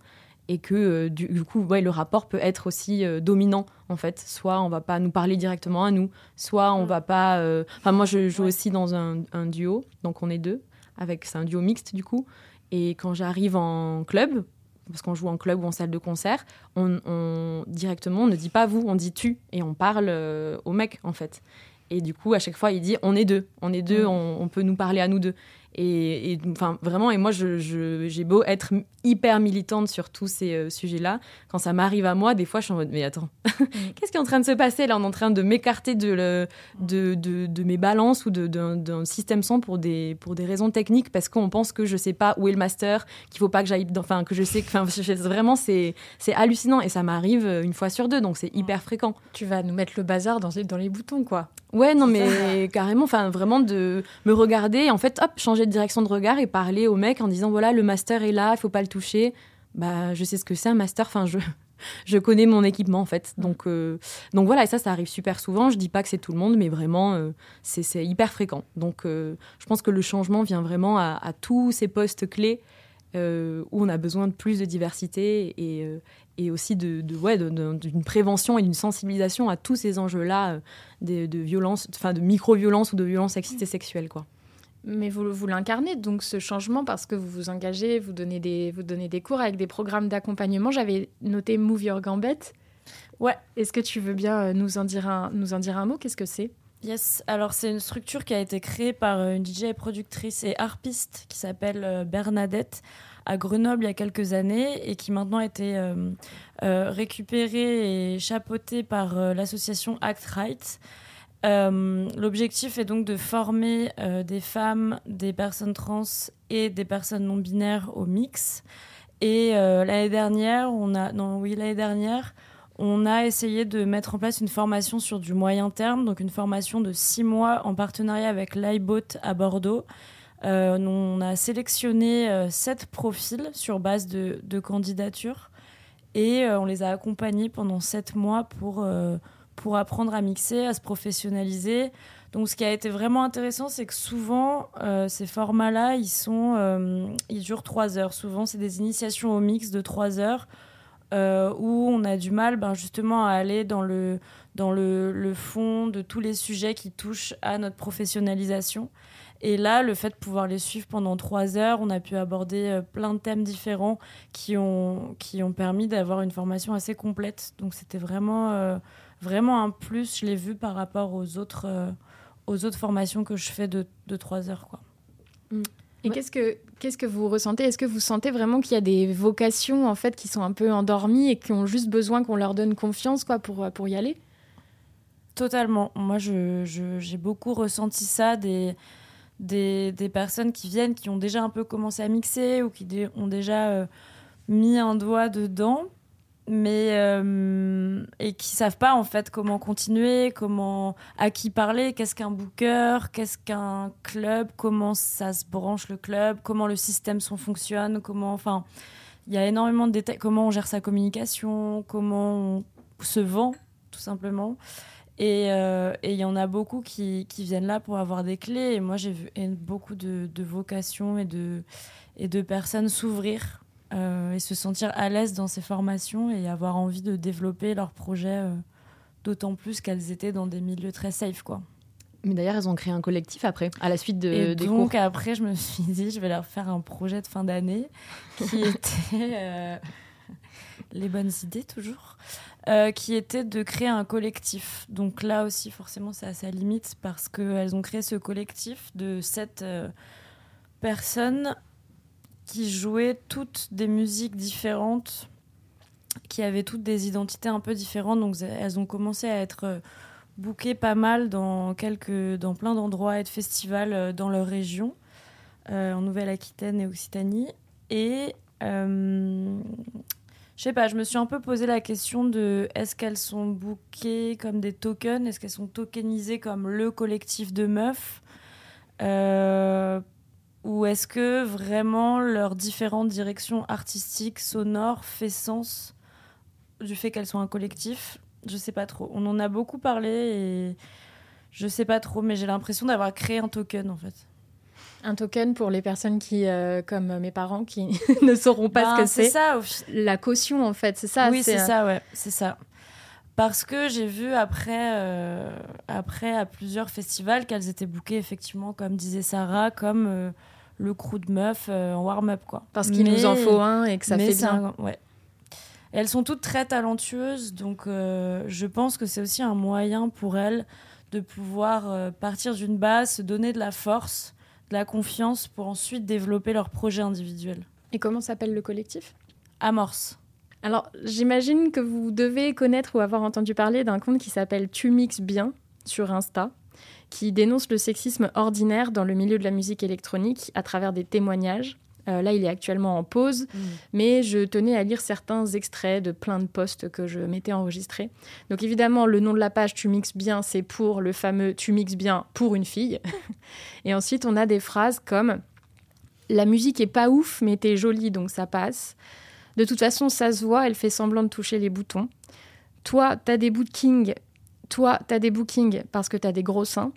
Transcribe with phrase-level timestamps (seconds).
[0.50, 4.18] Et que euh, du, coup ouais, le rapport peut être aussi euh, dominant en fait.
[4.18, 6.88] Soit on va pas nous parler directement à nous soit on mm.
[6.88, 9.84] va pas euh, enfin moi je joue aussi dans un, duo.
[10.02, 10.60] Donc on est deux.
[10.98, 12.26] Avec c'est un duo mixte du coup.
[12.72, 14.44] Et quand j'arrive en club
[14.90, 18.48] parce qu'on joue en club ou en salle de concert on, directement on ne dit
[18.48, 19.38] pas vous on dit tu.
[19.52, 20.10] Et on parle
[20.64, 21.42] au mec en fait
[21.90, 24.08] et du coup à chaque fois il dit on est deux on est deux mm.
[24.08, 25.34] on, on peut nous parler à nous deux
[25.76, 28.72] et, enfin, vraiment, et moi, j'ai je, beau être
[29.04, 31.20] hyper militante sur tous ces euh, sujets-là.
[31.48, 33.64] Quand ça m'arrive à moi, des fois, je suis en mode, mais attends, mm.
[33.94, 34.96] qu'est-ce qui est en train de se passer là?
[34.98, 36.48] On est en train de m'écarter de, le,
[36.80, 41.10] de, de, de, mes balances ou d'un système son pour des, pour des raisons techniques
[41.10, 43.68] parce qu'on pense que je sais pas où est le master, qu'il faut pas que
[43.68, 45.94] j'aille, enfin, que je sais, enfin, vraiment, c'est
[46.34, 49.14] hallucinant et ça m'arrive euh, une fois sur deux, donc c'est hyper fréquent.
[49.32, 51.48] Tu vas nous mettre le bazar dans, dans les boutons, quoi.
[51.72, 56.02] Ouais, non, mais carrément, enfin, vraiment de me regarder, en fait, hop, changer de direction
[56.02, 58.68] de regard et parler au mec en disant voilà, le master est là, il faut
[58.68, 59.34] pas le toucher.
[59.74, 61.38] Bah, je sais ce que c'est un master, enfin, je.
[62.04, 63.98] Je connais mon équipement en fait, donc euh,
[64.34, 65.70] donc voilà et ça ça arrive super souvent.
[65.70, 67.30] Je dis pas que c'est tout le monde, mais vraiment euh,
[67.62, 68.64] c'est hyper fréquent.
[68.76, 72.60] Donc euh, je pense que le changement vient vraiment à, à tous ces postes clés
[73.14, 73.18] où
[73.72, 75.84] on a besoin de plus de diversité et,
[76.40, 80.60] et aussi de, de ouais, d'une prévention et d'une sensibilisation à tous ces enjeux-là euh,
[81.02, 84.26] de, de violence, enfin de micro-violence ou de violence sexiste et sexuelle, quoi.
[84.82, 88.70] Mais vous, vous l'incarnez donc ce changement parce que vous vous engagez, vous donnez des,
[88.70, 90.70] vous donnez des cours avec des programmes d'accompagnement.
[90.70, 92.54] J'avais noté Move Your Gambette.
[93.18, 93.36] Ouais.
[93.56, 95.98] Est-ce que tu veux bien euh, nous en dire un, nous en dire un mot?
[95.98, 96.50] Qu'est-ce que c'est?
[96.82, 100.54] Yes, alors c'est une structure qui a été créée par euh, une DJ productrice et
[100.56, 102.80] harpiste qui s'appelle Bernadette
[103.26, 106.10] à Grenoble il y a quelques années et qui maintenant a été euh,
[106.62, 110.80] euh, récupéré et chapeauté par euh, l'association Act Right.
[111.42, 113.90] L'objectif est donc de former
[114.26, 116.02] des femmes, des personnes trans
[116.50, 118.62] et des personnes non binaires au mix.
[119.22, 122.34] Et l'année dernière, on a oui l'année dernière,
[122.82, 126.30] on a essayé de mettre en place une formation sur du moyen terme, donc une
[126.30, 129.84] formation de six mois en partenariat avec l'iBot à Bordeaux,
[130.44, 135.50] euh, on a sélectionné euh, sept profils sur base de, candidatures
[136.14, 138.86] et euh, on les a accompagnés pendant sept mois pour,
[139.56, 141.92] pour apprendre à mixer, à se professionnaliser.
[142.32, 144.70] Donc, ce qui a été vraiment intéressant, c'est que souvent,
[145.08, 148.12] ces formats-là, ils, sont, ils durent trois heures.
[148.12, 150.46] Souvent, c'est des initiations au mix de trois heures
[151.12, 154.20] où on a du mal ben, justement à aller dans le,
[154.54, 158.90] dans le fond de tous les sujets qui touchent à notre professionnalisation.
[159.42, 162.66] Et là, le fait de pouvoir les suivre pendant trois heures, on a pu aborder
[162.66, 163.98] euh, plein de thèmes différents
[164.32, 167.54] qui ont, qui ont permis d'avoir une formation assez complète.
[167.58, 168.78] Donc c'était vraiment, euh,
[169.22, 171.90] vraiment un plus, je l'ai vu par rapport aux autres, euh,
[172.46, 174.68] aux autres formations que je fais de, de trois heures.
[174.68, 174.80] Quoi.
[175.50, 175.62] Mm.
[176.02, 177.64] Et qu'est-ce que qu'est-ce que vous ressentez?
[177.64, 180.52] Est-ce que vous sentez vraiment qu'il y a des vocations en fait qui sont un
[180.52, 183.96] peu endormies et qui ont juste besoin qu'on leur donne confiance quoi pour pour y
[183.96, 184.16] aller?
[185.34, 185.92] Totalement.
[185.94, 188.74] Moi, j'ai je, beaucoup ressenti ça des
[189.40, 193.26] des, personnes qui viennent, qui ont déjà un peu commencé à mixer ou qui ont
[193.26, 193.86] déjà euh,
[194.48, 195.84] mis un doigt dedans,
[196.48, 202.14] mais euh, et qui savent pas en fait comment continuer, comment à qui parler, qu'est-ce
[202.14, 207.36] qu'un booker, qu'est-ce qu'un club, comment ça se branche le club, comment le système son
[207.36, 208.64] fonctionne, comment, enfin,
[209.26, 212.64] il y a énormément de détails, comment on gère sa communication, comment on
[213.00, 213.54] se vend
[213.90, 214.56] tout simplement.
[215.20, 218.74] Euh, et il y en a beaucoup qui, qui, viennent là pour avoir des clés.
[218.74, 221.62] Et moi, j'ai vu beaucoup de, de, vocations et de,
[222.16, 226.76] et de personnes s'ouvrir euh, et se sentir à l'aise dans ces formations et avoir
[226.76, 228.54] envie de développer leurs projets, euh,
[229.24, 231.42] d'autant plus qu'elles étaient dans des milieux très safe.
[231.42, 231.60] Quoi.
[232.24, 234.94] Mais d'ailleurs, elles ont créé un collectif après, à la suite de, et des donc,
[234.94, 237.88] après, je me suis dit, je vais leur faire un projet de fin d'année
[238.36, 239.80] qui était
[240.92, 242.16] les bonnes idées toujours,
[242.68, 244.86] euh, qui était de créer un collectif.
[244.88, 249.20] Donc là aussi, forcément, c'est à sa limite parce qu'elles ont créé ce collectif de
[249.20, 249.88] sept euh,
[250.80, 251.54] personnes
[252.46, 255.28] qui jouaient toutes des musiques différentes,
[256.28, 258.20] qui avaient toutes des identités un peu différentes.
[258.20, 259.78] Donc elles ont commencé à être euh,
[260.38, 264.94] bookées pas mal dans, quelques, dans plein d'endroits et de festivals dans leur région,
[265.68, 267.48] en Nouvelle-Aquitaine et Occitanie.
[267.90, 268.34] Et
[270.60, 273.46] je sais pas, je me suis un peu posé la question de est-ce qu'elles sont
[273.46, 275.26] bookées comme des tokens?
[275.26, 278.20] Est-ce qu'elles sont tokenisées comme le collectif de meufs?
[279.00, 280.02] Euh,
[280.64, 285.94] Ou est-ce que vraiment leurs différentes directions artistiques, sonores, fait sens
[286.82, 288.18] du fait qu'elles sont un collectif?
[288.44, 289.10] Je sais pas trop.
[289.14, 290.76] On en a beaucoup parlé et
[291.52, 294.26] je sais pas trop, mais j'ai l'impression d'avoir créé un token en fait.
[295.02, 297.86] Un token pour les personnes qui, euh, comme mes parents, qui
[298.22, 299.30] ne sauront pas ce Ben, que c'est.
[299.30, 299.58] ça.
[299.58, 301.30] au La caution, en fait, c'est ça.
[301.30, 302.58] oui, c'est euh, ça, ouais, c'est ça.
[303.36, 305.48] Parce que j'ai vu après, euh,
[305.88, 310.30] après à plusieurs festivals qu'elles étaient bookées effectivement, comme disait Sarah, comme euh,
[310.76, 312.64] le crew de meufs en warm-up quoi.
[312.74, 314.72] Parce qu'il nous en faut un et que ça fait c'est bien.
[314.78, 314.98] un- ouais.
[315.94, 320.36] Et elles sont toutes très talentueuses, donc je pense que c'est aussi un moyen pour
[320.36, 320.66] elles
[321.12, 324.34] de pouvoir partir d'une base, se donner de la force,
[324.70, 327.64] la confiance pour ensuite développer leur projet individuel.
[327.92, 329.14] Et comment s'appelle le collectif?
[329.60, 330.18] Amorce.
[330.62, 334.90] Alors, j'imagine que vous devez connaître ou avoir entendu parler d'un compte qui s'appelle Tu
[334.90, 335.52] mixes bien
[335.84, 336.50] sur Insta,
[337.08, 341.04] qui dénonce le sexisme ordinaire dans le milieu de la musique électronique à travers des
[341.04, 341.78] témoignages.
[342.10, 343.46] Euh, là, il est actuellement en pause,
[343.92, 348.10] mais je tenais à lire certains extraits de plein de posts que je m'étais enregistrés.
[348.50, 351.72] Donc évidemment, le nom de la page Tu mixes bien, c'est pour le fameux Tu
[351.72, 353.00] mixes bien pour une fille.
[353.84, 355.40] Et ensuite, on a des phrases comme
[356.28, 358.96] La musique est pas ouf, mais t'es jolie, donc ça passe.
[359.56, 362.08] De toute façon, ça se voit, elle fait semblant de toucher les boutons.
[362.84, 364.14] Toi, t'as des bookings.
[364.68, 366.92] Toi, t'as des bookings parce que t'as des gros seins.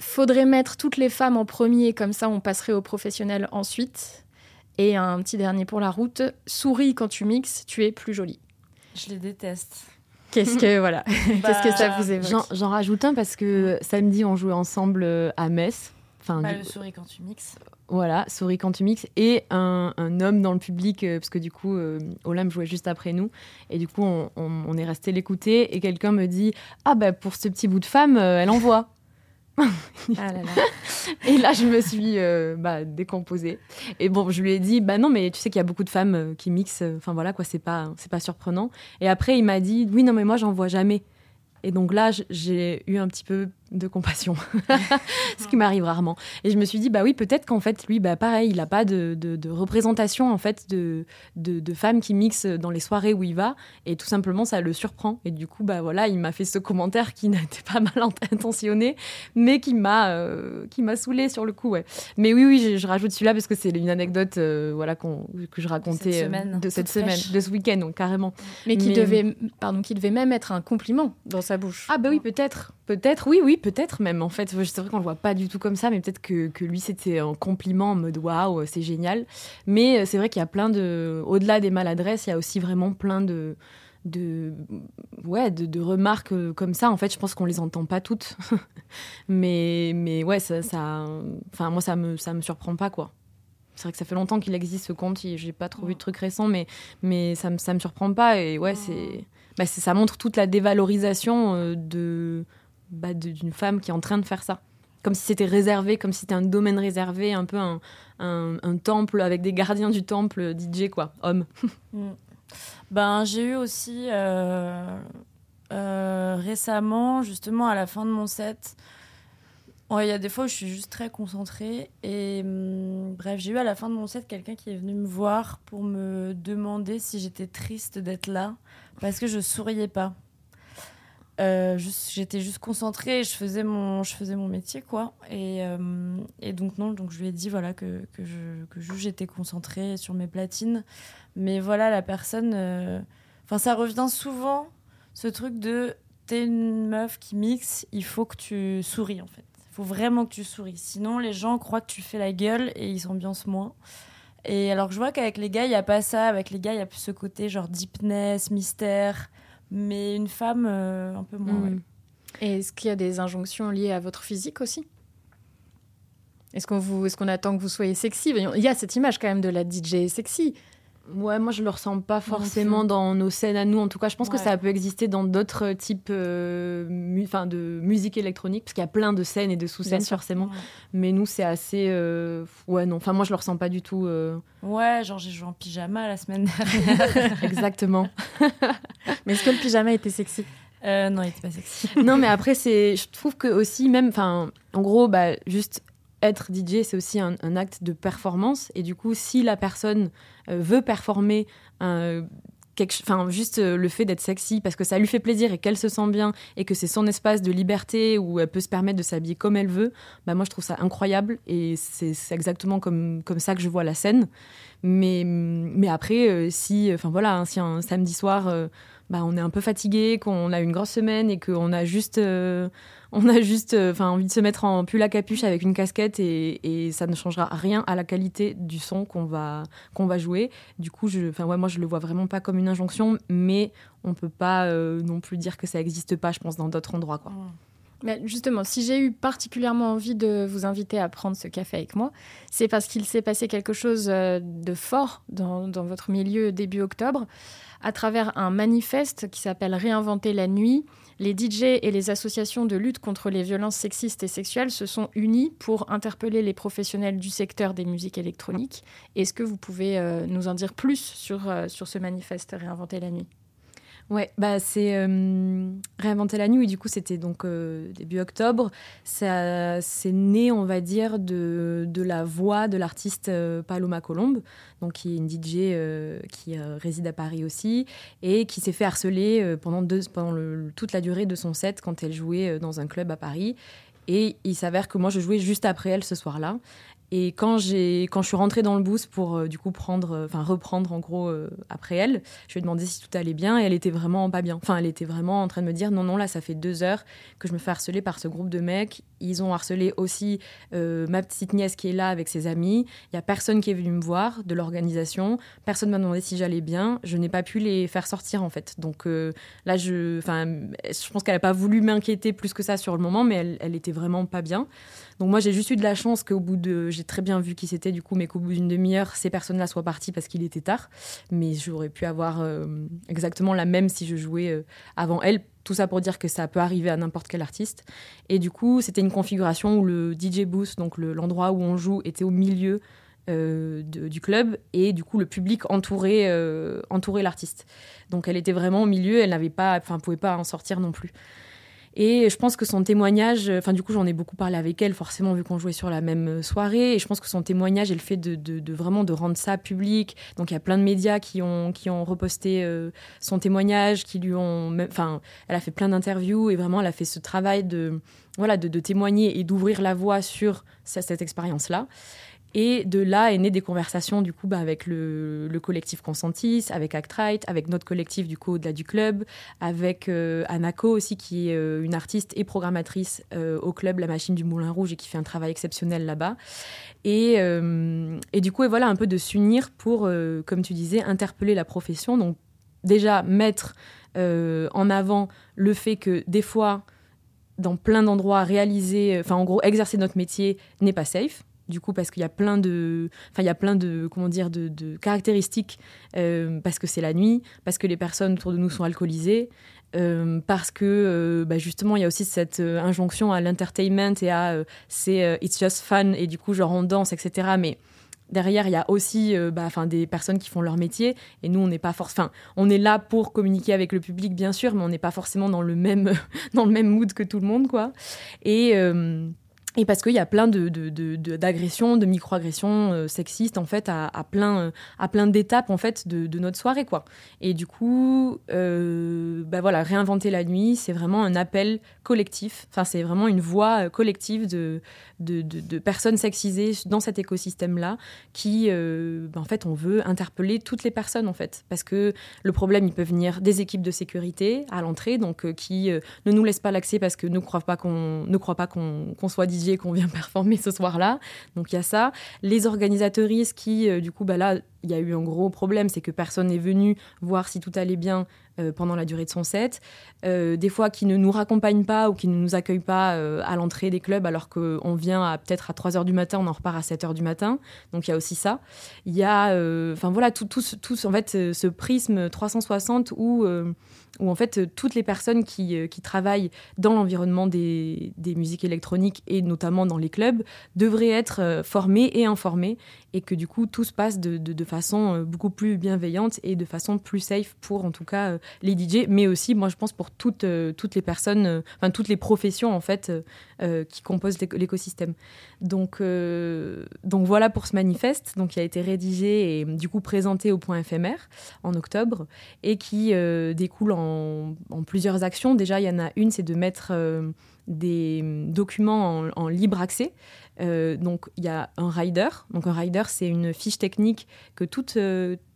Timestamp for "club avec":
368.84-370.08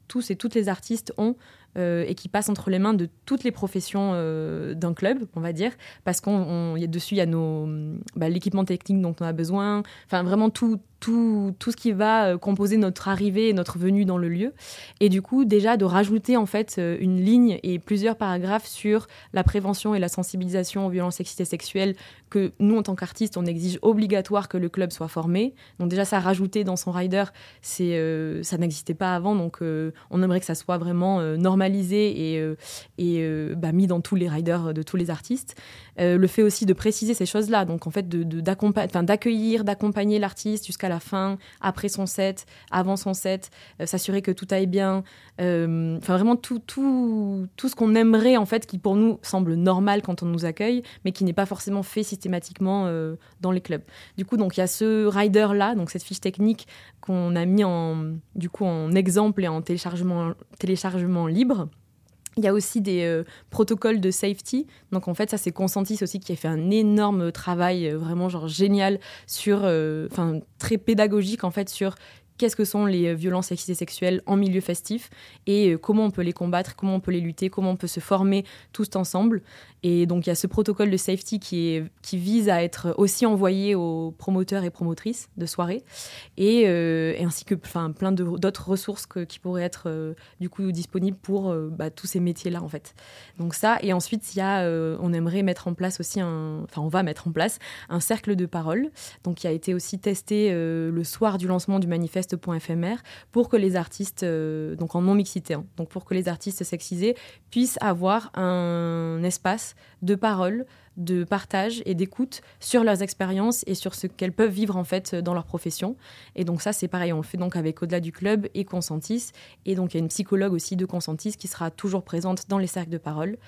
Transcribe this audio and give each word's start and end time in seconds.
tous 0.08 0.30
et 0.30 0.36
toutes 0.36 0.54
les 0.54 0.68
artistes 0.68 1.12
ont 1.16 1.34
euh, 1.34 1.34
et 1.78 2.14
qui 2.14 2.28
passe 2.28 2.48
entre 2.48 2.70
les 2.70 2.78
mains 2.78 2.94
de 2.94 3.08
toutes 3.24 3.44
les 3.44 3.52
professions 3.52 4.12
euh, 4.14 4.74
d'un 4.74 4.94
club, 4.94 5.18
on 5.34 5.40
va 5.40 5.52
dire, 5.52 5.72
parce 6.04 6.20
qu'on 6.20 6.76
y 6.76 6.84
a 6.84 6.86
dessus 6.86 7.14
il 7.14 7.18
y 7.18 7.20
a 7.20 7.26
nos 7.26 7.68
bah, 8.16 8.28
l'équipement 8.28 8.64
technique 8.64 9.00
dont 9.00 9.14
on 9.20 9.24
a 9.24 9.32
besoin, 9.32 9.82
enfin 10.06 10.22
vraiment 10.22 10.50
tout 10.50 10.80
tout, 11.00 11.54
tout 11.58 11.70
ce 11.70 11.76
qui 11.76 11.92
va 11.92 12.26
euh, 12.26 12.38
composer 12.38 12.76
notre 12.76 13.08
arrivée 13.08 13.48
et 13.48 13.52
notre 13.52 13.78
venue 13.78 14.04
dans 14.04 14.18
le 14.18 14.28
lieu. 14.28 14.52
Et 15.00 15.08
du 15.08 15.22
coup, 15.22 15.44
déjà 15.44 15.76
de 15.76 15.84
rajouter 15.84 16.36
en 16.36 16.46
fait 16.46 16.76
euh, 16.78 16.96
une 17.00 17.20
ligne 17.20 17.60
et 17.62 17.78
plusieurs 17.78 18.16
paragraphes 18.16 18.66
sur 18.66 19.06
la 19.32 19.44
prévention 19.44 19.94
et 19.94 19.98
la 19.98 20.08
sensibilisation 20.08 20.86
aux 20.86 20.90
violences 20.90 21.16
sexistes 21.16 21.40
et 21.40 21.44
sexuelles 21.44 21.94
que 22.30 22.52
nous, 22.58 22.76
en 22.76 22.82
tant 22.82 22.94
qu'artistes, 22.94 23.36
on 23.36 23.46
exige 23.46 23.78
obligatoire 23.82 24.48
que 24.48 24.58
le 24.58 24.68
club 24.68 24.90
soit 24.90 25.08
formé. 25.08 25.54
Donc 25.78 25.88
déjà, 25.88 26.04
ça 26.04 26.18
rajouter 26.18 26.64
dans 26.64 26.76
son 26.76 26.90
rider, 26.90 27.24
c'est 27.62 27.96
euh, 27.96 28.42
ça 28.42 28.58
n'existait 28.58 28.94
pas 28.94 29.14
avant. 29.14 29.34
Donc 29.34 29.58
on 30.10 30.22
aimerait 30.22 30.40
que 30.40 30.46
ça 30.46 30.54
soit 30.54 30.78
vraiment 30.78 31.20
et, 31.76 32.54
et 32.98 33.54
bah, 33.56 33.72
mis 33.72 33.86
dans 33.86 34.00
tous 34.00 34.14
les 34.14 34.28
riders 34.28 34.74
de 34.74 34.82
tous 34.82 34.96
les 34.96 35.10
artistes. 35.10 35.54
le 35.98 36.26
fait 36.26 36.42
aussi 36.42 36.66
de 36.66 36.72
préciser 36.72 37.14
ces 37.14 37.26
choses-là, 37.26 37.64
donc 37.64 37.86
en 37.86 37.90
fait 37.90 38.08
d'accueillir, 38.08 39.64
d'accompagner 39.64 40.18
l'artiste 40.18 40.66
jusqu'à 40.66 40.88
la 40.88 41.00
fin, 41.00 41.38
après 41.60 41.88
son 41.88 42.06
set, 42.06 42.46
avant 42.70 42.96
son 42.96 43.14
set, 43.14 43.50
euh, 43.80 43.86
s'assurer 43.86 44.22
que 44.22 44.30
tout 44.30 44.46
aille 44.50 44.66
bien. 44.66 45.02
Euh, 45.40 45.96
enfin, 45.98 46.14
vraiment 46.14 46.36
tout, 46.36 46.58
tout, 46.58 47.46
tout 47.56 47.68
ce 47.68 47.76
qu'on 47.76 47.94
aimerait, 47.94 48.36
en 48.36 48.46
fait, 48.46 48.66
qui 48.66 48.78
pour 48.78 48.96
nous 48.96 49.18
semble 49.22 49.54
normal 49.54 50.02
quand 50.02 50.22
on 50.22 50.26
nous 50.26 50.44
accueille, 50.44 50.82
mais 51.04 51.12
qui 51.12 51.24
n'est 51.24 51.32
pas 51.32 51.46
forcément 51.46 51.82
fait 51.82 52.02
systématiquement 52.02 52.84
euh, 52.86 53.16
dans 53.40 53.50
les 53.50 53.60
clubs. 53.60 53.82
Du 54.16 54.24
coup, 54.24 54.36
donc 54.36 54.56
il 54.56 54.60
y 54.60 54.62
a 54.62 54.66
ce 54.66 55.06
rider-là, 55.06 55.74
donc 55.74 55.90
cette 55.90 56.02
fiche 56.02 56.20
technique 56.20 56.66
qu'on 57.00 57.36
a 57.36 57.44
mis 57.44 57.64
en, 57.64 58.16
du 58.34 58.50
coup, 58.50 58.64
en 58.64 58.92
exemple 58.92 59.42
et 59.42 59.48
en 59.48 59.62
téléchargement, 59.62 60.32
téléchargement 60.58 61.26
libre. 61.26 61.47
Il 62.38 62.44
y 62.44 62.46
a 62.46 62.52
aussi 62.52 62.80
des 62.80 63.02
euh, 63.02 63.24
protocoles 63.50 64.00
de 64.00 64.10
safety. 64.12 64.66
Donc 64.92 65.08
en 65.08 65.14
fait, 65.14 65.28
ça 65.30 65.38
c'est 65.38 65.50
Consentis 65.50 65.98
aussi 66.02 66.20
qui 66.20 66.32
a 66.32 66.36
fait 66.36 66.48
un 66.48 66.70
énorme 66.70 67.32
travail 67.32 67.88
euh, 67.88 67.98
vraiment 67.98 68.28
genre 68.28 68.46
génial 68.46 69.00
sur, 69.26 69.62
euh, 69.64 70.06
enfin 70.12 70.38
très 70.58 70.78
pédagogique 70.78 71.42
en 71.42 71.50
fait 71.50 71.68
sur 71.68 71.96
qu'est-ce 72.36 72.54
que 72.54 72.64
sont 72.64 72.86
les 72.86 73.12
violences 73.16 73.48
sexistes 73.48 73.76
sexuelles 73.76 74.22
en 74.26 74.36
milieu 74.36 74.60
festif 74.60 75.10
et 75.48 75.74
comment 75.82 76.04
on 76.04 76.12
peut 76.12 76.22
les 76.22 76.32
combattre, 76.32 76.76
comment 76.76 76.94
on 76.94 77.00
peut 77.00 77.10
les 77.10 77.20
lutter, 77.20 77.50
comment 77.50 77.72
on 77.72 77.76
peut 77.76 77.88
se 77.88 77.98
former 77.98 78.44
tous 78.72 78.94
ensemble. 78.94 79.42
Et 79.82 80.06
donc 80.06 80.26
il 80.26 80.30
y 80.30 80.32
a 80.32 80.34
ce 80.34 80.46
protocole 80.46 80.90
de 80.90 80.96
safety 80.96 81.38
qui, 81.38 81.82
vise 82.12 82.48
à 82.48 82.62
être 82.62 82.94
aussi 82.96 83.26
envoyé 83.26 83.74
aux 83.74 84.12
promoteurs 84.16 84.64
et 84.64 84.70
promotrices 84.70 85.28
de 85.36 85.46
soirées, 85.46 85.84
et, 86.36 86.64
euh, 86.66 87.14
ainsi 87.20 87.44
que 87.44 87.54
plein 87.54 88.12
d'autres 88.12 88.68
ressources 88.68 89.06
qui 89.06 89.38
pourraient 89.38 89.62
être 89.62 89.84
euh, 89.86 90.14
du 90.40 90.48
coup 90.48 90.72
disponibles 90.72 91.16
pour 91.16 91.50
euh, 91.50 91.68
bah, 91.70 91.90
tous 91.90 92.06
ces 92.06 92.20
métiers-là 92.20 92.62
en 92.62 92.68
fait. 92.68 92.94
Donc 93.38 93.54
ça, 93.54 93.78
et 93.82 93.92
ensuite 93.92 94.34
il 94.34 94.38
y 94.38 94.40
a, 94.40 94.68
on 95.00 95.12
aimerait 95.12 95.42
mettre 95.42 95.68
en 95.68 95.74
place 95.74 96.00
aussi 96.00 96.20
un, 96.20 96.62
enfin 96.64 96.82
on 96.82 96.88
va 96.88 97.02
mettre 97.02 97.28
en 97.28 97.32
place 97.32 97.58
un 97.88 98.00
cercle 98.00 98.36
de 98.36 98.46
parole, 98.46 98.90
donc 99.22 99.36
qui 99.36 99.46
a 99.46 99.52
été 99.52 99.74
aussi 99.74 99.98
testé 99.98 100.50
le 100.52 101.04
soir 101.04 101.38
du 101.38 101.46
lancement 101.46 101.78
du 101.78 101.86
manifeste 101.86 102.36
éphémère 102.54 103.02
pour 103.30 103.48
que 103.48 103.56
les 103.56 103.76
artistes, 103.76 104.24
donc 104.24 104.94
en 104.94 105.02
non 105.02 105.14
mixité, 105.14 105.54
hein, 105.54 105.64
donc 105.76 105.88
pour 105.88 106.04
que 106.04 106.14
les 106.14 106.28
artistes 106.28 106.64
sexisés 106.64 107.14
puissent 107.50 107.78
avoir 107.80 108.30
un 108.34 109.22
espace 109.22 109.67
de 110.02 110.14
parole, 110.14 110.66
de 110.96 111.24
partage 111.24 111.82
et 111.86 111.94
d'écoute 111.94 112.42
sur 112.60 112.84
leurs 112.84 113.02
expériences 113.02 113.64
et 113.66 113.74
sur 113.74 113.94
ce 113.94 114.06
qu'elles 114.06 114.32
peuvent 114.32 114.50
vivre 114.50 114.76
en 114.76 114.84
fait 114.84 115.14
dans 115.14 115.32
leur 115.32 115.44
profession. 115.44 115.96
Et 116.34 116.44
donc 116.44 116.60
ça, 116.60 116.72
c'est 116.72 116.88
pareil, 116.88 117.12
on 117.12 117.18
le 117.18 117.22
fait 117.22 117.38
donc 117.38 117.56
avec 117.56 117.82
Au-delà 117.82 118.00
du 118.00 118.12
club 118.12 118.48
et 118.54 118.64
Consentis. 118.64 119.30
Et 119.64 119.74
donc 119.74 119.94
il 119.94 119.98
y 119.98 120.00
a 120.00 120.02
une 120.02 120.08
psychologue 120.08 120.52
aussi 120.52 120.76
de 120.76 120.84
Consentis 120.84 121.36
qui 121.36 121.46
sera 121.46 121.70
toujours 121.70 122.02
présente 122.02 122.48
dans 122.48 122.58
les 122.58 122.66
cercles 122.66 122.90
de 122.90 122.98
parole. 122.98 123.38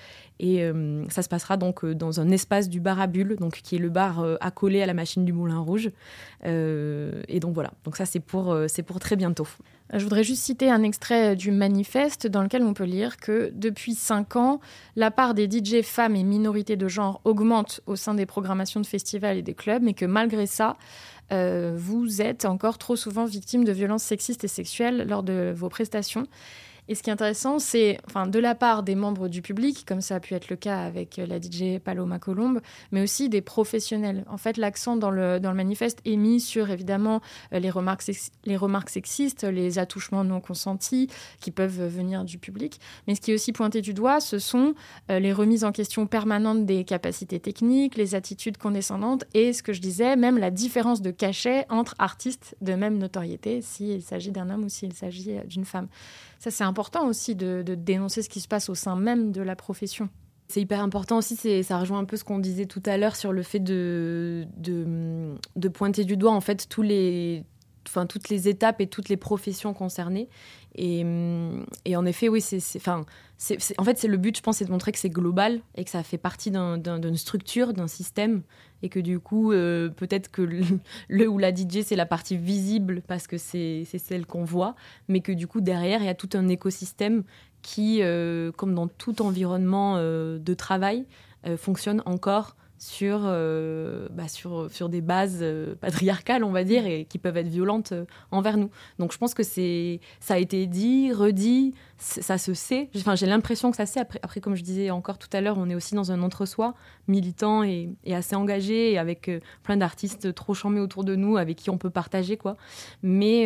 Et 0.43 0.63
euh, 0.63 1.07
ça 1.09 1.21
se 1.21 1.29
passera 1.29 1.55
donc 1.55 1.85
euh, 1.85 1.93
dans 1.93 2.19
un 2.19 2.31
espace 2.31 2.67
du 2.67 2.79
bar 2.79 2.99
à 2.99 3.05
bulles, 3.05 3.35
donc 3.39 3.61
qui 3.61 3.75
est 3.75 3.79
le 3.79 3.89
bar 3.89 4.21
euh, 4.21 4.37
accolé 4.41 4.81
à 4.81 4.87
la 4.87 4.95
machine 4.95 5.23
du 5.23 5.33
Moulin 5.33 5.59
Rouge. 5.59 5.91
et 6.43 7.39
donc 7.39 7.53
voilà, 7.53 7.71
donc 7.85 7.95
ça 7.95 8.07
c'est 8.07 8.19
pour, 8.19 8.57
pour 8.87 8.99
très 8.99 9.15
bientôt. 9.15 9.47
Je 9.93 10.03
voudrais 10.03 10.23
juste 10.23 10.41
citer 10.41 10.71
un 10.71 10.81
extrait 10.81 11.35
du 11.35 11.51
manifeste 11.51 12.25
dans 12.25 12.41
lequel 12.41 12.63
on 12.63 12.73
peut 12.73 12.85
lire 12.85 13.17
que 13.17 13.51
depuis 13.53 13.93
cinq 13.93 14.35
ans, 14.35 14.59
la 14.95 15.11
part 15.11 15.35
des 15.35 15.47
DJ 15.47 15.83
femmes 15.83 16.15
et 16.15 16.23
minorités 16.23 16.77
de 16.77 16.87
genre 16.87 17.21
augmente 17.23 17.81
au 17.85 17.95
sein 17.95 18.15
des 18.15 18.25
programmations 18.25 18.79
de 18.79 18.87
festivals 18.87 19.37
et 19.37 19.43
des 19.43 19.53
clubs, 19.53 19.83
mais 19.83 19.93
que 19.93 20.05
malgré 20.05 20.47
ça, 20.47 20.77
vous 21.29 22.21
êtes 22.21 22.45
encore 22.45 22.77
trop 22.79 22.95
souvent 22.95 23.25
victime 23.25 23.63
de 23.63 23.71
violences 23.71 24.03
sexistes 24.03 24.43
et 24.43 24.49
sexuelles 24.49 25.05
lors 25.07 25.23
de 25.23 25.53
vos 25.55 25.69
prestations. 25.69 26.25
Et 26.91 26.95
ce 26.95 27.03
qui 27.03 27.09
est 27.09 27.13
intéressant, 27.13 27.57
c'est 27.57 27.99
enfin, 28.05 28.27
de 28.27 28.37
la 28.37 28.53
part 28.53 28.83
des 28.83 28.95
membres 28.95 29.29
du 29.29 29.41
public, 29.41 29.85
comme 29.87 30.01
ça 30.01 30.15
a 30.15 30.19
pu 30.19 30.33
être 30.33 30.49
le 30.49 30.57
cas 30.57 30.81
avec 30.81 31.19
euh, 31.19 31.25
la 31.25 31.39
DJ 31.39 31.79
Paloma 31.81 32.19
Colombe, 32.19 32.59
mais 32.91 33.01
aussi 33.01 33.29
des 33.29 33.39
professionnels. 33.39 34.25
En 34.29 34.35
fait, 34.35 34.57
l'accent 34.57 34.97
dans 34.97 35.09
le, 35.09 35.39
dans 35.39 35.51
le 35.51 35.55
manifeste 35.55 35.99
est 36.03 36.17
mis 36.17 36.41
sur 36.41 36.69
évidemment 36.69 37.21
euh, 37.53 37.59
les 37.59 37.69
remarques, 37.69 38.03
les 38.43 38.57
remarques 38.57 38.89
sexistes, 38.89 39.45
les 39.45 39.79
attouchements 39.79 40.25
non 40.25 40.41
consentis 40.41 41.07
qui 41.39 41.51
peuvent 41.51 41.87
venir 41.87 42.25
du 42.25 42.37
public. 42.37 42.81
Mais 43.07 43.15
ce 43.15 43.21
qui 43.21 43.31
est 43.31 43.35
aussi 43.35 43.53
pointé 43.53 43.79
du 43.79 43.93
doigt, 43.93 44.19
ce 44.19 44.37
sont 44.37 44.73
euh, 45.09 45.19
les 45.19 45.31
remises 45.31 45.63
en 45.63 45.71
question 45.71 46.07
permanentes 46.07 46.65
des 46.65 46.83
capacités 46.83 47.39
techniques, 47.39 47.95
les 47.95 48.15
attitudes 48.15 48.57
condescendantes 48.57 49.23
et 49.33 49.53
ce 49.53 49.63
que 49.63 49.71
je 49.71 49.79
disais, 49.79 50.17
même 50.17 50.37
la 50.37 50.51
différence 50.51 51.01
de 51.01 51.11
cachet 51.11 51.65
entre 51.69 51.95
artistes 51.99 52.57
de 52.59 52.73
même 52.73 52.97
notoriété, 52.97 53.61
s'il 53.61 54.01
s'agit 54.01 54.31
d'un 54.31 54.49
homme 54.49 54.65
ou 54.65 54.69
s'il 54.69 54.91
s'agit 54.91 55.37
d'une 55.45 55.63
femme. 55.63 55.87
Ça, 56.37 56.49
c'est 56.49 56.63
important 56.63 56.80
aussi 57.05 57.35
de, 57.35 57.63
dénoncer 57.63 58.21
ce 58.21 58.29
qui 58.29 58.39
se 58.39 58.47
passe 58.47 58.69
au 58.69 58.75
sein 58.75 58.95
même 58.95 59.31
de 59.31 59.41
la 59.41 59.55
profession. 59.55 60.09
C'est 60.47 60.61
hyper 60.61 60.81
important 60.81 61.17
aussi, 61.17 61.63
ça 61.63 61.79
rejoint 61.79 61.99
un 61.99 62.05
peu 62.05 62.17
ce 62.17 62.25
qu'on 62.25 62.39
disait 62.39 62.65
tout 62.65 62.83
à 62.85 62.97
l'heure 62.97 63.15
sur 63.15 63.31
le 63.31 63.41
fait 63.41 63.59
de, 63.59 64.45
de, 64.57 65.69
pointer 65.69 66.03
du 66.03 66.17
doigt 66.17 66.33
en 66.33 66.41
fait 66.41 66.67
tous 66.67 66.81
les, 66.81 67.45
enfin, 67.87 68.05
toutes 68.05 68.29
les 68.29 68.47
étapes 68.47 68.81
et 68.81 68.87
toutes 68.87 69.09
les 69.09 69.17
professions 69.17 69.73
concernées. 69.73 70.29
Et, 70.75 71.05
et 71.85 71.95
en 71.97 72.05
effet, 72.05 72.29
oui, 72.29 72.39
c'est, 72.41 72.59
en 73.77 73.83
fait, 73.83 73.97
c'est 73.97 74.07
le 74.07 74.17
but, 74.17 74.37
je 74.37 74.41
pense, 74.41 74.57
c'est 74.57 74.65
de 74.65 74.71
montrer 74.71 74.91
que 74.91 74.99
c'est 74.99 75.09
global 75.09 75.61
et 75.75 75.83
que 75.83 75.89
ça 75.89 76.03
fait 76.03 76.17
partie 76.17 76.51
d'une 76.51 77.17
structure, 77.17 77.73
d'un 77.73 77.87
système, 77.87 78.43
et 78.83 78.89
que 78.89 78.99
du 78.99 79.19
coup, 79.19 79.51
euh, 79.51 79.89
peut-être 79.89 80.29
que 80.29 80.41
le, 81.09 81.27
ou 81.27 81.37
la 81.39 81.53
DJ, 81.53 81.81
c'est 81.83 81.95
la 81.95 82.05
partie 82.05 82.37
visible 82.37 83.01
parce 83.07 83.27
que 83.27 83.37
c'est, 83.37 83.83
celle 83.85 84.25
qu'on 84.25 84.43
voit, 84.43 84.75
mais 85.07 85.21
que 85.21 85.31
du 85.31 85.47
coup, 85.47 85.59
derrière, 85.59 86.01
il 86.01 86.05
y 86.05 86.09
a 86.09 86.15
tout 86.15 86.29
un 86.33 86.47
écosystème 86.47 87.23
qui, 87.61 88.01
euh, 88.01 88.51
comme 88.51 88.75
dans 88.75 88.87
tout 88.87 89.21
environnement 89.21 89.95
euh, 89.97 90.37
de 90.39 90.53
travail, 90.53 91.05
fonctionne 91.57 92.03
encore 92.05 92.55
sur, 92.81 93.21
euh, 93.25 94.07
bah, 94.09 94.27
sur, 94.27 94.71
sur 94.71 94.89
des 94.89 95.01
bases 95.01 95.41
euh, 95.43 95.75
patriarcales, 95.75 96.43
on 96.43 96.49
va 96.49 96.63
dire, 96.63 96.87
et 96.87 97.05
qui 97.05 97.19
peuvent 97.19 97.37
être 97.37 97.47
violentes 97.47 97.91
euh, 97.91 98.05
envers 98.31 98.57
nous. 98.57 98.71
Donc 98.97 99.13
je 99.13 99.19
pense 99.19 99.35
que 99.35 99.43
ça 99.43 100.33
a 100.33 100.37
été 100.39 100.65
dit, 100.65 101.13
redit, 101.13 101.75
ça 101.99 102.39
se 102.39 102.55
sait. 102.55 102.89
Enfin, 102.95 103.13
j'ai 103.13 103.27
l'impression 103.27 103.69
que 103.69 103.77
ça 103.77 103.85
se 103.85 103.93
sait. 103.93 103.99
Après, 103.99 104.19
après, 104.23 104.41
comme 104.41 104.55
je 104.55 104.63
disais 104.63 104.89
encore 104.89 105.19
tout 105.19 105.29
à 105.31 105.41
l'heure, 105.41 105.59
on 105.59 105.69
est 105.69 105.75
aussi 105.75 105.93
dans 105.93 106.11
un 106.11 106.23
entre-soi 106.23 106.73
militant 107.07 107.61
et, 107.61 107.93
assez 108.11 108.35
engagé, 108.35 108.97
avec 108.97 109.29
plein 109.61 109.77
d'artistes 109.77 110.33
trop 110.33 110.55
chamés 110.55 110.79
autour 110.79 111.03
de 111.03 111.15
nous, 111.15 111.37
avec 111.37 111.57
qui 111.57 111.69
on 111.69 111.77
peut 111.77 111.91
partager. 111.91 112.35
quoi. 112.35 112.57
Mais, 113.03 113.43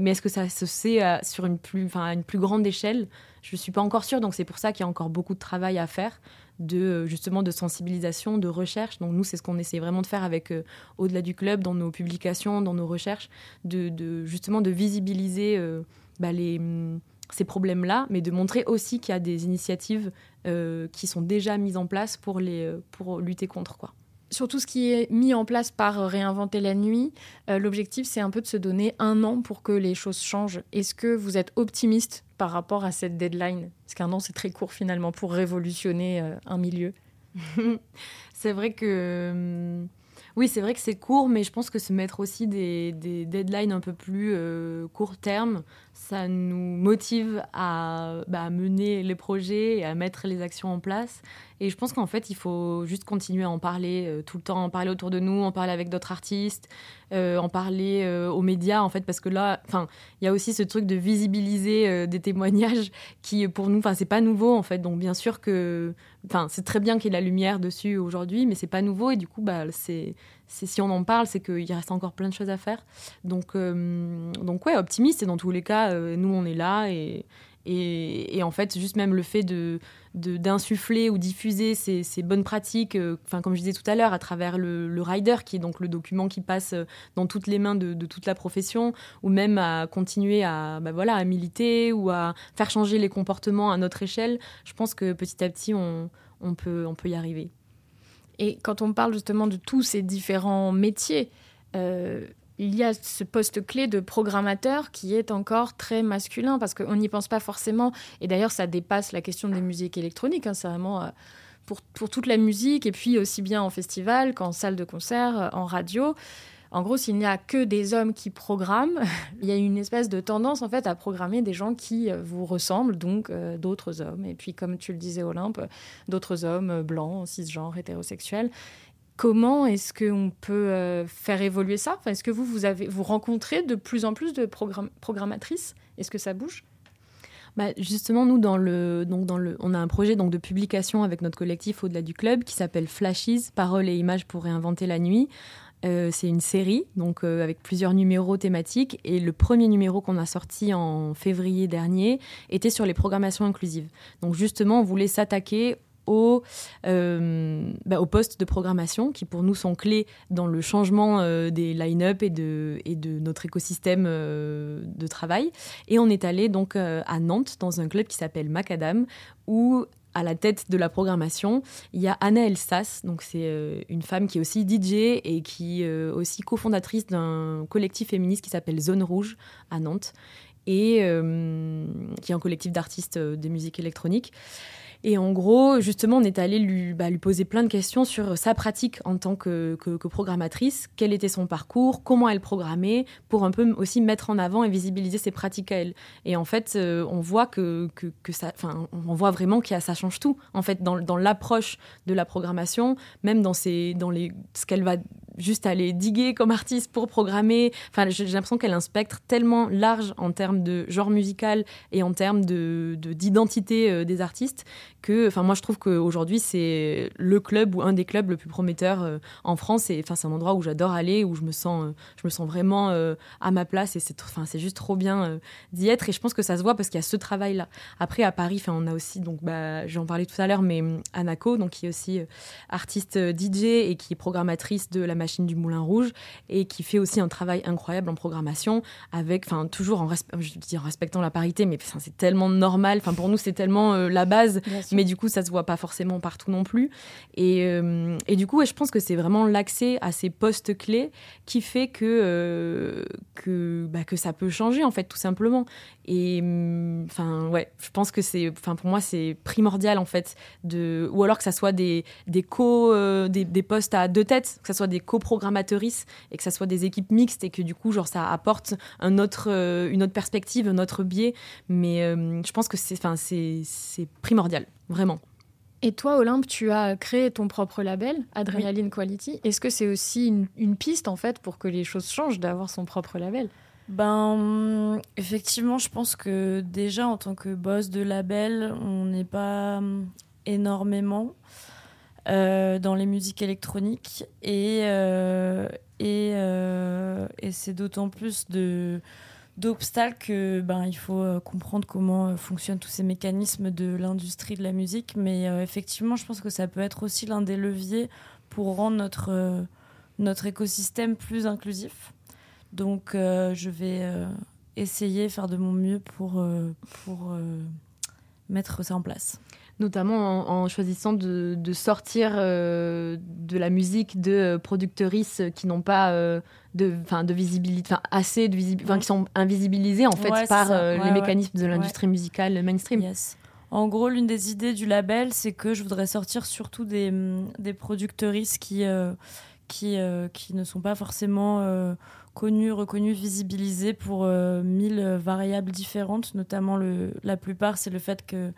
mais 0.00 0.12
est-ce 0.12 0.22
que 0.22 0.28
ça 0.28 0.48
se 0.48 0.66
sait 0.66 1.00
sur 1.24 1.46
une 1.46 1.58
plus, 1.58 1.88
à 1.96 2.12
une 2.12 2.22
plus 2.22 2.38
grande 2.38 2.64
échelle? 2.64 3.08
Je 3.42 3.56
ne 3.56 3.58
suis 3.58 3.72
pas 3.72 3.80
encore 3.80 4.04
sûre, 4.04 4.20
donc 4.20 4.34
c'est 4.34 4.44
pour 4.44 4.58
ça 4.58 4.72
qu'il 4.72 4.84
y 4.84 4.84
a 4.84 4.88
encore 4.88 5.10
beaucoup 5.10 5.34
de 5.34 5.38
travail 5.38 5.78
à 5.78 5.88
faire 5.88 6.20
de 6.58 6.78
euh, 6.78 7.06
justement 7.06 7.42
de 7.42 7.50
sensibilisation, 7.50 8.38
de 8.38 8.48
recherche. 8.48 8.98
Donc 8.98 9.12
nous, 9.12 9.24
c'est 9.24 9.36
ce 9.36 9.42
qu'on 9.42 9.58
essaie 9.58 9.78
vraiment 9.78 10.02
de 10.02 10.06
faire 10.06 10.24
avec 10.24 10.50
euh, 10.50 10.62
au-delà 10.98 11.22
du 11.22 11.34
club, 11.34 11.62
dans 11.62 11.74
nos 11.74 11.90
publications, 11.90 12.60
dans 12.60 12.74
nos 12.74 12.86
recherches, 12.86 13.28
de, 13.64 14.24
justement 14.24 14.60
de 14.60 14.70
visibiliser 14.70 15.56
euh, 15.58 15.82
bah, 16.20 16.32
mm, 16.32 17.00
ces 17.30 17.44
problèmes-là, 17.44 18.06
mais 18.10 18.20
de 18.20 18.30
montrer 18.30 18.64
aussi 18.66 19.00
qu'il 19.00 19.12
y 19.12 19.16
a 19.16 19.20
des 19.20 19.44
initiatives 19.44 20.10
qui 20.92 21.06
sont 21.06 21.20
déjà 21.20 21.58
mises 21.58 21.76
en 21.76 21.86
place 21.86 22.16
pour, 22.16 22.40
les, 22.40 22.72
pour 22.90 23.20
lutter 23.20 23.46
contre. 23.46 23.76
quoi 23.76 23.92
sur 24.30 24.48
tout 24.48 24.60
ce 24.60 24.66
qui 24.66 24.92
est 24.92 25.10
mis 25.10 25.34
en 25.34 25.44
place 25.44 25.70
par 25.70 26.06
Réinventer 26.06 26.60
la 26.60 26.74
nuit, 26.74 27.12
l'objectif 27.48 28.06
c'est 28.06 28.20
un 28.20 28.30
peu 28.30 28.40
de 28.40 28.46
se 28.46 28.56
donner 28.56 28.94
un 28.98 29.24
an 29.24 29.40
pour 29.40 29.62
que 29.62 29.72
les 29.72 29.94
choses 29.94 30.20
changent. 30.20 30.62
Est-ce 30.72 30.94
que 30.94 31.14
vous 31.14 31.36
êtes 31.36 31.52
optimiste 31.56 32.24
par 32.36 32.50
rapport 32.50 32.84
à 32.84 32.92
cette 32.92 33.16
deadline? 33.16 33.70
Parce 33.84 33.94
qu'un 33.94 34.12
an, 34.12 34.20
c'est 34.20 34.32
très 34.32 34.50
court 34.50 34.72
finalement 34.72 35.12
pour 35.12 35.32
révolutionner 35.32 36.20
euh, 36.20 36.36
un 36.46 36.58
milieu. 36.58 36.92
c'est 38.34 38.52
vrai 38.52 38.72
que... 38.72 39.30
Hum, 39.32 39.88
oui, 40.36 40.46
c'est 40.46 40.60
vrai 40.60 40.72
que 40.72 40.78
c'est 40.78 40.94
court, 40.94 41.28
mais 41.28 41.42
je 41.42 41.50
pense 41.50 41.68
que 41.68 41.80
se 41.80 41.92
mettre 41.92 42.20
aussi 42.20 42.46
des, 42.46 42.92
deadlines 42.92 43.72
un 43.72 43.80
peu 43.80 43.92
plus 43.92 44.32
euh, 44.34 44.86
court 44.88 45.16
terme, 45.16 45.64
ça 45.98 46.28
nous 46.28 46.76
motive 46.76 47.42
à 47.52 48.20
bah, 48.28 48.50
mener 48.50 49.02
les 49.02 49.16
projets 49.16 49.78
et 49.78 49.84
à 49.84 49.96
mettre 49.96 50.28
les 50.28 50.42
actions 50.42 50.72
en 50.72 50.78
place. 50.78 51.22
Et 51.58 51.70
je 51.70 51.76
pense 51.76 51.92
qu'en 51.92 52.06
fait, 52.06 52.30
il 52.30 52.36
faut 52.36 52.86
juste 52.86 53.02
continuer 53.02 53.42
à 53.42 53.50
en 53.50 53.58
parler 53.58 54.04
euh, 54.06 54.22
tout 54.22 54.36
le 54.36 54.42
temps, 54.44 54.62
en 54.62 54.70
parler 54.70 54.90
autour 54.90 55.10
de 55.10 55.18
nous, 55.18 55.42
en 55.42 55.50
parler 55.50 55.72
avec 55.72 55.88
d'autres 55.88 56.12
artistes, 56.12 56.68
euh, 57.12 57.36
en 57.38 57.48
parler 57.48 58.02
euh, 58.04 58.30
aux 58.30 58.42
médias, 58.42 58.80
en 58.80 58.88
fait, 58.88 59.04
parce 59.04 59.18
que 59.18 59.28
là, 59.28 59.60
il 60.20 60.24
y 60.24 60.28
a 60.28 60.32
aussi 60.32 60.54
ce 60.54 60.62
truc 60.62 60.86
de 60.86 60.94
visibiliser 60.94 62.06
des 62.06 62.20
témoignages 62.20 62.92
qui, 63.22 63.48
pour 63.48 63.68
nous, 63.68 63.78
enfin, 63.78 63.94
c'est 63.94 64.04
pas 64.04 64.20
nouveau, 64.20 64.56
en 64.56 64.62
fait. 64.62 64.78
Donc, 64.78 65.00
bien 65.00 65.14
sûr 65.14 65.40
que, 65.40 65.94
c'est 66.48 66.64
très 66.64 66.78
bien 66.78 66.98
qu'il 66.98 67.12
y 67.12 67.16
ait 67.16 67.20
la 67.20 67.24
lumière 67.24 67.58
dessus 67.58 67.96
aujourd'hui, 67.96 68.46
mais 68.46 68.54
c'est 68.54 68.68
pas 68.68 68.82
nouveau. 68.82 69.10
Et 69.10 69.16
du 69.16 69.26
coup, 69.26 69.42
bah, 69.42 69.64
c'est, 69.72 70.14
si 70.48 70.80
on 70.80 70.90
en 70.90 71.04
parle, 71.04 71.26
c'est 71.26 71.40
qu'il 71.40 71.72
reste 71.72 71.92
encore 71.92 72.12
plein 72.12 72.28
de 72.28 72.34
choses 72.34 72.50
à 72.50 72.56
faire. 72.56 72.84
Donc, 73.24 73.56
donc 73.56 74.66
ouais, 74.66 74.76
optimiste. 74.76 75.22
Et 75.22 75.26
dans 75.26 75.36
tous 75.36 75.50
les 75.50 75.62
cas, 75.62 75.94
nous, 75.94 76.34
on 76.34 76.44
est 76.44 76.54
là 76.54 76.90
et 76.90 77.24
et, 77.70 78.42
en 78.42 78.50
fait, 78.50 78.78
juste 78.78 78.96
même 78.96 79.14
le 79.14 79.22
fait 79.22 79.42
de, 79.42 79.78
d'insuffler 80.14 81.10
ou 81.10 81.18
diffuser 81.18 81.74
ces, 81.74 82.22
bonnes 82.22 82.44
pratiques, 82.44 82.96
euh, 82.96 83.16
comme 83.42 83.54
je 83.54 83.60
disais 83.60 83.74
tout 83.74 83.88
à 83.88 83.94
l'heure, 83.94 84.14
à 84.14 84.18
travers 84.18 84.56
le, 84.56 85.02
rider, 85.02 85.36
qui 85.44 85.56
est 85.56 85.58
donc 85.58 85.78
le 85.80 85.88
document 85.88 86.28
qui 86.28 86.40
passe 86.40 86.72
euh, 86.72 86.84
dans 87.14 87.26
toutes 87.26 87.46
les 87.46 87.58
mains 87.58 87.74
de, 87.74 87.94
toute 88.06 88.24
la 88.24 88.34
profession, 88.34 88.94
ou 89.22 89.28
même 89.28 89.58
à 89.58 89.86
continuer 89.86 90.44
à, 90.44 90.80
bah 90.80 90.92
voilà, 90.92 91.14
à 91.14 91.24
militer 91.24 91.92
ou 91.92 92.08
à 92.08 92.34
faire 92.56 92.70
changer 92.70 92.98
les 92.98 93.10
comportements 93.10 93.70
à 93.70 93.76
notre 93.76 94.02
échelle, 94.02 94.38
je 94.64 94.72
pense 94.72 94.94
que 94.94 95.12
petit 95.12 95.44
à 95.44 95.50
petit, 95.50 95.74
on, 95.74 96.10
peut, 96.56 96.86
on 96.86 96.94
peut 96.94 97.08
y 97.08 97.14
arriver. 97.14 97.50
Et 98.38 98.58
quand 98.62 98.82
on 98.82 98.92
parle 98.92 99.12
justement 99.12 99.46
de 99.46 99.56
tous 99.56 99.82
ces 99.82 100.02
différents 100.02 100.72
métiers, 100.72 101.30
euh, 101.76 102.26
il 102.58 102.74
y 102.74 102.82
a 102.82 102.92
ce 102.92 103.24
poste 103.24 103.64
clé 103.64 103.86
de 103.86 104.00
programmateur 104.00 104.90
qui 104.90 105.14
est 105.14 105.30
encore 105.30 105.76
très 105.76 106.02
masculin 106.02 106.58
parce 106.58 106.74
qu'on 106.74 106.96
n'y 106.96 107.08
pense 107.08 107.28
pas 107.28 107.40
forcément. 107.40 107.92
Et 108.20 108.26
d'ailleurs, 108.26 108.50
ça 108.50 108.66
dépasse 108.66 109.12
la 109.12 109.20
question 109.20 109.48
des 109.48 109.60
musiques 109.60 109.96
électroniques. 109.96 110.46
Hein. 110.46 110.54
c'est 110.54 110.68
vraiment 110.68 111.02
euh, 111.02 111.08
pour, 111.66 111.80
pour, 111.80 112.10
toute 112.10 112.26
la 112.26 112.36
musique 112.36 112.86
et 112.86 112.92
puis 112.92 113.18
aussi 113.18 113.42
bien 113.42 113.62
en 113.62 113.70
festival 113.70 114.34
qu'en 114.34 114.52
salle 114.52 114.74
de 114.74 114.84
concert, 114.84 115.38
euh, 115.38 115.48
en 115.52 115.66
radio. 115.66 116.14
En 116.70 116.82
gros, 116.82 116.96
s'il 116.96 117.16
n'y 117.16 117.24
a 117.24 117.38
que 117.38 117.64
des 117.64 117.94
hommes 117.94 118.12
qui 118.12 118.30
programment, 118.30 119.00
il 119.42 119.48
y 119.48 119.52
a 119.52 119.56
une 119.56 119.78
espèce 119.78 120.08
de 120.08 120.20
tendance 120.20 120.62
en 120.62 120.68
fait 120.68 120.86
à 120.86 120.94
programmer 120.94 121.42
des 121.42 121.54
gens 121.54 121.74
qui 121.74 122.10
euh, 122.10 122.22
vous 122.22 122.44
ressemblent, 122.44 122.96
donc 122.96 123.30
d'autres 123.58 124.00
hommes. 124.00 124.24
Et 124.24 124.34
puis, 124.34 124.54
comme 124.54 124.78
tu 124.78 124.92
le 124.92 124.98
disais, 124.98 125.22
Olympe, 125.22 125.60
d'autres 126.08 126.44
hommes 126.44 126.82
blancs, 126.82 127.26
cisgenres, 127.28 127.76
hétérosexuels. 127.78 128.50
Comment 129.18 129.66
est-ce 129.66 129.92
qu'on 129.92 130.30
peut 130.40 130.68
euh, 130.68 131.04
faire 131.08 131.42
évoluer 131.42 131.76
ça? 131.76 131.98
Est-ce 132.06 132.22
que 132.22 132.30
vous, 132.30 132.44
vous, 132.44 132.64
avez, 132.64 132.88
rencontrez 133.00 133.64
de 133.64 133.74
plus 133.74 134.04
en 134.04 134.14
plus 134.14 134.32
de 134.32 134.46
programmatrices? 134.46 135.74
Est-ce 135.98 136.08
que 136.08 136.18
ça 136.18 136.34
bouge? 136.34 136.62
Bah 137.56 137.70
justement, 137.76 138.24
nous, 138.24 138.38
dans 138.38 138.56
le, 138.56 139.04
donc 139.04 139.26
dans 139.26 139.36
le, 139.36 139.56
on 139.58 139.74
a 139.74 139.78
un 139.78 139.88
projet 139.88 140.14
donc, 140.14 140.30
de 140.30 140.38
publication 140.38 141.02
avec 141.02 141.20
notre 141.20 141.36
collectif 141.36 141.82
au-delà 141.82 142.00
du 142.00 142.14
club 142.14 142.44
qui 142.44 142.54
s'appelle 142.54 142.86
Flashes, 142.86 143.50
paroles 143.56 143.88
et 143.88 143.96
images 143.96 144.24
pour 144.24 144.44
réinventer 144.44 144.86
la 144.86 145.00
nuit. 145.00 145.28
Euh, 145.84 146.10
c'est 146.12 146.28
une 146.28 146.40
série, 146.40 146.84
donc 146.96 147.22
euh, 147.22 147.42
avec 147.42 147.62
plusieurs 147.62 147.94
numéros 147.94 148.36
thématiques. 148.36 149.00
Et 149.04 149.20
le 149.20 149.32
premier 149.32 149.68
numéro 149.68 150.00
qu'on 150.00 150.16
a 150.16 150.26
sorti 150.26 150.74
en 150.74 151.14
février 151.14 151.68
dernier 151.68 152.18
était 152.50 152.70
sur 152.70 152.86
les 152.86 152.94
programmations 152.94 153.44
inclusives. 153.44 153.88
Donc 154.22 154.34
justement, 154.34 154.80
on 154.80 154.84
voulait 154.84 155.06
s'attaquer 155.06 155.76
au, 156.06 156.42
euh, 156.86 157.70
bah, 157.84 158.00
aux 158.00 158.06
postes 158.06 158.40
de 158.40 158.46
programmation 158.46 159.12
qui 159.12 159.26
pour 159.26 159.42
nous 159.42 159.54
sont 159.54 159.74
clés 159.74 160.06
dans 160.30 160.46
le 160.46 160.62
changement 160.62 161.20
euh, 161.20 161.50
des 161.50 161.74
line-up 161.74 162.22
et 162.22 162.30
de, 162.30 162.80
notre 163.20 163.44
écosystème 163.44 164.04
de 164.04 165.06
travail. 165.06 165.52
Et 165.86 165.98
on 165.98 166.08
est 166.08 166.24
allé 166.24 166.48
donc 166.48 166.76
à 166.76 167.20
Nantes 167.20 167.56
dans 167.60 167.80
un 167.80 167.88
club 167.88 168.06
qui 168.06 168.16
s'appelle 168.16 168.48
Macadam 168.48 169.06
où 169.46 169.84
à 170.14 170.22
la 170.22 170.34
tête 170.34 170.70
de 170.70 170.76
la 170.76 170.88
programmation, 170.88 171.62
il 171.92 172.00
y 172.00 172.08
a 172.08 172.16
Anna 172.20 172.46
Elsas, 172.46 173.00
donc 173.04 173.22
c'est 173.22 173.84
une 173.88 174.02
femme 174.02 174.26
qui 174.26 174.38
est 174.38 174.40
aussi 174.40 174.66
DJ 174.68 175.20
et 175.24 175.42
qui 175.42 175.82
est 175.82 176.10
aussi 176.10 176.42
cofondatrice 176.42 177.06
d'un 177.06 177.66
collectif 177.68 178.08
féministe 178.08 178.42
qui 178.42 178.50
s'appelle 178.50 178.80
Zone 178.80 179.02
Rouge 179.02 179.36
à 179.70 179.80
Nantes 179.80 180.12
et 180.66 180.96
qui 182.22 182.32
est 182.32 182.34
un 182.34 182.38
collectif 182.40 182.72
d'artistes 182.72 183.18
de 183.18 183.48
musique 183.48 183.78
électronique. 183.78 184.32
Et 185.04 185.16
en 185.16 185.32
gros, 185.32 185.80
justement, 185.80 186.16
on 186.16 186.22
est 186.22 186.38
allé 186.38 186.58
lui, 186.58 186.92
bah, 186.92 187.06
poser 187.20 187.44
plein 187.44 187.62
de 187.62 187.68
questions 187.68 188.04
sur 188.04 188.36
sa 188.36 188.54
pratique 188.54 189.00
en 189.04 189.16
tant 189.16 189.36
que, 189.36 189.76
que, 189.80 190.08
programmatrice, 190.08 190.88
quel 190.96 191.12
était 191.12 191.28
son 191.28 191.46
parcours, 191.46 192.02
comment 192.02 192.28
elle 192.28 192.40
programmait, 192.40 193.04
pour 193.28 193.44
un 193.44 193.50
peu 193.50 193.72
aussi 193.72 194.00
mettre 194.00 194.30
en 194.30 194.38
avant 194.38 194.64
et 194.64 194.68
visibiliser 194.68 195.18
ses 195.18 195.30
pratiques 195.30 195.70
à 195.70 195.76
elle. 195.76 195.94
Et 196.24 196.36
en 196.36 196.44
fait, 196.44 196.74
euh, 196.76 197.06
on 197.10 197.20
voit 197.20 197.46
que, 197.46 197.88
que, 197.94 198.12
que 198.22 198.32
ça, 198.32 198.52
on 198.92 199.14
voit 199.14 199.30
vraiment 199.30 199.60
qu'il 199.60 199.78
ça 199.80 199.94
change 199.94 200.18
tout. 200.18 200.36
En 200.54 200.62
fait, 200.62 200.82
dans, 200.82 201.16
l'approche 201.16 201.78
de 202.06 202.14
la 202.14 202.24
programmation, 202.24 202.96
même 203.22 203.42
dans, 203.42 203.52
dans 203.96 204.10
les, 204.10 204.32
ce 204.54 204.66
qu'elle 204.66 204.82
va 204.82 204.96
juste 205.38 205.66
aller 205.66 205.92
diguer 205.92 206.34
comme 206.34 206.50
artiste 206.50 206.92
pour 206.92 207.08
programmer. 207.08 207.72
Enfin, 207.90 208.08
j'ai 208.10 208.26
l'impression 208.26 208.58
qu'elle 208.58 208.72
a 208.72 208.76
un 208.76 208.80
spectre 208.80 209.20
tellement 209.26 209.68
large 209.70 210.14
en 210.16 210.32
termes 210.32 210.62
de 210.62 210.84
genre 210.88 211.10
musical 211.10 211.64
et 211.92 212.02
en 212.02 212.12
termes 212.12 212.44
de 212.44 212.96
d'identité 212.98 213.90
euh, 213.90 214.04
des 214.04 214.20
artistes 214.20 214.64
que, 215.02 215.28
enfin, 215.28 215.42
moi 215.42 215.54
je 215.54 215.62
trouve 215.62 215.78
qu'aujourd'hui 215.78 216.38
c'est 216.38 217.10
le 217.16 217.40
club 217.40 217.74
ou 217.74 217.82
un 217.82 217.92
des 217.92 218.04
clubs 218.04 218.30
le 218.30 218.36
plus 218.36 218.48
prometteur 218.48 219.02
euh, 219.02 219.18
en 219.44 219.56
France. 219.56 219.90
Et 219.90 220.00
enfin, 220.02 220.14
c'est 220.14 220.26
un 220.26 220.32
endroit 220.32 220.54
où 220.54 220.62
j'adore 220.62 220.92
aller, 220.92 221.24
où 221.24 221.34
je 221.34 221.42
me 221.42 221.52
sens, 221.52 221.84
euh, 221.84 221.94
je 222.16 222.22
me 222.24 222.30
sens 222.30 222.46
vraiment 222.46 222.88
à 223.40 223.50
ma 223.50 223.64
place 223.64 223.96
et 223.96 224.00
c'est, 224.00 224.20
enfin, 224.22 224.44
c'est 224.46 224.58
juste 224.58 224.76
trop 224.76 224.96
bien 224.96 225.38
d'y 225.72 225.88
être. 225.88 226.08
Et 226.08 226.12
je 226.12 226.20
pense 226.20 226.34
que 226.34 226.42
ça 226.42 226.56
se 226.56 226.62
voit 226.62 226.74
parce 226.74 226.88
qu'il 226.88 226.98
y 226.98 227.00
a 227.00 227.02
ce 227.02 227.16
travail-là. 227.16 227.68
Après 227.98 228.22
à 228.22 228.32
Paris, 228.32 228.56
enfin, 228.60 228.72
on 228.74 228.86
a 228.86 228.94
aussi 228.94 229.20
donc, 229.20 229.42
bah, 229.42 229.86
j'en 229.86 230.06
parlais 230.06 230.26
tout 230.26 230.40
à 230.40 230.46
l'heure, 230.46 230.62
mais 230.62 230.82
Anako, 231.12 231.56
donc 231.56 231.70
qui 231.70 231.86
est 231.86 231.88
aussi 231.88 232.20
artiste 232.68 233.18
DJ 233.18 233.64
et 233.64 233.96
qui 233.96 234.14
est 234.14 234.16
programmatrice 234.16 234.90
de 234.90 235.00
la 235.00 235.14
machine 235.14 235.46
du 235.46 235.56
Moulin 235.56 235.80
Rouge 235.80 236.12
et 236.48 236.64
qui 236.64 236.82
fait 236.82 236.98
aussi 236.98 237.20
un 237.20 237.28
travail 237.28 237.62
incroyable 237.64 238.08
en 238.10 238.14
programmation 238.14 238.82
avec, 239.12 239.46
enfin, 239.46 239.66
toujours 239.66 240.02
en, 240.02 240.06
respectant 240.06 241.20
la 241.20 241.30
parité, 241.30 241.66
mais 241.66 241.78
c'est 241.98 242.16
tellement 242.16 242.48
normal. 242.48 242.98
Enfin, 242.98 243.14
pour 243.14 243.28
nous, 243.28 243.36
c'est 243.36 243.52
tellement 243.52 243.94
euh, 243.94 244.08
la 244.08 244.24
base, 244.24 244.60
mais 244.92 245.04
du 245.04 245.16
coup, 245.16 245.28
ça 245.28 245.44
se 245.44 245.50
voit 245.50 245.64
pas 245.64 245.76
forcément 245.76 246.20
partout 246.20 246.50
non 246.50 246.64
plus. 246.64 246.90
Et, 247.34 247.64
euh, 247.64 248.16
du 248.28 248.46
coup, 248.46 248.64
je 248.64 248.72
pense 248.72 248.90
que 248.90 249.00
c'est 249.00 249.16
vraiment 249.16 249.46
l'accès 249.46 249.98
à 250.00 250.12
ces 250.12 250.30
postes 250.30 250.76
clés 250.76 251.10
qui 251.46 251.60
fait 251.60 251.88
que, 251.88 252.04
euh, 252.22 253.04
bah, 253.88 254.04
que 254.04 254.16
ça 254.16 254.32
peut 254.32 254.50
changer, 254.50 254.84
en 254.84 254.90
fait, 254.90 255.04
tout 255.04 255.16
simplement. 255.16 255.64
Et 256.06 256.40
mm, 256.42 257.04
enfin, 257.04 257.48
ouais, 257.48 257.70
je 257.78 257.90
pense 257.90 258.10
que 258.10 258.22
c'est, 258.22 258.50
enfin, 258.50 258.76
pour 258.76 258.88
moi, 258.88 259.00
c'est 259.00 259.36
primordial, 259.44 259.98
en 259.98 260.04
fait, 260.04 260.36
ou 260.72 261.22
alors 261.22 261.38
que 261.38 261.44
ça 261.44 261.52
soit 261.52 261.72
des, 261.72 262.04
des 262.26 262.42
co, 262.42 262.94
des, 263.28 263.44
des 263.44 263.62
postes 263.62 263.94
à 263.94 264.08
deux 264.08 264.24
têtes, 264.24 264.58
que 264.62 264.66
ça 264.68 264.74
soit 264.74 264.86
des 264.86 265.00
co 265.00 265.18
programmatrices 265.18 266.06
et 266.30 266.36
que 266.36 266.42
ça 266.42 266.50
soit 266.50 266.66
des 266.66 266.84
équipes 266.84 267.10
mixtes 267.10 267.44
et 267.44 267.50
que 267.50 267.62
du 267.62 267.74
coup, 267.74 267.92
genre, 267.92 268.06
ça 268.06 268.30
apporte 268.30 268.74
un 269.00 269.18
autre, 269.18 269.48
euh, 269.50 269.90
une 269.90 270.02
autre 270.02 270.12
perspective, 270.12 270.68
un 270.68 270.78
autre 270.78 271.02
biais. 271.02 271.34
Mais 271.68 272.02
euh, 272.02 272.42
je 272.44 272.52
pense 272.52 272.68
que 272.68 272.76
c'est, 272.76 272.98
c'est 273.64 274.08
primordial, 274.22 274.66
vraiment. 274.88 275.20
Et 275.80 275.92
toi, 275.92 276.16
Olympe, 276.16 276.46
tu 276.46 276.72
as 276.72 276.96
créé 276.96 277.30
ton 277.30 277.46
propre 277.46 277.82
label, 277.82 278.26
Adrenaline 278.34 278.90
Quality. 278.90 279.40
Est-ce 279.44 279.60
que 279.60 279.70
c'est 279.70 279.86
aussi 279.86 280.26
une, 280.26 280.48
une, 280.56 280.76
piste, 280.76 281.06
en 281.06 281.14
fait, 281.14 281.38
pour 281.38 281.58
que 281.58 281.68
les 281.68 281.84
choses 281.84 282.10
changent, 282.10 282.40
d'avoir 282.40 282.68
son 282.68 282.84
propre 282.84 283.18
label? 283.18 283.48
Ben, 283.88 285.00
effectivement, 285.16 285.78
je 285.78 285.88
pense 285.88 286.16
que 286.16 286.60
déjà, 286.60 287.06
en 287.06 287.16
tant 287.16 287.34
que 287.34 287.54
boss 287.54 287.90
de 287.90 288.02
label, 288.02 288.74
on 288.82 289.04
n'est 289.06 289.24
pas 289.24 289.80
énormément 290.46 291.34
euh, 292.28 292.78
dans 292.78 292.94
les 292.94 293.06
musiques 293.06 293.40
électroniques. 293.40 294.24
Et, 294.42 294.80
euh, 294.82 295.68
et, 295.98 296.32
euh, 296.34 297.26
et 297.38 297.52
c'est 297.52 297.72
d'autant 297.72 298.10
plus 298.10 298.46
de 298.50 299.00
d'obstacles 299.58 300.62
ben, 300.62 300.86
il 300.86 300.96
faut 300.96 301.20
euh, 301.20 301.40
comprendre 301.40 301.86
comment 301.86 302.28
euh, 302.28 302.36
fonctionnent 302.36 302.78
tous 302.78 302.88
ces 302.88 303.02
mécanismes 303.02 303.70
de 303.70 303.96
l'industrie 303.96 304.54
de 304.54 304.62
la 304.62 304.72
musique. 304.72 305.14
Mais 305.16 305.48
euh, 305.48 305.62
effectivement, 305.62 306.16
je 306.16 306.24
pense 306.24 306.40
que 306.40 306.50
ça 306.50 306.68
peut 306.68 306.80
être 306.80 307.02
aussi 307.02 307.26
l'un 307.26 307.42
des 307.42 307.56
leviers 307.56 308.08
pour 308.48 308.76
rendre 308.76 308.96
notre, 308.96 309.66
notre 310.18 310.46
écosystème 310.46 311.16
plus 311.16 311.46
inclusif. 311.46 312.14
Donc, 312.72 313.10
je 313.14 313.68
vais 313.70 314.10
essayer, 314.76 315.28
faire 315.28 315.48
de 315.48 315.58
mon 315.58 315.72
mieux 315.72 316.00
pour, 316.00 316.42
pour 317.04 317.36
mettre 318.48 318.82
ça 318.82 318.94
en 318.94 319.02
place 319.02 319.38
notamment 319.80 320.50
en, 320.50 320.68
choisissant 320.68 321.12
de, 321.12 321.72
sortir 321.72 322.32
euh, 322.34 323.16
de 323.20 323.58
la 323.58 323.70
musique 323.70 324.20
de 324.20 324.58
productrices 324.62 325.42
qui 325.54 325.66
n'ont 325.66 325.82
pas 325.82 326.40
de, 326.78 327.22
de 327.22 327.34
visibilité, 327.34 327.94
assez 328.10 328.48
de 328.48 328.56
visibilité, 328.56 328.98
qui 328.98 329.06
sont 329.06 329.26
invisibilisées 329.34 330.06
en 330.06 330.12
fait 330.12 330.48
par 330.48 330.70
les 330.70 331.10
mécanismes 331.10 331.58
de 331.58 331.66
l'industrie 331.66 332.06
musicale 332.06 332.62
mainstream. 332.62 333.02
En 333.70 333.86
gros, 333.86 334.08
l'une 334.08 334.26
des 334.26 334.50
idées 334.50 334.72
du 334.72 334.86
label, 334.86 335.34
c'est 335.34 335.52
que 335.52 335.74
je 335.74 335.82
voudrais 335.82 336.06
sortir 336.06 336.46
surtout 336.46 336.86
des, 336.86 337.10
mm, 337.10 337.52
des 337.58 337.74
productrices 337.74 338.56
qui, 338.56 338.84
qui, 339.68 339.98
qui 340.32 340.54
ne 340.54 340.64
sont 340.64 340.80
pas 340.80 340.94
forcément 340.94 341.94
connues, 342.34 342.72
reconnues, 342.72 343.12
visibilisées 343.12 343.92
pour 343.92 344.24
mille 344.26 345.18
variables 345.22 345.72
différentes. 345.72 346.34
Notamment, 346.34 346.76
le, 346.76 347.12
la 347.22 347.36
plupart, 347.36 347.76
c'est 347.76 347.90
le 347.90 347.98
fait 347.98 348.24
que 348.24 348.52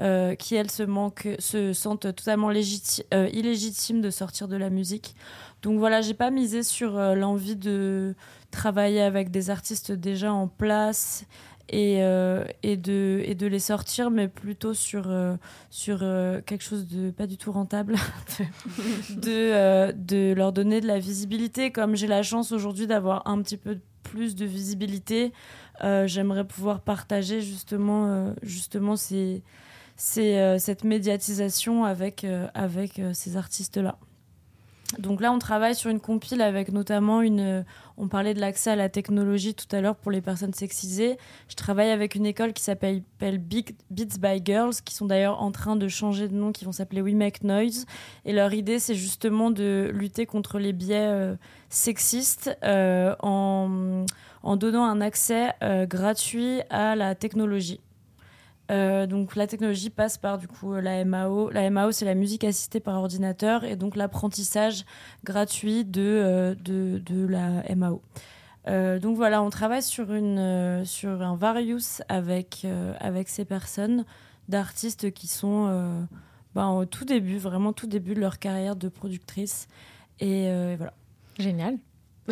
euh, 0.00 0.34
qui 0.34 0.56
elles 0.56 0.72
se, 0.72 1.72
sentent 1.72 2.00
totalement 2.16 2.48
euh, 2.48 3.28
illégitimes 3.32 4.00
de 4.00 4.10
sortir 4.10 4.48
de 4.48 4.56
la 4.56 4.68
musique. 4.68 5.14
Donc 5.62 5.78
voilà, 5.78 6.00
j'ai 6.00 6.14
pas 6.14 6.30
misé 6.32 6.64
sur 6.64 6.98
euh, 6.98 7.14
l'envie 7.14 7.54
de 7.54 8.16
travailler 8.50 9.02
avec 9.02 9.30
des 9.30 9.50
artistes 9.50 9.92
déjà 9.92 10.32
en 10.32 10.48
place 10.48 11.26
et, 11.68 11.98
de, 12.00 13.46
les 13.46 13.58
sortir, 13.60 14.10
mais 14.10 14.26
plutôt 14.26 14.74
sur, 14.74 15.08
sur 15.70 16.00
quelque 16.00 16.62
chose 16.62 16.86
de 16.86 17.10
pas 17.10 17.26
du 17.26 17.36
tout 17.36 17.52
rentable, 17.52 17.94
de, 19.10 19.92
de 19.92 20.34
leur 20.34 20.52
donner 20.52 20.80
de 20.80 20.86
la 20.86 20.98
visibilité. 20.98 21.70
Comme 21.70 21.96
j'ai 21.96 22.06
la 22.06 22.22
chance 22.22 22.52
aujourd'hui 22.52 22.86
d'avoir 22.86 23.26
un 23.26 23.40
petit 23.42 23.56
peu 23.56 23.78
plus 24.02 24.34
de 24.36 24.44
visibilité, 24.44 25.32
j'aimerais 25.82 26.44
pouvoir 26.44 26.80
partager 26.80 27.40
justement, 27.40 28.34
justement 28.42 28.96
ces 28.96 29.42
c'est 29.96 30.38
euh, 30.38 30.58
cette 30.58 30.84
médiatisation 30.84 31.84
avec, 31.84 32.24
euh, 32.24 32.48
avec 32.54 32.98
euh, 32.98 33.12
ces 33.14 33.36
artistes-là. 33.36 33.96
Donc 34.98 35.20
là, 35.20 35.32
on 35.32 35.40
travaille 35.40 35.74
sur 35.74 35.90
une 35.90 35.98
compile 35.98 36.40
avec 36.40 36.70
notamment 36.70 37.20
une. 37.20 37.64
On 37.96 38.06
parlait 38.06 38.32
de 38.32 38.38
l'accès 38.38 38.70
à 38.70 38.76
la 38.76 38.88
technologie 38.88 39.52
tout 39.52 39.66
à 39.74 39.80
l'heure 39.80 39.96
pour 39.96 40.12
les 40.12 40.20
personnes 40.20 40.52
sexisées. 40.52 41.16
Je 41.48 41.56
travaille 41.56 41.90
avec 41.90 42.14
une 42.14 42.26
école 42.26 42.52
qui 42.52 42.62
s'appelle 42.62 43.02
Big 43.18 43.74
Beats 43.90 44.18
by 44.20 44.40
Girls, 44.44 44.74
qui 44.84 44.94
sont 44.94 45.06
d'ailleurs 45.06 45.42
en 45.42 45.50
train 45.50 45.74
de 45.74 45.88
changer 45.88 46.28
de 46.28 46.34
nom, 46.34 46.52
qui 46.52 46.64
vont 46.64 46.70
s'appeler 46.70 47.02
We 47.02 47.14
Make 47.14 47.42
Noise. 47.42 47.86
Et 48.24 48.32
leur 48.32 48.52
idée, 48.52 48.78
c'est 48.78 48.94
justement 48.94 49.50
de 49.50 49.90
lutter 49.92 50.26
contre 50.26 50.60
les 50.60 50.72
biais 50.72 51.34
sexistes 51.70 52.56
en, 52.62 54.04
en, 54.44 54.56
donnant 54.56 54.84
un 54.84 55.00
accès 55.00 55.54
gratuit 55.88 56.60
à 56.70 56.94
la 56.94 57.16
technologie. 57.16 57.80
Euh, 58.70 59.06
donc 59.06 59.36
la 59.36 59.46
technologie 59.46 59.90
passe 59.90 60.16
par 60.16 60.38
du 60.38 60.48
coup 60.48 60.74
la 60.74 61.04
MAO. 61.04 61.50
La 61.50 61.68
MAO 61.70 61.92
c'est 61.92 62.04
la 62.04 62.14
musique 62.14 62.44
assistée 62.44 62.80
par 62.80 62.96
ordinateur 62.96 63.64
et 63.64 63.76
donc 63.76 63.96
l'apprentissage 63.96 64.84
gratuit 65.24 65.84
de, 65.84 66.02
euh, 66.02 66.54
de, 66.54 67.26
la 67.26 67.62
MAO. 67.74 68.00
Euh, 68.66 68.98
donc 68.98 69.16
voilà, 69.16 69.42
on 69.42 69.50
travaille 69.50 69.82
sur, 69.82 70.12
une, 70.12 70.82
sur 70.86 71.22
un 71.22 71.36
various 71.36 72.00
avec, 72.08 72.66
avec 73.00 73.28
ces 73.28 73.44
personnes 73.44 74.04
d'artistes 74.48 75.12
qui 75.12 75.26
sont 75.26 76.06
ben, 76.54 76.68
au 76.70 76.86
tout 76.86 77.04
début, 77.04 77.36
vraiment 77.36 77.72
tout 77.72 77.86
début 77.86 78.14
de 78.14 78.20
leur 78.20 78.38
carrière 78.38 78.76
de 78.76 78.88
productrice. 78.88 79.68
Et 80.20 80.48
voilà. 80.76 80.94
Génial 81.38 81.78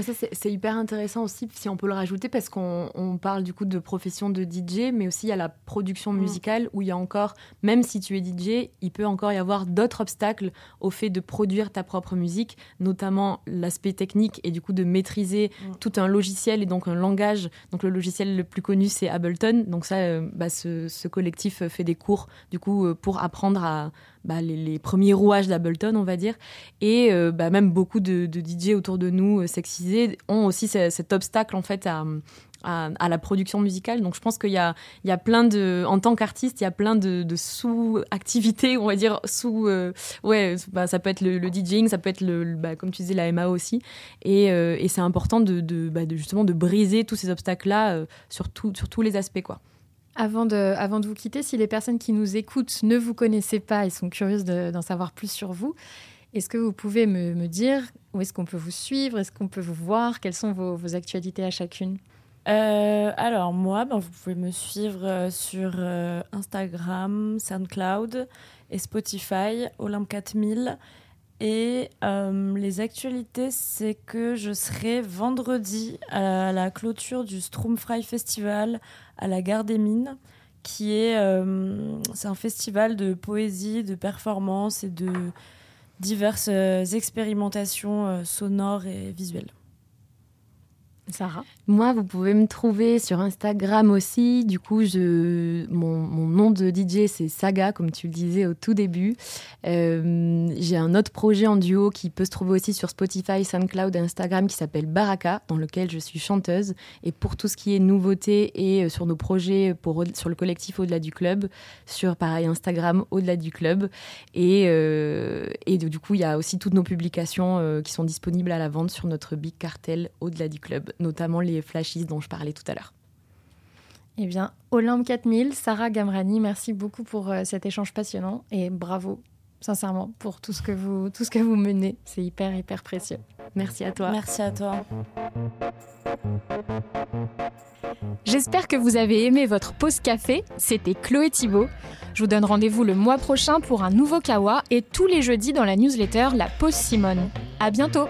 c'est 0.01 0.51
hyper 0.51 0.77
intéressant 0.77 1.23
aussi, 1.23 1.49
si 1.53 1.69
on 1.69 1.77
peut 1.77 1.87
le 1.87 1.93
rajouter, 1.93 2.29
parce 2.31 2.49
qu'on 2.49 3.19
parle 3.21 3.43
du 3.43 3.53
coup 3.53 3.67
de 3.67 3.79
profession 3.79 4.31
de 4.31 4.43
DJ, 4.43 4.91
mais 4.93 5.07
aussi 5.07 5.27
il 5.27 5.31
y 5.31 5.33
a 5.33 5.37
la 5.37 5.51
production 5.51 6.13
mm. 6.13 6.19
musicale 6.19 6.71
où 6.73 6.81
il 6.81 6.89
y 6.89 6.91
a 6.91 6.97
encore, 6.97 7.35
même 7.63 7.83
si 7.83 8.01
tu 8.01 8.17
es 8.17 8.23
DJ, 8.23 8.71
il 8.81 8.91
peut 8.91 9.05
encore 9.05 9.33
y 9.33 9.37
avoir 9.37 9.67
d'autres 9.67 10.01
obstacles 10.01 10.51
au 10.81 10.91
fait 10.91 11.11
de 11.11 11.21
produire 11.21 11.71
ta 11.71 11.83
propre 11.83 12.17
musique, 12.17 12.57
notamment 12.81 13.41
l'aspect 13.47 13.93
technique 13.93 14.41
et 14.45 14.51
du 14.51 14.63
coup 14.63 14.73
de 14.73 14.85
maîtriser 14.85 15.51
mm. 15.51 15.73
tout 15.79 15.93
un 15.97 16.07
logiciel 16.07 16.63
et 16.63 16.67
donc 16.67 16.89
un 16.89 16.95
langage. 16.95 17.51
Donc 17.71 17.83
le 17.83 17.91
logiciel 17.91 18.37
le 18.37 18.45
plus 18.45 18.63
connu 18.63 18.89
c'est 18.89 19.09
Ableton. 19.09 19.65
Donc 19.67 19.85
ça, 19.85 19.97
euh, 19.97 20.27
bah, 20.33 20.49
ce, 20.49 21.09
collectif 21.09 21.67
fait 21.69 21.85
des 21.85 21.95
cours 21.95 22.29
du 22.51 22.59
coup 22.59 22.87
euh, 22.87 22.95
pour 22.95 23.23
apprendre 23.23 23.63
à, 23.63 23.93
bah, 24.25 24.41
les, 24.41 24.79
premiers 24.79 25.13
rouages 25.13 25.49
d'Ableton, 25.49 25.97
on 25.97 26.05
va 26.05 26.17
dire. 26.17 26.35
Et 26.81 27.13
euh, 27.13 27.33
bah, 27.33 27.51
même 27.51 27.71
beaucoup 27.71 28.01
de, 28.01 28.27
DJ 28.27 28.71
autour 28.75 28.99
de 28.99 29.11
nous, 29.11 29.41
euh, 29.41 29.47
sexisés, 29.47 30.19
ont 30.29 30.47
aussi 30.47 30.69
cet 30.69 31.13
obstacle 31.13 31.57
en 31.57 31.63
fait 31.63 31.87
à, 31.87 32.05
la 33.09 33.19
production 33.19 33.61
musicale. 33.61 34.01
Donc 34.01 34.15
je 34.15 34.21
pense 34.21 34.39
qu'il 34.39 34.51
y 34.51 34.59
a, 34.59 34.75
il 35.05 35.09
y 35.09 35.11
a 35.11 35.19
plein 35.19 35.43
de, 35.43 35.85
en 35.87 35.99
tant 35.99 36.15
qu'artiste, 36.15 36.61
il 36.61 36.65
y 36.65 36.67
a 36.67 36.71
plein 36.71 36.95
de, 36.95 37.27
sous-activités, 37.35 38.77
on 38.77 38.87
va 38.87 38.95
dire, 38.95 39.21
sous, 39.25 39.67
euh, 39.67 39.93
ouais, 40.23 40.55
bah, 40.71 40.87
ça 40.87 41.01
peut 41.01 41.11
être 41.11 41.21
le, 41.21 41.41
DJing, 41.51 41.89
ça 41.89 41.99
peut 41.99 42.11
être 42.11 42.21
le, 42.21 42.57
comme 42.77 42.93
tu 42.93 43.03
disais, 43.03 43.15
la 43.15 43.31
MAO 43.33 43.51
aussi. 43.51 43.83
Et, 44.23 44.47
et 44.47 44.89
c'est 44.89 45.01
important 45.01 45.41
de, 45.41 45.61
de, 45.61 46.17
justement 46.17 46.45
de 46.45 46.53
briser 46.53 47.05
tous 47.05 47.17
ces 47.17 47.31
obstacles-là 47.31 48.05
sur, 48.29 48.47
sur 48.75 48.89
tous 48.89 49.03
les 49.03 49.17
aspects, 49.17 49.43
quoi. 49.43 49.61
Avant 50.15 50.45
de, 50.47 51.07
vous 51.07 51.15
quitter, 51.15 51.43
si 51.43 51.57
les 51.57 51.67
personnes 51.67 51.99
qui 51.99 52.13
nous 52.13 52.37
écoutent 52.37 52.83
ne 52.83 52.97
vous 52.97 53.15
connaissaient 53.15 53.61
pas 53.61 53.87
et 53.87 53.91
sont 53.91 54.11
curieuses 54.11 54.45
d'en 54.45 54.83
savoir 54.83 55.13
plus 55.13 55.31
sur 55.31 55.53
vous, 55.53 55.75
est-ce 56.35 56.49
que 56.49 56.59
vous 56.59 56.73
pouvez 56.73 57.07
me, 57.07 57.47
dire 57.47 57.83
où 58.13 58.21
est-ce 58.21 58.33
qu'on 58.33 58.45
peut 58.45 58.57
vous 58.57 58.71
suivre? 58.71 59.19
Est-ce 59.19 59.33
qu'on 59.33 59.49
peut 59.49 59.61
vous 59.61 59.75
voir? 59.75 60.21
Quelles 60.21 60.35
sont 60.35 60.53
vos, 60.53 60.77
vos 60.77 60.95
actualités 60.95 61.45
à 61.45 61.51
chacune? 61.51 61.99
Euh, 62.49 63.13
alors 63.17 63.53
moi, 63.53 63.85
ben, 63.85 63.99
vous 63.99 64.11
pouvez 64.11 64.35
me 64.35 64.51
suivre 64.51 65.05
euh, 65.05 65.31
sur 65.31 65.73
euh, 65.79 66.23
Instagram, 66.33 67.39
SoundCloud 67.39 68.27
et 68.71 68.79
Spotify, 68.79 69.67
Olympe 69.79 70.09
4000. 70.09 70.79
Et 71.41 71.91
les 72.55 72.81
actualités, 72.81 73.51
c'est 73.51 73.95
que 73.95 74.37
je 74.37 74.53
serai 74.53 75.01
vendredi 75.01 75.99
à 76.09 76.53
la 76.53 76.71
clôture 76.71 77.25
du 77.25 77.41
Stromfry 77.41 78.03
Festival 78.03 78.81
à 79.19 79.27
la 79.27 79.43
Gare 79.43 79.65
des 79.65 79.79
Mines, 79.79 80.17
qui 80.63 80.93
est, 80.93 81.17
euh, 81.17 82.01
c'est 82.15 82.29
un 82.29 82.35
festival 82.35 82.97
de 82.97 83.15
poésie, 83.15 83.83
de 83.83 83.95
performance 83.95 84.85
et 84.85 84.91
de 84.91 85.13
diverses 86.01 86.49
euh, 86.51 86.85
expérimentations 86.85 88.07
euh, 88.07 88.25
sonores 88.25 88.87
et 88.87 89.13
visuelles. 89.13 89.51
Sarah 91.09 91.45
Moi, 91.67 91.93
vous 91.93 92.05
pouvez 92.05 92.33
me 92.33 92.47
trouver 92.47 92.99
sur 92.99 93.21
Instagram 93.21 93.91
aussi. 93.91 94.45
Du 94.45 94.61
coup, 94.61 94.83
mon, 94.83 96.07
nom 96.29 96.51
de 96.51 96.71
DJ, 96.71 97.07
c'est 97.09 97.29
Saga, 97.29 97.73
comme 97.73 97.91
tu 97.91 98.07
le 98.07 98.13
disais 98.13 98.47
au 98.47 98.55
tout 98.55 98.73
début. 98.73 99.17
Euh, 99.67 100.49
j'ai 100.57 100.77
un 100.77 100.95
autre 100.95 101.11
projet 101.11 101.47
en 101.47 101.57
duo 101.57 101.91
qui 101.91 102.09
peut 102.09 102.25
se 102.25 102.31
trouver 102.31 102.53
aussi 102.53 102.73
sur 102.73 102.89
Spotify, 102.89 103.45
SoundCloud 103.45 103.95
et 103.97 103.99
Instagram 103.99 104.47
qui 104.47 104.57
s'appelle 104.57 104.87
Baraka, 104.87 105.43
dans 105.49 105.57
lequel 105.57 105.91
je 105.91 105.99
suis 105.99 106.21
chanteuse. 106.21 106.75
Et 107.03 107.11
pour 107.11 107.37
tout 107.37 107.49
ce 107.49 107.57
qui 107.57 107.75
est 107.75 107.81
nouveauté 107.81 108.53
et 108.55 108.85
euh, 108.85 108.89
sur 108.89 109.05
nos 109.05 109.17
projets 109.17 109.75
sur 110.15 110.29
le 110.29 110.35
collectif 110.37 110.79
Au-delà 110.79 111.01
du 111.01 111.11
club, 111.11 111.49
sur 111.85 112.15
pareil 112.17 112.47
Instagram 112.47 113.05
Au-delà 113.11 113.37
du 113.37 113.51
club. 113.51 113.89
Et, 114.35 114.65
euh, 114.67 115.49
et 115.67 115.79
du 115.79 115.99
coup, 115.99 116.15
il 116.15 116.21
y 116.21 116.25
a 116.25 116.39
aussi 116.39 116.59
toutes 116.59 116.75
nos 116.75 116.85
publications 116.85 117.83
qui 117.85 117.93
sont 117.93 118.05
disponibles 118.05 118.53
à 118.53 118.59
la 118.59 118.69
vente 118.69 118.91
sur 118.91 119.09
notre 119.09 119.35
big 119.35 119.59
cartel 119.59 120.11
Au-delà 120.21 120.49
du 120.49 120.61
club 120.61 120.92
notamment 121.01 121.41
les 121.41 121.63
flashies 121.63 122.05
dont 122.05 122.21
je 122.21 122.29
parlais 122.29 122.53
tout 122.53 122.65
à 122.67 122.75
l'heure. 122.75 122.93
Eh 124.19 124.27
bien, 124.27 124.53
Olympe 124.71 125.07
4000, 125.07 125.55
Sarah 125.55 125.91
Gamrani, 125.91 126.39
merci 126.39 126.73
beaucoup 126.73 127.03
pour 127.03 127.31
euh, 127.31 127.45
cet 127.45 127.65
échange 127.65 127.95
passionnant 127.95 128.45
et 128.51 128.69
bravo 128.69 129.21
sincèrement, 129.63 130.13
pour 130.19 130.41
tout 130.41 130.53
ce 130.53 130.63
que 130.63 130.73
vous, 130.73 131.11
tout 131.11 131.25
ce 131.25 131.31
que 131.31 131.39
vous 131.39 131.57
menez. 131.57 131.97
C'est 132.05 132.23
hyper, 132.23 132.55
hyper 132.55 132.83
précieux. 132.83 133.19
Merci 133.55 133.85
à 133.85 133.93
toi. 133.93 134.11
Merci 134.11 134.43
à 134.43 134.51
toi. 134.51 134.85
J'espère 138.25 138.69
que 138.69 138.77
vous 138.77 138.97
avez 138.97 139.25
aimé 139.25 139.47
votre 139.47 139.73
pause 139.75 140.01
café. 140.01 140.45
C'était 140.57 140.95
Chloé 140.95 141.31
Thibault. 141.31 141.69
Je 142.15 142.23
vous 142.23 142.27
donne 142.27 142.45
rendez-vous 142.45 142.85
le 142.85 142.95
mois 142.95 143.19
prochain 143.19 143.61
pour 143.61 143.83
un 143.83 143.91
nouveau 143.91 144.21
Kawa 144.21 144.63
et 144.71 144.83
tous 144.83 145.07
les 145.07 145.23
jeudis 145.23 145.53
dans 145.53 145.65
la 145.65 145.77
newsletter 145.77 146.29
La 146.35 146.49
Pause 146.49 146.75
Simone. 146.75 147.31
À 147.61 147.71
bientôt! 147.71 148.09